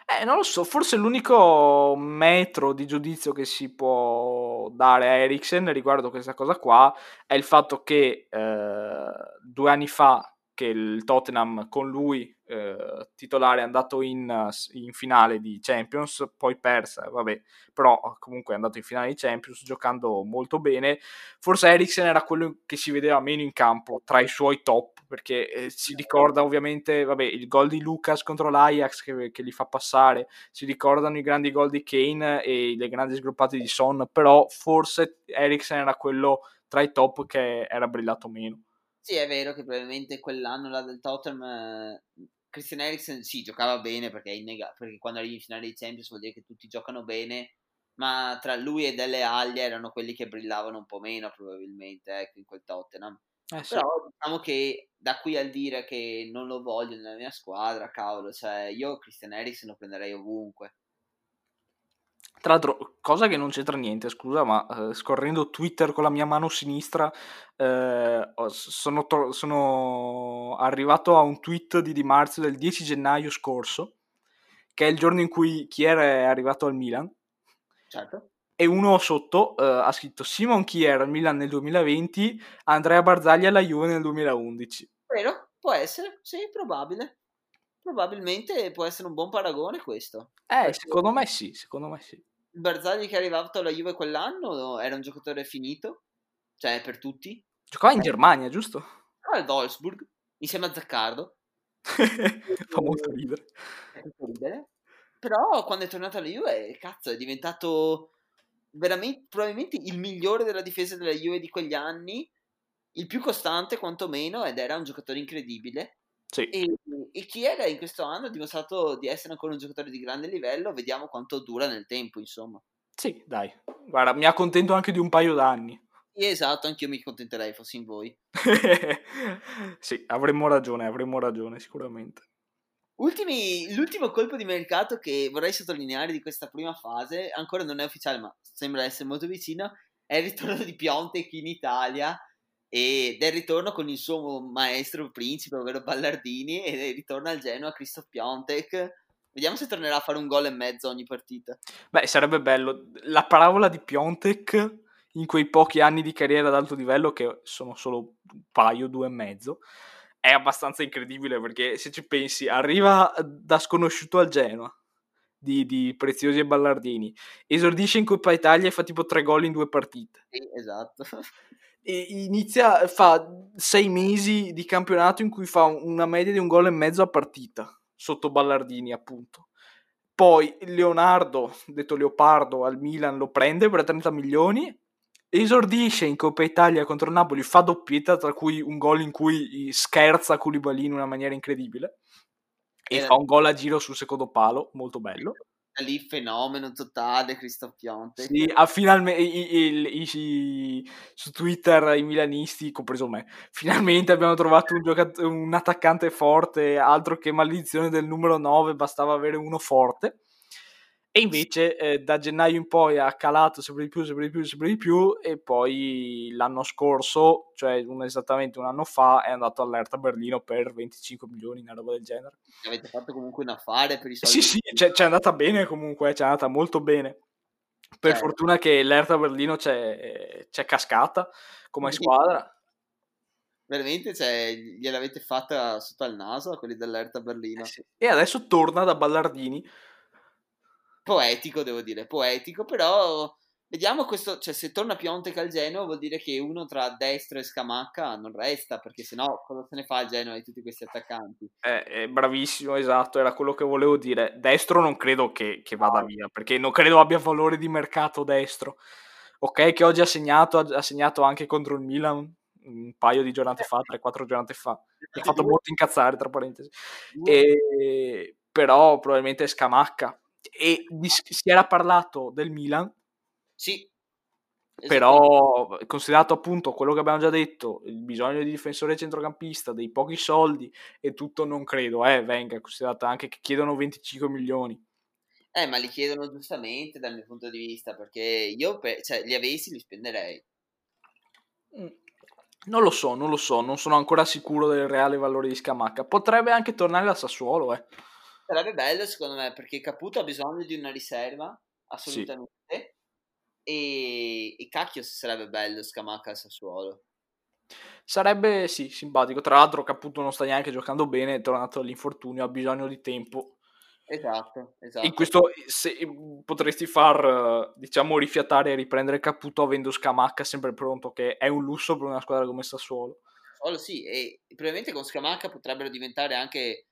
Eh, 0.05 0.25
non 0.25 0.37
lo 0.37 0.43
so, 0.43 0.63
forse 0.63 0.95
l'unico 0.95 1.93
metro 1.95 2.73
di 2.73 2.87
giudizio 2.87 3.31
che 3.31 3.45
si 3.45 3.73
può 3.75 4.67
dare 4.71 5.07
a 5.07 5.13
Eriksen 5.13 5.71
riguardo 5.71 6.09
questa 6.09 6.33
cosa 6.33 6.57
qua 6.57 6.91
è 7.27 7.35
il 7.35 7.43
fatto 7.43 7.83
che 7.83 8.27
eh, 8.27 9.05
due 9.43 9.69
anni 9.69 9.87
fa 9.87 10.33
che 10.59 10.65
il 10.65 11.05
Tottenham 11.05 11.69
con 11.69 11.89
lui 11.89 12.35
eh, 12.45 13.07
titolare 13.15 13.61
è 13.61 13.63
andato 13.63 14.01
in, 14.01 14.49
in, 14.73 14.91
finale 14.91 15.39
di 15.39 15.57
Champions, 15.61 16.33
poi 16.35 16.57
persa, 16.57 17.09
vabbè, 17.09 17.41
però 17.73 18.17
comunque 18.19 18.51
è 18.51 18.55
andato 18.57 18.77
in 18.77 18.83
finale 18.83 19.07
di 19.07 19.15
Champions 19.15 19.63
giocando 19.63 20.21
molto 20.25 20.59
bene. 20.59 20.99
Forse 21.39 21.69
Eriksen 21.69 22.07
era 22.07 22.23
quello 22.23 22.57
che 22.65 22.75
si 22.75 22.91
vedeva 22.91 23.21
meno 23.21 23.41
in 23.41 23.53
campo 23.53 24.01
tra 24.03 24.19
i 24.19 24.27
suoi 24.27 24.61
top, 24.61 25.03
perché 25.07 25.49
eh, 25.49 25.69
si 25.69 25.95
ricorda 25.95 26.43
ovviamente 26.43 27.05
vabbè, 27.05 27.23
il 27.23 27.47
gol 27.47 27.69
di 27.69 27.79
Lucas 27.79 28.21
contro 28.21 28.49
l'Ajax 28.49 29.01
che, 29.01 29.31
che, 29.31 29.41
li 29.41 29.53
fa 29.53 29.63
passare, 29.63 30.27
si 30.51 30.65
ricordano 30.65 31.17
i 31.17 31.21
grandi 31.21 31.51
gol 31.51 31.69
di 31.69 31.83
Kane 31.83 32.43
e 32.43 32.75
le 32.77 32.89
grandi 32.89 33.15
sgruppate 33.15 33.57
di 33.57 33.67
Son, 33.67 34.09
però 34.11 34.45
forse 34.49 35.19
Eriksen 35.23 35.77
era 35.77 35.95
quello 35.95 36.41
tra 36.67 36.81
i 36.81 36.91
top 36.91 37.25
che 37.27 37.61
era 37.61 37.87
brillato 37.87 38.27
meno. 38.27 38.63
Sì, 39.01 39.15
è 39.15 39.27
vero 39.27 39.53
che 39.53 39.63
probabilmente 39.63 40.19
quell'anno 40.19 40.69
là 40.69 40.81
del 40.81 40.99
Tottenham 40.99 41.41
eh, 41.43 42.03
Christian 42.49 42.81
Eriksen 42.81 43.23
sì, 43.23 43.41
giocava 43.41 43.79
bene 43.79 44.09
perché, 44.09 44.31
innega- 44.31 44.73
perché 44.77 44.97
quando 44.97 45.19
arrivi 45.19 45.35
in 45.35 45.41
finale 45.41 45.67
di 45.67 45.73
Champions 45.73 46.09
vuol 46.09 46.21
dire 46.21 46.33
che 46.33 46.43
tutti 46.43 46.67
giocano 46.67 47.03
bene, 47.03 47.55
ma 47.95 48.37
tra 48.41 48.55
lui 48.55 48.85
e 48.85 48.93
Delle 48.93 49.23
Alli 49.23 49.59
erano 49.59 49.91
quelli 49.91 50.13
che 50.13 50.27
brillavano 50.27 50.77
un 50.77 50.85
po' 50.85 50.99
meno 50.99 51.31
probabilmente 51.35 52.11
ecco, 52.19 52.39
in 52.39 52.45
quel 52.45 52.63
Tottenham. 52.63 53.19
Eh, 53.51 53.63
sì. 53.63 53.75
Però 53.75 53.89
diciamo 54.07 54.39
che 54.39 54.89
da 54.95 55.19
qui 55.19 55.37
al 55.37 55.49
dire 55.49 55.85
che 55.85 56.29
non 56.31 56.47
lo 56.47 56.61
voglio 56.61 56.95
nella 56.95 57.15
mia 57.15 57.31
squadra, 57.31 57.89
cavolo, 57.89 58.31
cioè 58.31 58.65
io 58.65 58.97
Christian 58.97 59.33
Eriksen 59.33 59.69
lo 59.69 59.75
prenderei 59.75 60.13
ovunque. 60.13 60.75
Tra 62.41 62.53
l'altro, 62.53 62.95
cosa 63.01 63.27
che 63.27 63.35
non 63.35 63.49
c'entra 63.49 63.75
niente, 63.75 64.07
scusa, 64.07 64.45
ma 64.45 64.65
eh, 64.65 64.93
scorrendo 64.93 65.49
Twitter 65.49 65.91
con 65.91 66.03
la 66.03 66.09
mia 66.09 66.25
mano 66.25 66.47
sinistra, 66.47 67.11
eh, 67.57 68.33
sono, 68.47 69.05
to- 69.07 69.33
sono, 69.33 70.55
arrivato 70.57 71.17
a 71.17 71.21
un 71.21 71.41
tweet 71.41 71.79
di 71.79 71.91
Di 71.91 72.03
Marzio 72.03 72.41
del 72.41 72.55
10 72.55 72.85
gennaio 72.85 73.29
scorso, 73.29 73.95
che 74.73 74.87
è 74.87 74.89
il 74.89 74.97
giorno 74.97 75.19
in 75.19 75.27
cui 75.27 75.67
Chier 75.67 75.97
è 75.97 76.23
arrivato 76.23 76.65
al 76.65 76.75
Milan. 76.75 77.11
Certo. 77.89 78.29
E 78.55 78.65
uno 78.65 78.97
sotto 78.99 79.57
eh, 79.57 79.65
ha 79.65 79.91
scritto 79.91 80.23
Simon 80.23 80.63
Chier 80.63 81.01
al 81.01 81.09
Milan 81.09 81.35
nel 81.35 81.49
2020, 81.49 82.41
Andrea 82.65 83.01
Barzagli 83.01 83.47
alla 83.47 83.59
Juve 83.59 83.87
nel 83.87 84.01
2011. 84.01 84.89
Vero? 85.07 85.49
Può 85.59 85.73
essere, 85.73 86.19
sì, 86.21 86.49
probabile. 86.51 87.17
Probabilmente 87.81 88.71
può 88.71 88.85
essere 88.85 89.07
un 89.09 89.13
buon 89.13 89.29
paragone 89.29 89.79
questo. 89.79 90.31
Eh, 90.45 90.71
secondo 90.73 91.11
me 91.11 91.25
sì, 91.25 91.53
secondo 91.53 91.87
me 91.87 91.99
sì. 91.99 92.21
Barzagli 92.51 93.07
che 93.07 93.15
è 93.15 93.19
arrivato 93.19 93.59
alla 93.59 93.71
Juve 93.71 93.93
quell'anno 93.93 94.79
era 94.79 94.95
un 94.95 95.01
giocatore 95.01 95.43
finito, 95.43 96.03
cioè 96.55 96.81
per 96.81 96.97
tutti. 96.97 97.43
Giocava 97.63 97.93
in 97.93 98.01
Germania, 98.01 98.49
giusto? 98.49 98.79
Ah, 99.21 99.37
al 99.37 99.45
Wolfsburg, 99.47 100.05
insieme 100.37 100.65
a 100.65 100.73
Zaccardo. 100.73 101.37
Fa 101.83 102.81
molto 102.81 103.11
ridere. 103.11 103.45
ridere. 104.17 104.69
Però 105.19 105.63
quando 105.65 105.85
è 105.85 105.87
tornato 105.87 106.17
alla 106.17 106.27
Juve, 106.27 106.77
cazzo, 106.79 107.11
è 107.11 107.17
diventato 107.17 108.13
veramente, 108.71 109.25
probabilmente 109.29 109.77
il 109.77 109.97
migliore 109.97 110.43
della 110.43 110.61
difesa 110.61 110.95
della 110.95 111.11
Juve 111.11 111.39
di 111.39 111.49
quegli 111.49 111.73
anni, 111.73 112.29
il 112.93 113.07
più 113.07 113.19
costante 113.19 113.77
quantomeno, 113.77 114.45
ed 114.45 114.57
era 114.57 114.75
un 114.75 114.83
giocatore 114.83 115.19
incredibile. 115.19 115.98
Sì. 116.31 116.43
E, 116.49 116.75
e 117.11 117.25
Chiesa 117.25 117.65
in 117.65 117.77
questo 117.77 118.03
anno 118.03 118.27
ha 118.27 118.29
dimostrato 118.29 118.97
di 118.97 119.07
essere 119.07 119.33
ancora 119.33 119.53
un 119.53 119.59
giocatore 119.59 119.89
di 119.89 119.99
grande 119.99 120.27
livello, 120.27 120.73
vediamo 120.73 121.07
quanto 121.07 121.39
dura 121.39 121.67
nel 121.67 121.87
tempo, 121.87 122.19
insomma. 122.19 122.61
Sì, 122.95 123.23
dai. 123.25 123.51
Guarda, 123.87 124.13
mi 124.13 124.25
accontento 124.25 124.73
anche 124.73 124.91
di 124.91 124.99
un 124.99 125.09
paio 125.09 125.33
d'anni. 125.33 125.79
Esatto, 126.13 126.67
anch'io 126.67 126.89
mi 126.89 126.97
accontenterei 126.97 127.53
fossi 127.53 127.77
in 127.77 127.85
voi. 127.85 128.15
sì, 129.79 130.03
avremmo 130.07 130.47
ragione, 130.47 130.85
avremmo 130.85 131.17
ragione, 131.17 131.59
sicuramente. 131.59 132.23
Ultimi, 132.95 133.73
l'ultimo 133.73 134.11
colpo 134.11 134.35
di 134.35 134.43
mercato 134.43 134.97
che 134.97 135.29
vorrei 135.31 135.53
sottolineare 135.53 136.11
di 136.11 136.21
questa 136.21 136.47
prima 136.47 136.73
fase, 136.73 137.29
ancora 137.29 137.63
non 137.63 137.79
è 137.79 137.85
ufficiale, 137.85 138.19
ma 138.19 138.35
sembra 138.41 138.83
essere 138.83 139.07
molto 139.07 139.25
vicino, 139.25 139.71
è 140.05 140.17
il 140.17 140.23
ritorno 140.23 140.61
di 140.63 140.75
Piontek 140.75 141.31
in 141.31 141.47
Italia 141.47 142.19
ed 142.69 143.21
è 143.21 143.25
il 143.25 143.31
ritorno 143.31 143.71
con 143.71 143.89
il 143.89 143.97
suo 143.97 144.39
maestro 144.41 145.09
principe, 145.09 145.55
ovvero 145.55 145.81
Ballardini, 145.81 146.63
e 146.63 146.91
ritorna 146.91 147.31
al 147.31 147.39
Genoa 147.39 147.73
Christoph 147.73 148.07
Piontek. 148.09 149.05
Vediamo 149.31 149.55
se 149.55 149.67
tornerà 149.67 149.95
a 149.95 150.01
fare 150.01 150.19
un 150.19 150.27
gol 150.27 150.45
e 150.45 150.51
mezzo 150.51 150.87
ogni 150.87 151.03
partita. 151.03 151.57
Beh, 151.89 152.05
sarebbe 152.05 152.39
bello. 152.39 152.85
La 153.03 153.25
parabola 153.25 153.69
di 153.69 153.79
Piontek 153.79 154.77
in 155.13 155.25
quei 155.25 155.49
pochi 155.49 155.81
anni 155.81 156.03
di 156.03 156.13
carriera 156.13 156.47
ad 156.47 156.53
alto 156.53 156.75
livello, 156.75 157.11
che 157.11 157.39
sono 157.43 157.75
solo 157.75 157.97
un 158.31 158.41
paio, 158.51 158.87
due 158.87 159.07
e 159.07 159.09
mezzo, 159.09 159.59
è 160.19 160.29
abbastanza 160.29 160.83
incredibile 160.83 161.41
perché 161.41 161.77
se 161.77 161.89
ci 161.91 162.05
pensi, 162.05 162.47
arriva 162.47 163.11
da 163.23 163.57
sconosciuto 163.57 164.19
al 164.19 164.29
Genoa 164.29 164.71
di, 165.39 165.65
di 165.65 165.95
Preziosi 165.97 166.39
e 166.39 166.45
Ballardini, 166.45 167.13
esordisce 167.47 167.97
in 167.97 168.05
Coppa 168.05 168.31
Italia 168.31 168.67
e 168.67 168.71
fa 168.71 168.83
tipo 168.83 169.05
tre 169.05 169.23
gol 169.23 169.45
in 169.45 169.51
due 169.51 169.69
partite. 169.69 170.27
Sì, 170.29 170.41
esatto. 170.55 171.03
E 171.81 172.07
inizia, 172.09 172.85
fa 172.87 173.25
sei 173.55 173.87
mesi 173.87 174.51
di 174.51 174.65
campionato 174.65 175.21
in 175.21 175.29
cui 175.29 175.45
fa 175.45 175.63
una 175.63 176.05
media 176.05 176.33
di 176.33 176.37
un 176.37 176.47
gol 176.47 176.67
e 176.67 176.71
mezzo 176.71 177.01
a 177.01 177.07
partita, 177.07 177.81
sotto 177.95 178.29
Ballardini 178.29 178.91
appunto. 178.91 179.47
Poi 180.13 180.55
Leonardo, 180.65 181.55
detto 181.67 181.95
Leopardo, 181.95 182.65
al 182.65 182.77
Milan 182.77 183.17
lo 183.17 183.31
prende 183.31 183.69
per 183.69 183.85
30 183.85 184.11
milioni 184.11 184.77
esordisce 185.29 186.05
in 186.05 186.15
Coppa 186.15 186.43
Italia 186.43 186.85
contro 186.85 187.11
Napoli, 187.11 187.43
fa 187.43 187.61
doppietta, 187.61 188.17
tra 188.17 188.33
cui 188.33 188.61
un 188.61 188.77
gol 188.77 189.01
in 189.01 189.11
cui 189.11 189.71
scherza 189.71 190.37
Koulibaly 190.37 190.85
in 190.85 190.93
una 190.93 191.05
maniera 191.05 191.33
incredibile 191.33 191.99
e 192.89 193.01
fa 193.01 193.15
un 193.15 193.25
gol 193.25 193.45
a 193.45 193.53
giro 193.53 193.79
sul 193.79 193.95
secondo 193.95 194.29
palo, 194.29 194.71
molto 194.73 194.99
bello. 194.99 195.33
Da 195.71 195.85
lì 195.85 195.99
fenomeno 195.99 196.71
totale, 196.71 197.37
Cristof 197.37 197.75
Pionte. 197.75 198.23
Sì, 198.23 198.51
ha 198.53 198.65
finalmente 198.65 199.21
i, 199.21 199.55
i, 199.55 200.09
i, 200.11 200.91
su 201.13 201.31
Twitter 201.31 201.95
i 201.95 202.03
milanisti, 202.03 202.71
compreso 202.71 203.07
me, 203.07 203.25
finalmente 203.51 204.11
abbiamo 204.11 204.33
trovato 204.33 204.73
un, 204.73 204.81
giocat- 204.81 205.19
un 205.19 205.53
attaccante 205.53 206.09
forte, 206.09 206.77
altro 206.77 207.17
che 207.17 207.31
maledizione 207.31 207.89
del 207.89 208.05
numero 208.05 208.37
9, 208.37 208.75
bastava 208.75 209.13
avere 209.13 209.37
uno 209.37 209.59
forte. 209.59 210.21
E 211.11 211.21
invece 211.21 211.75
eh, 211.75 211.99
da 211.99 212.19
gennaio 212.19 212.55
in 212.55 212.67
poi 212.67 212.99
ha 212.99 213.11
calato 213.13 213.61
sempre 213.61 213.83
di 213.83 213.89
più, 213.89 214.03
sempre 214.03 214.25
di 214.25 214.29
più, 214.29 214.43
sempre 214.43 214.67
di 214.67 214.77
più 214.77 215.17
e 215.19 215.39
poi 215.39 216.29
l'anno 216.33 216.61
scorso, 216.61 217.51
cioè 217.55 217.81
un, 217.81 218.03
esattamente 218.03 218.59
un 218.59 218.65
anno 218.65 218.83
fa, 218.83 219.23
è 219.23 219.31
andato 219.31 219.63
all'Erta 219.63 219.97
Berlino 219.97 220.39
per 220.39 220.71
25 220.71 221.27
milioni, 221.27 221.61
una 221.61 221.73
roba 221.73 221.93
del 221.93 222.03
genere. 222.03 222.37
Avete 222.67 222.87
fatto 222.87 223.11
comunque 223.11 223.43
un 223.43 223.49
affare 223.49 223.97
per 223.97 224.11
i 224.11 224.15
soldi? 224.15 224.39
Sì, 224.39 224.47
sì, 224.47 224.59
c'è, 224.75 224.91
c'è 224.91 225.05
andata 225.05 225.33
bene 225.33 225.65
comunque, 225.65 226.13
c'è 226.13 226.23
andata 226.23 226.47
molto 226.47 226.79
bene. 226.79 227.17
Per 227.99 228.11
certo. 228.11 228.27
fortuna 228.27 228.59
che 228.59 228.83
l'Erta 228.83 229.17
Berlino 229.17 229.55
c'è, 229.55 230.47
c'è 230.51 230.65
cascata 230.65 231.27
come 231.71 231.91
squadra. 231.91 232.55
Veramente 233.65 234.13
cioè, 234.13 234.53
gliel'avete 234.55 235.19
fatta 235.19 235.79
sotto 235.79 236.03
al 236.03 236.15
naso 236.15 236.51
a 236.51 236.57
quelli 236.59 236.75
dell'Erta 236.75 237.19
Berlino. 237.19 237.63
Eh 237.63 237.65
sì. 237.65 237.83
E 237.97 238.07
adesso 238.07 238.45
torna 238.45 238.83
da 238.83 238.93
Ballardini 238.93 239.67
poetico, 241.03 241.63
devo 241.63 241.81
dire, 241.81 242.05
poetico, 242.05 242.65
però 242.65 243.31
vediamo 243.69 244.05
questo, 244.05 244.39
cioè 244.39 244.53
se 244.53 244.71
torna 244.71 244.95
Piontek 244.95 245.37
al 245.37 245.47
Genoa 245.47 245.85
vuol 245.85 245.99
dire 245.99 246.17
che 246.17 246.39
uno 246.39 246.65
tra 246.65 246.95
destro 246.97 247.39
e 247.39 247.43
Scamacca 247.43 248.15
non 248.15 248.31
resta, 248.33 248.79
perché 248.79 249.03
sennò 249.03 249.41
cosa 249.45 249.65
se 249.69 249.75
ne 249.75 249.85
fa 249.85 250.01
il 250.01 250.07
Genoa 250.07 250.35
di 250.35 250.43
tutti 250.43 250.61
questi 250.61 250.83
attaccanti? 250.83 251.49
Eh, 251.59 251.83
è 251.83 252.07
bravissimo, 252.07 252.75
esatto, 252.75 253.19
era 253.19 253.33
quello 253.33 253.53
che 253.53 253.63
volevo 253.63 253.97
dire. 253.97 254.33
Destro 254.37 254.81
non 254.81 254.97
credo 254.97 255.31
che, 255.31 255.61
che 255.63 255.75
vada 255.75 256.03
via, 256.03 256.27
perché 256.31 256.57
non 256.57 256.71
credo 256.71 256.99
abbia 256.99 257.19
valore 257.19 257.57
di 257.57 257.69
mercato 257.69 258.23
destro. 258.23 258.77
Ok, 259.41 259.71
che 259.71 259.83
oggi 259.83 260.01
ha 260.01 260.05
segnato, 260.05 260.57
ha 260.57 260.81
segnato 260.81 261.21
anche 261.21 261.45
contro 261.45 261.75
il 261.75 261.81
Milan 261.81 262.35
un 262.61 262.93
paio 262.97 263.23
di 263.23 263.31
giornate 263.31 263.63
fa, 263.63 263.81
3-4 263.81 264.25
giornate 264.25 264.53
fa. 264.53 264.79
Mi 264.99 265.21
ha 265.21 265.23
fatto 265.23 265.43
molto 265.43 265.69
incazzare, 265.69 266.17
tra 266.17 266.29
parentesi. 266.29 266.69
E, 267.23 268.35
però 268.51 268.99
probabilmente 268.99 269.47
Scamacca 269.47 270.19
e 270.41 270.85
si 271.01 271.49
era 271.49 271.65
parlato 271.65 272.31
del 272.33 272.51
Milan. 272.51 272.91
Sì. 273.55 273.87
Però, 274.87 275.77
considerato 275.87 276.33
appunto 276.33 276.73
quello 276.73 276.93
che 276.93 277.01
abbiamo 277.01 277.19
già 277.19 277.29
detto, 277.29 277.81
il 277.85 277.97
bisogno 277.97 278.41
di 278.41 278.49
difensore 278.49 278.95
centrocampista, 278.95 279.73
dei 279.73 279.89
pochi 279.89 280.15
soldi 280.15 280.71
e 281.01 281.13
tutto, 281.13 281.43
non 281.43 281.65
credo, 281.65 282.05
eh, 282.05 282.23
venga 282.23 282.59
considerato 282.61 283.05
anche 283.05 283.27
che 283.27 283.39
chiedono 283.41 283.75
25 283.75 284.29
milioni. 284.29 284.81
Eh, 285.51 285.65
ma 285.65 285.77
li 285.77 285.89
chiedono 285.89 286.31
giustamente 286.31 286.99
dal 286.99 287.13
mio 287.15 287.25
punto 287.25 287.49
di 287.49 287.57
vista, 287.57 287.95
perché 287.95 288.21
io, 288.21 288.79
per, 288.79 289.01
cioè, 289.01 289.23
li 289.23 289.33
avessi, 289.33 289.71
li 289.71 289.79
spenderei. 289.79 290.43
Mm. 291.77 291.87
Non 292.65 292.83
lo 292.83 292.91
so, 292.91 293.15
non 293.15 293.29
lo 293.29 293.37
so, 293.37 293.61
non 293.61 293.77
sono 293.77 293.95
ancora 293.95 294.25
sicuro 294.25 294.67
del 294.67 294.87
reale 294.87 295.17
valore 295.17 295.47
di 295.47 295.55
Scamacca. 295.55 296.03
Potrebbe 296.03 296.51
anche 296.51 296.75
tornare 296.75 297.05
da 297.05 297.15
Sassuolo, 297.15 297.73
eh. 297.73 297.83
Sarebbe 298.49 298.73
bello 298.73 299.05
secondo 299.05 299.35
me 299.35 299.53
perché 299.53 299.79
Caputo 299.79 300.19
ha 300.19 300.23
bisogno 300.23 300.65
di 300.65 300.73
una 300.73 300.89
riserva, 300.89 301.55
assolutamente. 301.89 302.51
Sì. 302.65 302.93
E, 303.61 304.55
e 304.57 304.67
cacchio 304.69 305.03
se 305.03 305.11
sarebbe 305.11 305.49
bello 305.49 305.83
Scamacca 305.83 306.31
al 306.31 306.35
Sassuolo. 306.35 307.03
Sarebbe 308.03 308.67
sì, 308.67 308.89
simpatico. 308.89 309.39
Tra 309.41 309.57
l'altro 309.57 309.83
Caputo 309.83 310.21
non 310.21 310.33
sta 310.33 310.45
neanche 310.45 310.71
giocando 310.71 311.05
bene, 311.05 311.35
è 311.35 311.41
tornato 311.41 311.81
all'infortunio, 311.81 312.43
ha 312.43 312.47
bisogno 312.47 312.87
di 312.87 312.99
tempo. 313.01 313.57
Esatto, 314.03 314.77
esatto. 314.79 315.05
In 315.05 315.13
questo 315.13 315.51
se, 315.67 315.95
potresti 316.43 316.87
far, 316.87 317.71
diciamo, 317.75 318.17
rifiatare 318.17 318.71
e 318.71 318.75
riprendere 318.75 319.19
Caputo 319.19 319.61
avendo 319.61 319.91
Scamacca 319.91 320.43
sempre 320.43 320.73
pronto, 320.73 321.11
che 321.11 321.37
è 321.37 321.49
un 321.49 321.63
lusso 321.63 321.95
per 321.97 322.07
una 322.07 322.19
squadra 322.19 322.47
come 322.47 322.63
Sassuolo. 322.63 323.19
Sassuolo 323.51 323.77
sì, 323.77 324.05
e 324.05 324.41
probabilmente 324.47 324.91
con 324.91 325.03
Scamacca 325.03 325.49
potrebbero 325.49 325.89
diventare 325.89 326.33
anche 326.33 326.87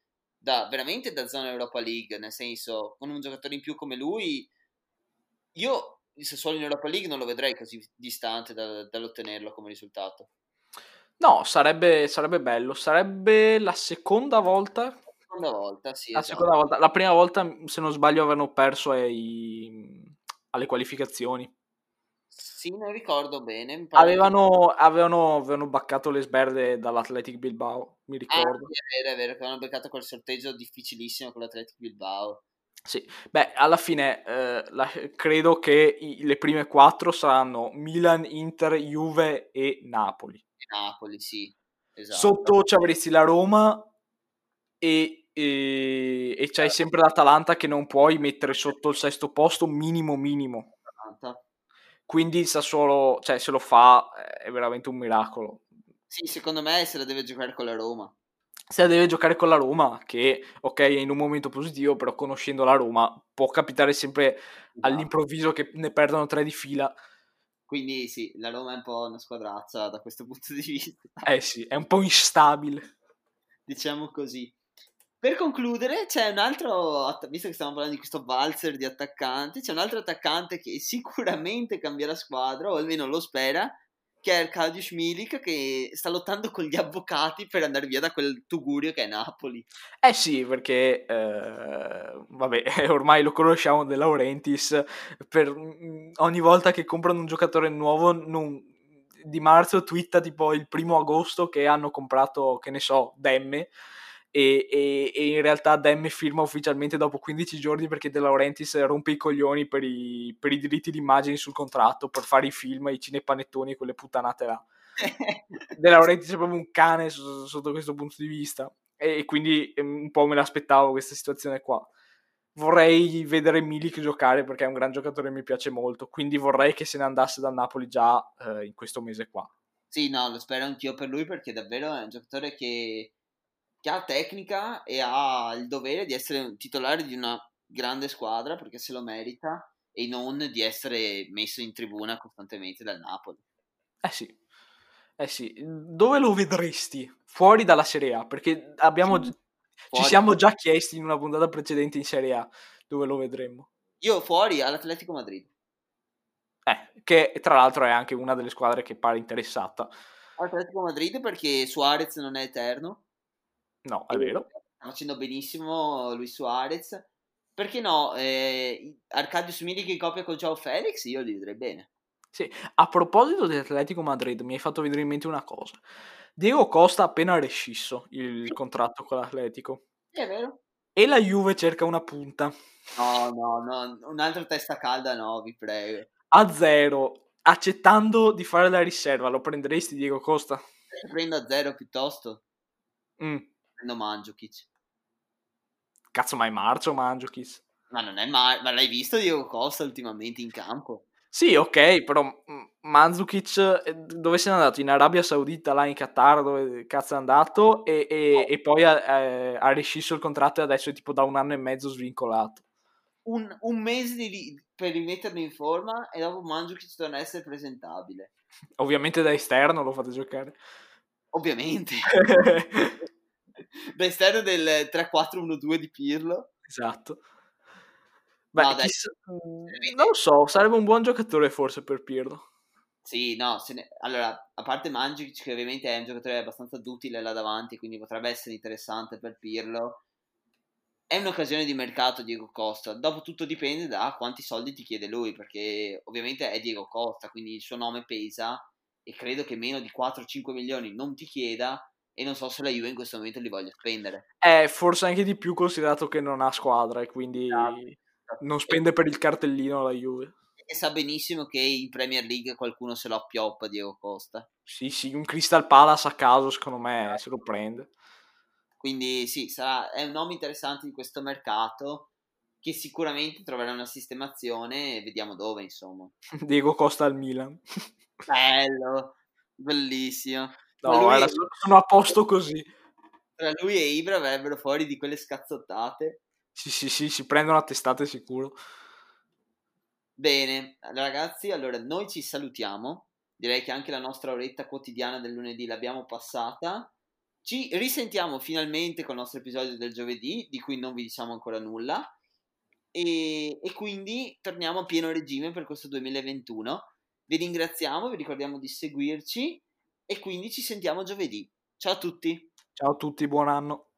da, 0.48 0.70
veramente 0.70 1.12
da 1.12 1.28
zona 1.28 1.50
Europa 1.50 1.82
League, 1.82 2.18
nel 2.18 2.32
senso, 2.32 2.96
con 2.98 3.10
un 3.10 3.20
giocatore 3.20 3.56
in 3.56 3.60
più 3.60 3.76
come 3.76 3.98
lui, 3.98 4.50
io 5.58 6.04
il 6.14 6.26
Sassuolo 6.26 6.56
in 6.56 6.64
Europa 6.64 6.88
League 6.88 7.10
non 7.10 7.20
lo 7.20 7.26
vedrei 7.26 7.54
così 7.54 7.86
distante 7.94 8.54
da, 8.54 8.88
dall'ottenerlo 8.88 9.52
come 9.52 9.68
risultato. 9.68 10.30
No, 11.18 11.44
sarebbe, 11.44 12.08
sarebbe 12.08 12.40
bello, 12.40 12.74
sarebbe 12.74 13.60
la 13.60 13.74
seconda 13.74 14.40
volta 14.40 14.84
la 14.86 15.18
seconda 15.18 15.50
volta, 15.50 15.94
sì. 15.94 16.14
La, 16.14 16.20
esatto. 16.20 16.36
seconda 16.36 16.56
volta. 16.56 16.80
la 16.80 16.92
prima 16.92 17.12
volta, 17.12 17.56
se 17.66 17.82
non 17.82 17.92
sbaglio, 17.92 18.22
avevano 18.22 18.54
perso 18.54 18.92
ai, 18.92 20.02
alle 20.52 20.66
qualificazioni. 20.66 21.54
Sì, 22.30 22.70
non 22.76 22.92
ricordo 22.92 23.44
bene. 23.44 23.88
Avevano, 23.92 24.68
avevano, 24.68 25.38
avevano, 25.38 25.68
baccato 25.68 26.10
le 26.10 26.22
sberde 26.22 26.80
dall'Athletic 26.80 27.38
Bilbao, 27.38 28.00
mi 28.06 28.18
ah, 28.18 28.20
ricordo. 28.20 28.66
Ah, 28.66 28.70
è 28.70 29.04
vero, 29.04 29.14
è 29.14 29.18
vero, 29.18 29.32
che 29.34 29.38
avevano 29.40 29.60
beccato 29.60 29.90
quel 29.90 30.04
sorteggio 30.04 30.56
difficilissimo 30.56 31.32
con 31.32 31.42
l'Athletic 31.42 31.76
Bilbao. 31.78 32.44
Sì, 32.84 33.06
beh, 33.30 33.54
alla 33.54 33.76
fine 33.76 34.24
eh, 34.24 34.64
la, 34.70 34.90
credo 35.16 35.60
che 35.60 35.98
i, 36.00 36.24
le 36.24 36.38
prime 36.38 36.68
quattro 36.68 37.12
saranno 37.12 37.70
Milan, 37.74 38.26
Inter, 38.26 38.76
Juve 38.76 39.52
e 39.52 39.82
Napoli. 39.84 40.42
Napoli, 40.72 41.20
sì. 41.20 41.54
Esatto. 41.94 42.18
Sotto 42.20 42.64
ci 42.64 42.76
avresti 42.76 43.10
la 43.10 43.24
Roma 43.24 43.84
e, 44.78 45.30
e, 45.34 46.36
e 46.38 46.50
c'hai 46.50 46.70
sempre 46.70 47.02
l'Atalanta 47.02 47.56
che 47.56 47.68
non 47.68 47.88
puoi 47.88 48.20
mettere 48.20 48.54
sotto 48.54 48.90
il 48.90 48.96
sesto 48.96 49.32
posto 49.32 49.68
minimo 49.68 50.16
minimo. 50.16 50.77
Quindi 52.08 52.40
il 52.40 52.48
Sassuolo, 52.48 53.20
cioè, 53.22 53.38
se 53.38 53.52
lo 53.52 53.60
fa 53.60 54.10
è 54.42 54.50
veramente 54.50 54.88
un 54.88 54.96
miracolo. 54.96 55.64
Sì, 56.08 56.26
secondo 56.26 56.62
me 56.62 56.86
se 56.86 56.98
la 56.98 57.04
deve 57.04 57.26
giocare 57.26 57.54
con 57.54 57.66
la 57.66 57.76
Roma. 57.76 58.10
Se 58.70 58.82
la 58.82 58.88
deve 58.88 59.08
giocare 59.08 59.36
con 59.36 59.50
la 59.50 59.58
Roma, 59.58 60.00
che 60.06 60.42
ok 60.62 60.80
è 60.80 60.86
in 60.86 61.10
un 61.10 61.18
momento 61.18 61.50
positivo, 61.50 61.98
però 61.98 62.16
conoscendo 62.16 62.64
la 62.64 62.76
Roma 62.76 63.14
può 63.34 63.48
capitare 63.48 63.92
sempre 63.92 64.40
no. 64.76 64.88
all'improvviso 64.88 65.52
che 65.52 65.70
ne 65.74 65.92
perdono 65.92 66.28
tre 66.28 66.46
di 66.46 66.52
fila. 66.52 66.94
Quindi 67.66 68.08
sì, 68.08 68.32
la 68.38 68.52
Roma 68.52 68.72
è 68.72 68.76
un 68.76 68.84
po' 68.84 69.08
una 69.08 69.20
squadrazza 69.20 69.90
da 69.90 70.00
questo 70.00 70.24
punto 70.28 70.54
di 70.54 70.62
vista. 70.62 71.10
Eh 71.26 71.42
sì, 71.42 71.64
è 71.64 71.76
un 71.76 71.88
po' 71.88 72.02
instabile. 72.02 73.00
Diciamo 73.66 74.12
così. 74.12 74.50
Per 75.20 75.36
concludere, 75.36 76.06
c'è 76.06 76.30
un 76.30 76.38
altro, 76.38 77.18
visto 77.30 77.48
che 77.48 77.54
stiamo 77.56 77.72
parlando 77.72 77.96
di 77.96 77.98
questo 77.98 78.24
valzer 78.24 78.78
di 78.78 78.86
attaccanti, 78.86 79.62
c'è 79.62 79.72
un 79.72 79.80
altro 79.80 79.98
attaccante 79.98 80.60
che 80.60 80.78
sicuramente 80.80 81.80
cambierà 81.80 82.14
squadra, 82.14 82.70
o 82.70 82.76
almeno 82.76 83.08
lo 83.08 83.20
spera, 83.20 83.68
che 84.22 84.32
è 84.32 84.42
Arkadiusz 84.42 84.92
Milik, 84.92 85.40
che 85.40 85.90
sta 85.94 86.10
lottando 86.10 86.52
con 86.52 86.66
gli 86.66 86.76
avvocati 86.76 87.48
per 87.48 87.64
andare 87.64 87.88
via 87.88 88.00
da 88.00 88.12
quel 88.12 88.44
tugurio 88.46 88.92
che 88.92 89.06
è 89.06 89.08
Napoli. 89.08 89.66
Eh 90.00 90.14
sì, 90.14 90.46
perché, 90.46 91.06
eh, 91.06 92.12
vabbè, 92.28 92.64
ormai 92.90 93.24
lo 93.24 93.32
conosciamo 93.32 93.86
De 93.86 93.96
Laurentiis, 93.96 94.84
per 95.28 95.52
mm, 95.52 96.12
ogni 96.18 96.40
volta 96.40 96.70
che 96.70 96.86
comprano 96.86 97.22
un 97.22 97.26
giocatore 97.26 97.70
nuovo, 97.70 98.12
non, 98.12 98.64
di 99.24 99.40
marzo 99.40 99.84
twitta 99.84 100.20
tipo 100.20 100.54
il 100.54 100.68
primo 100.68 101.00
agosto 101.00 101.50
che 101.50 101.66
hanno 101.66 101.90
comprato, 101.90 102.60
che 102.60 102.70
ne 102.70 102.80
so, 102.80 103.14
Demme, 103.18 103.70
e, 104.38 104.68
e, 104.70 105.12
e, 105.16 105.28
in 105.30 105.42
realtà 105.42 105.78
Demme 105.78 106.10
firma 106.10 106.44
ufficialmente 106.44 106.96
dopo 106.96 107.18
15 107.18 107.58
giorni 107.58 107.88
perché 107.88 108.12
De 108.12 108.20
Laurentiis 108.20 108.80
rompe 108.86 109.10
i 109.10 109.18
coglioni 109.18 109.68
per 109.68 109.84
i, 109.84 110.38
per 110.40 110.52
i 110.52 110.60
diritti 110.60 110.92
d'immagine 110.92 111.38
sul 111.38 111.54
contratto, 111.54 112.10
per 112.10 112.22
fare 112.22 112.46
i 112.46 112.52
film, 112.52 112.90
i 112.90 113.00
cinepanettoni 113.00 113.72
e 113.72 113.76
quelle 113.76 113.96
puttanate 113.96 114.46
là. 114.46 114.64
De 115.76 115.90
Laurentiis 115.90 116.32
è 116.34 116.36
proprio 116.36 116.60
un 116.60 116.70
cane 116.70 117.10
sotto, 117.10 117.48
sotto 117.48 117.72
questo 117.72 117.96
punto 117.96 118.14
di 118.20 118.28
vista 118.28 118.72
e 118.96 119.26
quindi 119.26 119.74
ehm, 119.74 120.02
un 120.04 120.12
po' 120.12 120.28
me 120.28 120.36
l'aspettavo 120.36 120.92
questa 120.92 121.16
situazione 121.16 121.60
qua. 121.62 121.84
Vorrei 122.58 123.26
vedere 123.26 123.60
Milik 123.60 124.00
giocare 124.02 124.44
perché 124.44 124.66
è 124.66 124.68
un 124.68 124.74
gran 124.74 124.92
giocatore 124.92 125.30
e 125.30 125.32
mi 125.32 125.42
piace 125.42 125.72
molto, 125.72 126.10
quindi 126.10 126.38
vorrei 126.38 126.76
che 126.76 126.86
se 126.86 127.00
ne 127.00 127.06
andasse 127.06 127.42
dal 127.42 127.56
Napoli 127.56 127.88
già 127.88 128.24
eh, 128.40 128.68
in 128.68 128.76
questo 128.76 129.02
mese 129.02 129.30
qua. 129.32 129.52
Sì, 129.88 130.10
no, 130.10 130.30
lo 130.30 130.38
spero 130.38 130.66
anch'io 130.66 130.94
per 130.94 131.10
lui 131.10 131.26
perché 131.26 131.54
davvero 131.54 131.92
è 131.96 132.04
un 132.04 132.10
giocatore 132.10 132.54
che, 132.54 133.14
che 133.88 133.94
ha 133.94 134.04
tecnica 134.04 134.84
e 134.84 135.00
ha 135.00 135.54
il 135.56 135.68
dovere 135.68 136.06
di 136.06 136.14
essere 136.14 136.58
titolare 136.58 137.06
di 137.06 137.16
una 137.16 137.40
grande 137.66 138.10
squadra 138.10 138.58
perché 138.58 138.78
se 138.78 138.92
lo 138.92 139.02
merita 139.02 139.74
e 139.92 140.08
non 140.08 140.38
di 140.52 140.62
essere 140.62 141.28
messo 141.32 141.62
in 141.62 141.72
tribuna 141.72 142.18
costantemente 142.18 142.84
dal 142.84 143.00
Napoli. 143.00 143.38
Eh 144.02 144.12
sì, 144.12 144.38
eh 145.16 145.28
sì. 145.28 145.54
Dove 145.66 146.20
lo 146.20 146.34
vedresti? 146.34 147.10
Fuori 147.24 147.64
dalla 147.64 147.84
Serie 147.84 148.14
A, 148.14 148.26
perché 148.26 148.74
abbiamo, 148.78 149.24
sì, 149.24 149.34
ci 149.92 150.04
siamo 150.04 150.36
già 150.36 150.52
chiesti 150.52 150.98
in 150.98 151.06
una 151.06 151.18
puntata 151.18 151.48
precedente 151.48 151.98
in 151.98 152.06
Serie 152.06 152.34
A 152.34 152.50
dove 152.88 153.06
lo 153.06 153.16
vedremmo. 153.16 153.70
Io 154.00 154.20
fuori 154.20 154.62
all'Atletico 154.62 155.14
Madrid. 155.14 155.48
Eh, 156.64 157.02
che 157.06 157.34
tra 157.42 157.56
l'altro 157.56 157.86
è 157.86 157.90
anche 157.90 158.16
una 158.16 158.36
delle 158.36 158.50
squadre 158.50 158.84
che 158.84 158.98
pare 158.98 159.18
interessata. 159.18 159.88
Atletico 160.36 160.82
Madrid 160.82 161.22
perché 161.22 161.66
Suarez 161.66 162.18
non 162.18 162.36
è 162.36 162.44
eterno. 162.44 163.07
No, 163.84 164.06
è 164.08 164.18
vero. 164.18 164.48
Sta 164.76 164.90
facendo 164.90 165.18
benissimo 165.18 166.14
lui 166.14 166.28
Suarez. 166.28 167.00
Perché 167.54 167.82
no? 167.82 168.14
Eh, 168.16 169.00
Arcadio 169.08 169.54
Milik 169.66 169.88
in 169.88 169.98
coppia 169.98 170.24
con 170.24 170.38
Ciao 170.38 170.56
Felix, 170.56 171.04
io 171.06 171.22
li 171.22 171.34
vedrei 171.34 171.56
bene. 171.56 171.92
Sì, 172.30 172.52
a 172.76 172.88
proposito 172.88 173.48
di 173.48 173.56
Atletico 173.56 174.04
Madrid, 174.04 174.42
mi 174.42 174.54
hai 174.54 174.60
fatto 174.60 174.84
vedere 174.84 175.02
in 175.02 175.08
mente 175.08 175.26
una 175.26 175.44
cosa. 175.44 175.76
Diego 176.36 176.68
Costa 176.68 177.02
ha 177.02 177.06
appena 177.08 177.40
rescisso 177.40 178.06
il 178.12 178.54
contratto 178.54 179.04
con 179.04 179.18
l'Atletico. 179.18 179.86
Sì, 180.12 180.22
è 180.22 180.28
vero. 180.28 180.60
E 180.94 181.08
la 181.08 181.20
Juve 181.20 181.56
cerca 181.56 181.84
una 181.84 182.02
punta. 182.02 182.54
No, 182.98 183.30
no, 183.32 183.64
no, 183.64 184.08
un'altra 184.10 184.46
testa 184.46 184.78
calda 184.78 185.16
no, 185.16 185.42
vi 185.42 185.56
prego. 185.58 186.10
A 186.30 186.48
zero, 186.52 187.30
accettando 187.42 188.34
di 188.34 188.44
fare 188.44 188.70
la 188.70 188.82
riserva, 188.82 189.30
lo 189.30 189.42
prenderesti 189.42 189.96
Diego 189.96 190.20
Costa? 190.20 190.62
Prendo 191.10 191.38
a 191.38 191.46
zero 191.48 191.74
piuttosto. 191.74 192.44
Mm. 193.24 193.38
Prendo 193.78 193.96
Mandzukic. 193.96 194.68
Cazzo, 196.10 196.36
ma 196.36 196.48
è 196.48 196.50
marcio 196.50 196.96
Mandzukic? 196.96 197.62
Ma 197.90 198.02
non 198.02 198.18
è 198.18 198.26
mai, 198.26 198.60
ma 198.64 198.72
l'hai 198.72 198.88
visto 198.88 199.18
Diego 199.18 199.46
Costa 199.46 199.84
ultimamente 199.84 200.42
in 200.42 200.50
campo? 200.50 201.06
Sì, 201.30 201.54
ok, 201.54 202.04
però 202.04 202.44
Mandzukic 202.82 203.84
eh, 203.86 203.94
dove 203.94 204.40
sei 204.40 204.54
andato? 204.54 204.82
In 204.82 204.90
Arabia 204.90 205.22
Saudita, 205.22 205.74
là 205.74 205.86
in 205.86 205.94
Qatar, 205.94 206.42
dove 206.42 206.88
cazzo 206.88 207.14
è 207.14 207.18
andato? 207.18 207.86
E, 207.86 208.08
e, 208.10 208.34
oh. 208.36 208.52
e 208.52 208.62
poi 208.62 208.84
ha, 208.84 209.00
eh, 209.00 209.58
ha 209.58 209.72
rescisso 209.74 210.16
il 210.16 210.20
contratto 210.20 210.62
e 210.62 210.64
adesso 210.64 210.90
è 210.90 210.94
tipo 210.94 211.14
da 211.14 211.22
un 211.22 211.36
anno 211.36 211.54
e 211.54 211.58
mezzo 211.58 211.90
svincolato. 211.90 212.64
Un, 213.28 213.56
un 213.62 213.80
mese 213.80 214.16
di, 214.16 214.60
per 214.74 214.92
rimetterlo 214.92 215.38
in 215.38 215.52
forma 215.52 216.10
e 216.10 216.20
dopo 216.20 216.42
Mandzukic 216.42 216.96
torna 216.96 217.18
a 217.18 217.20
essere 217.20 217.44
presentabile. 217.44 218.32
Ovviamente 218.78 219.22
da 219.22 219.32
esterno 219.32 219.84
lo 219.84 219.92
fate 219.92 220.10
giocare. 220.10 220.56
Ovviamente. 221.30 221.94
esterno 223.98 224.42
del 224.42 224.90
3-4-1-2 224.92 225.78
di 225.78 225.90
Pirlo. 225.90 226.54
Esatto. 226.62 227.20
Beh, 228.50 228.64
no, 228.64 228.76
chissà, 228.76 229.12
non 229.28 230.08
lo 230.08 230.14
so, 230.14 230.48
sarebbe 230.48 230.76
un 230.76 230.84
buon 230.84 231.04
giocatore 231.04 231.50
forse 231.50 231.84
per 231.84 232.04
Pirlo. 232.04 232.52
Sì, 233.02 233.36
no, 233.38 233.64
ne... 233.70 233.88
allora, 234.02 234.50
a 234.54 234.64
parte 234.64 234.90
Mangic 234.90 235.42
che 235.42 235.54
ovviamente 235.54 235.88
è 235.88 235.98
un 235.98 236.06
giocatore 236.06 236.40
abbastanza 236.40 236.78
duttile 236.78 237.22
là 237.22 237.32
davanti, 237.32 237.78
quindi 237.78 237.98
potrebbe 237.98 238.30
essere 238.30 238.56
interessante 238.56 239.20
per 239.20 239.38
Pirlo. 239.40 240.04
È 241.06 241.18
un'occasione 241.18 241.64
di 241.64 241.74
mercato 241.74 242.22
Diego 242.22 242.50
Costa, 242.52 242.94
dopo 242.96 243.22
tutto 243.22 243.46
dipende 243.46 243.88
da 243.88 244.14
quanti 244.18 244.42
soldi 244.42 244.74
ti 244.74 244.84
chiede 244.84 245.08
lui, 245.08 245.34
perché 245.34 246.02
ovviamente 246.04 246.52
è 246.52 246.60
Diego 246.60 246.88
Costa, 246.88 247.30
quindi 247.30 247.56
il 247.56 247.62
suo 247.62 247.78
nome 247.78 248.04
pesa 248.04 248.60
e 249.04 249.14
credo 249.14 249.46
che 249.46 249.56
meno 249.56 249.80
di 249.80 249.90
4-5 249.90 250.52
milioni 250.52 250.94
non 250.94 251.16
ti 251.16 251.24
chieda 251.26 251.82
e 252.18 252.24
non 252.24 252.34
so 252.34 252.50
se 252.50 252.64
la 252.64 252.70
Juve 252.70 252.90
in 252.90 252.96
questo 252.96 253.18
momento 253.18 253.40
li 253.40 253.50
voglia 253.50 253.70
spendere. 253.78 254.36
Eh, 254.40 254.68
forse 254.68 255.06
anche 255.06 255.24
di 255.24 255.38
più 255.38 255.54
considerato 255.54 256.08
che 256.08 256.20
non 256.20 256.42
ha 256.42 256.52
squadra 256.52 257.02
e 257.02 257.06
quindi... 257.06 257.46
Esatto 257.46 258.06
non 258.42 258.60
spende 258.60 258.94
per 258.94 259.08
il 259.08 259.18
cartellino 259.18 259.84
la 259.84 259.92
Juve. 259.92 260.34
E 260.66 260.76
sa 260.76 260.92
benissimo 260.92 261.46
che 261.46 261.60
in 261.60 261.90
Premier 261.90 262.26
League 262.26 262.56
qualcuno 262.56 262.94
se 262.94 263.08
lo 263.08 263.16
appioppa 263.16 263.68
Diego 263.68 263.98
Costa. 263.98 264.50
Sì, 264.64 264.90
sì, 264.90 265.14
un 265.14 265.24
Crystal 265.24 265.66
Palace 265.66 266.08
a 266.10 266.14
caso 266.14 266.50
secondo 266.50 266.78
me 266.80 267.16
se 267.18 267.30
lo 267.30 267.38
prende. 267.38 267.94
Quindi 268.76 269.28
sì, 269.28 269.48
sarà, 269.48 269.92
è 269.92 270.04
un 270.04 270.12
nome 270.12 270.34
interessante 270.34 270.86
di 270.86 270.92
questo 270.92 271.22
mercato 271.22 272.12
che 272.60 272.74
sicuramente 272.74 273.44
troverà 273.44 273.72
una 273.72 273.86
sistemazione 273.86 274.98
e 274.98 275.04
vediamo 275.04 275.36
dove 275.36 275.64
insomma. 275.64 276.10
Diego 276.42 276.76
Costa 276.76 277.06
al 277.06 277.16
Milan. 277.16 277.58
Bello, 278.26 279.16
bellissimo. 279.56 280.52
No, 280.82 281.00
guarda, 281.00 281.28
sono 281.28 281.78
a 281.78 281.82
posto 281.82 282.26
così. 282.26 282.64
Tra 283.36 283.52
lui 283.62 283.76
e 283.76 283.86
Ibra 283.88 284.18
avrebbero 284.18 284.58
fuori 284.58 284.86
di 284.86 284.98
quelle 284.98 285.16
scazzottate. 285.16 286.22
Sì, 286.52 286.70
sì, 286.70 286.90
sì, 286.90 287.10
si 287.10 287.26
prendono 287.26 287.58
a 287.58 287.64
testate 287.64 288.06
sicuro. 288.06 288.56
Bene, 290.14 290.78
ragazzi, 290.80 291.52
allora 291.52 291.78
noi 291.78 292.08
ci 292.08 292.22
salutiamo. 292.22 293.06
Direi 293.36 293.62
che 293.62 293.72
anche 293.72 293.92
la 293.92 294.00
nostra 294.00 294.32
oretta 294.32 294.68
quotidiana 294.68 295.20
del 295.20 295.34
lunedì 295.34 295.68
l'abbiamo 295.68 296.06
passata. 296.06 296.92
Ci 297.42 297.70
risentiamo 297.74 298.40
finalmente 298.40 299.04
con 299.04 299.16
il 299.16 299.22
nostro 299.22 299.40
episodio 299.40 299.78
del 299.78 299.94
giovedì, 299.94 300.48
di 300.50 300.60
cui 300.60 300.80
non 300.80 300.96
vi 300.96 301.04
diciamo 301.04 301.34
ancora 301.34 301.60
nulla. 301.60 302.04
E, 302.90 303.60
e 303.62 303.74
quindi 303.74 304.40
torniamo 304.42 304.80
a 304.80 304.86
pieno 304.86 305.12
regime 305.12 305.52
per 305.52 305.66
questo 305.66 305.88
2021. 305.88 306.94
Vi 307.26 307.36
ringraziamo, 307.36 308.10
vi 308.10 308.16
ricordiamo 308.16 308.58
di 308.58 308.68
seguirci 308.68 309.62
e 310.08 310.20
quindi 310.20 310.50
ci 310.50 310.62
sentiamo 310.62 311.04
giovedì. 311.04 311.48
Ciao 311.76 311.94
a 311.94 311.98
tutti. 311.98 312.52
Ciao 312.74 312.92
a 312.92 312.96
tutti, 312.96 313.28
buon 313.28 313.50
anno. 313.50 313.90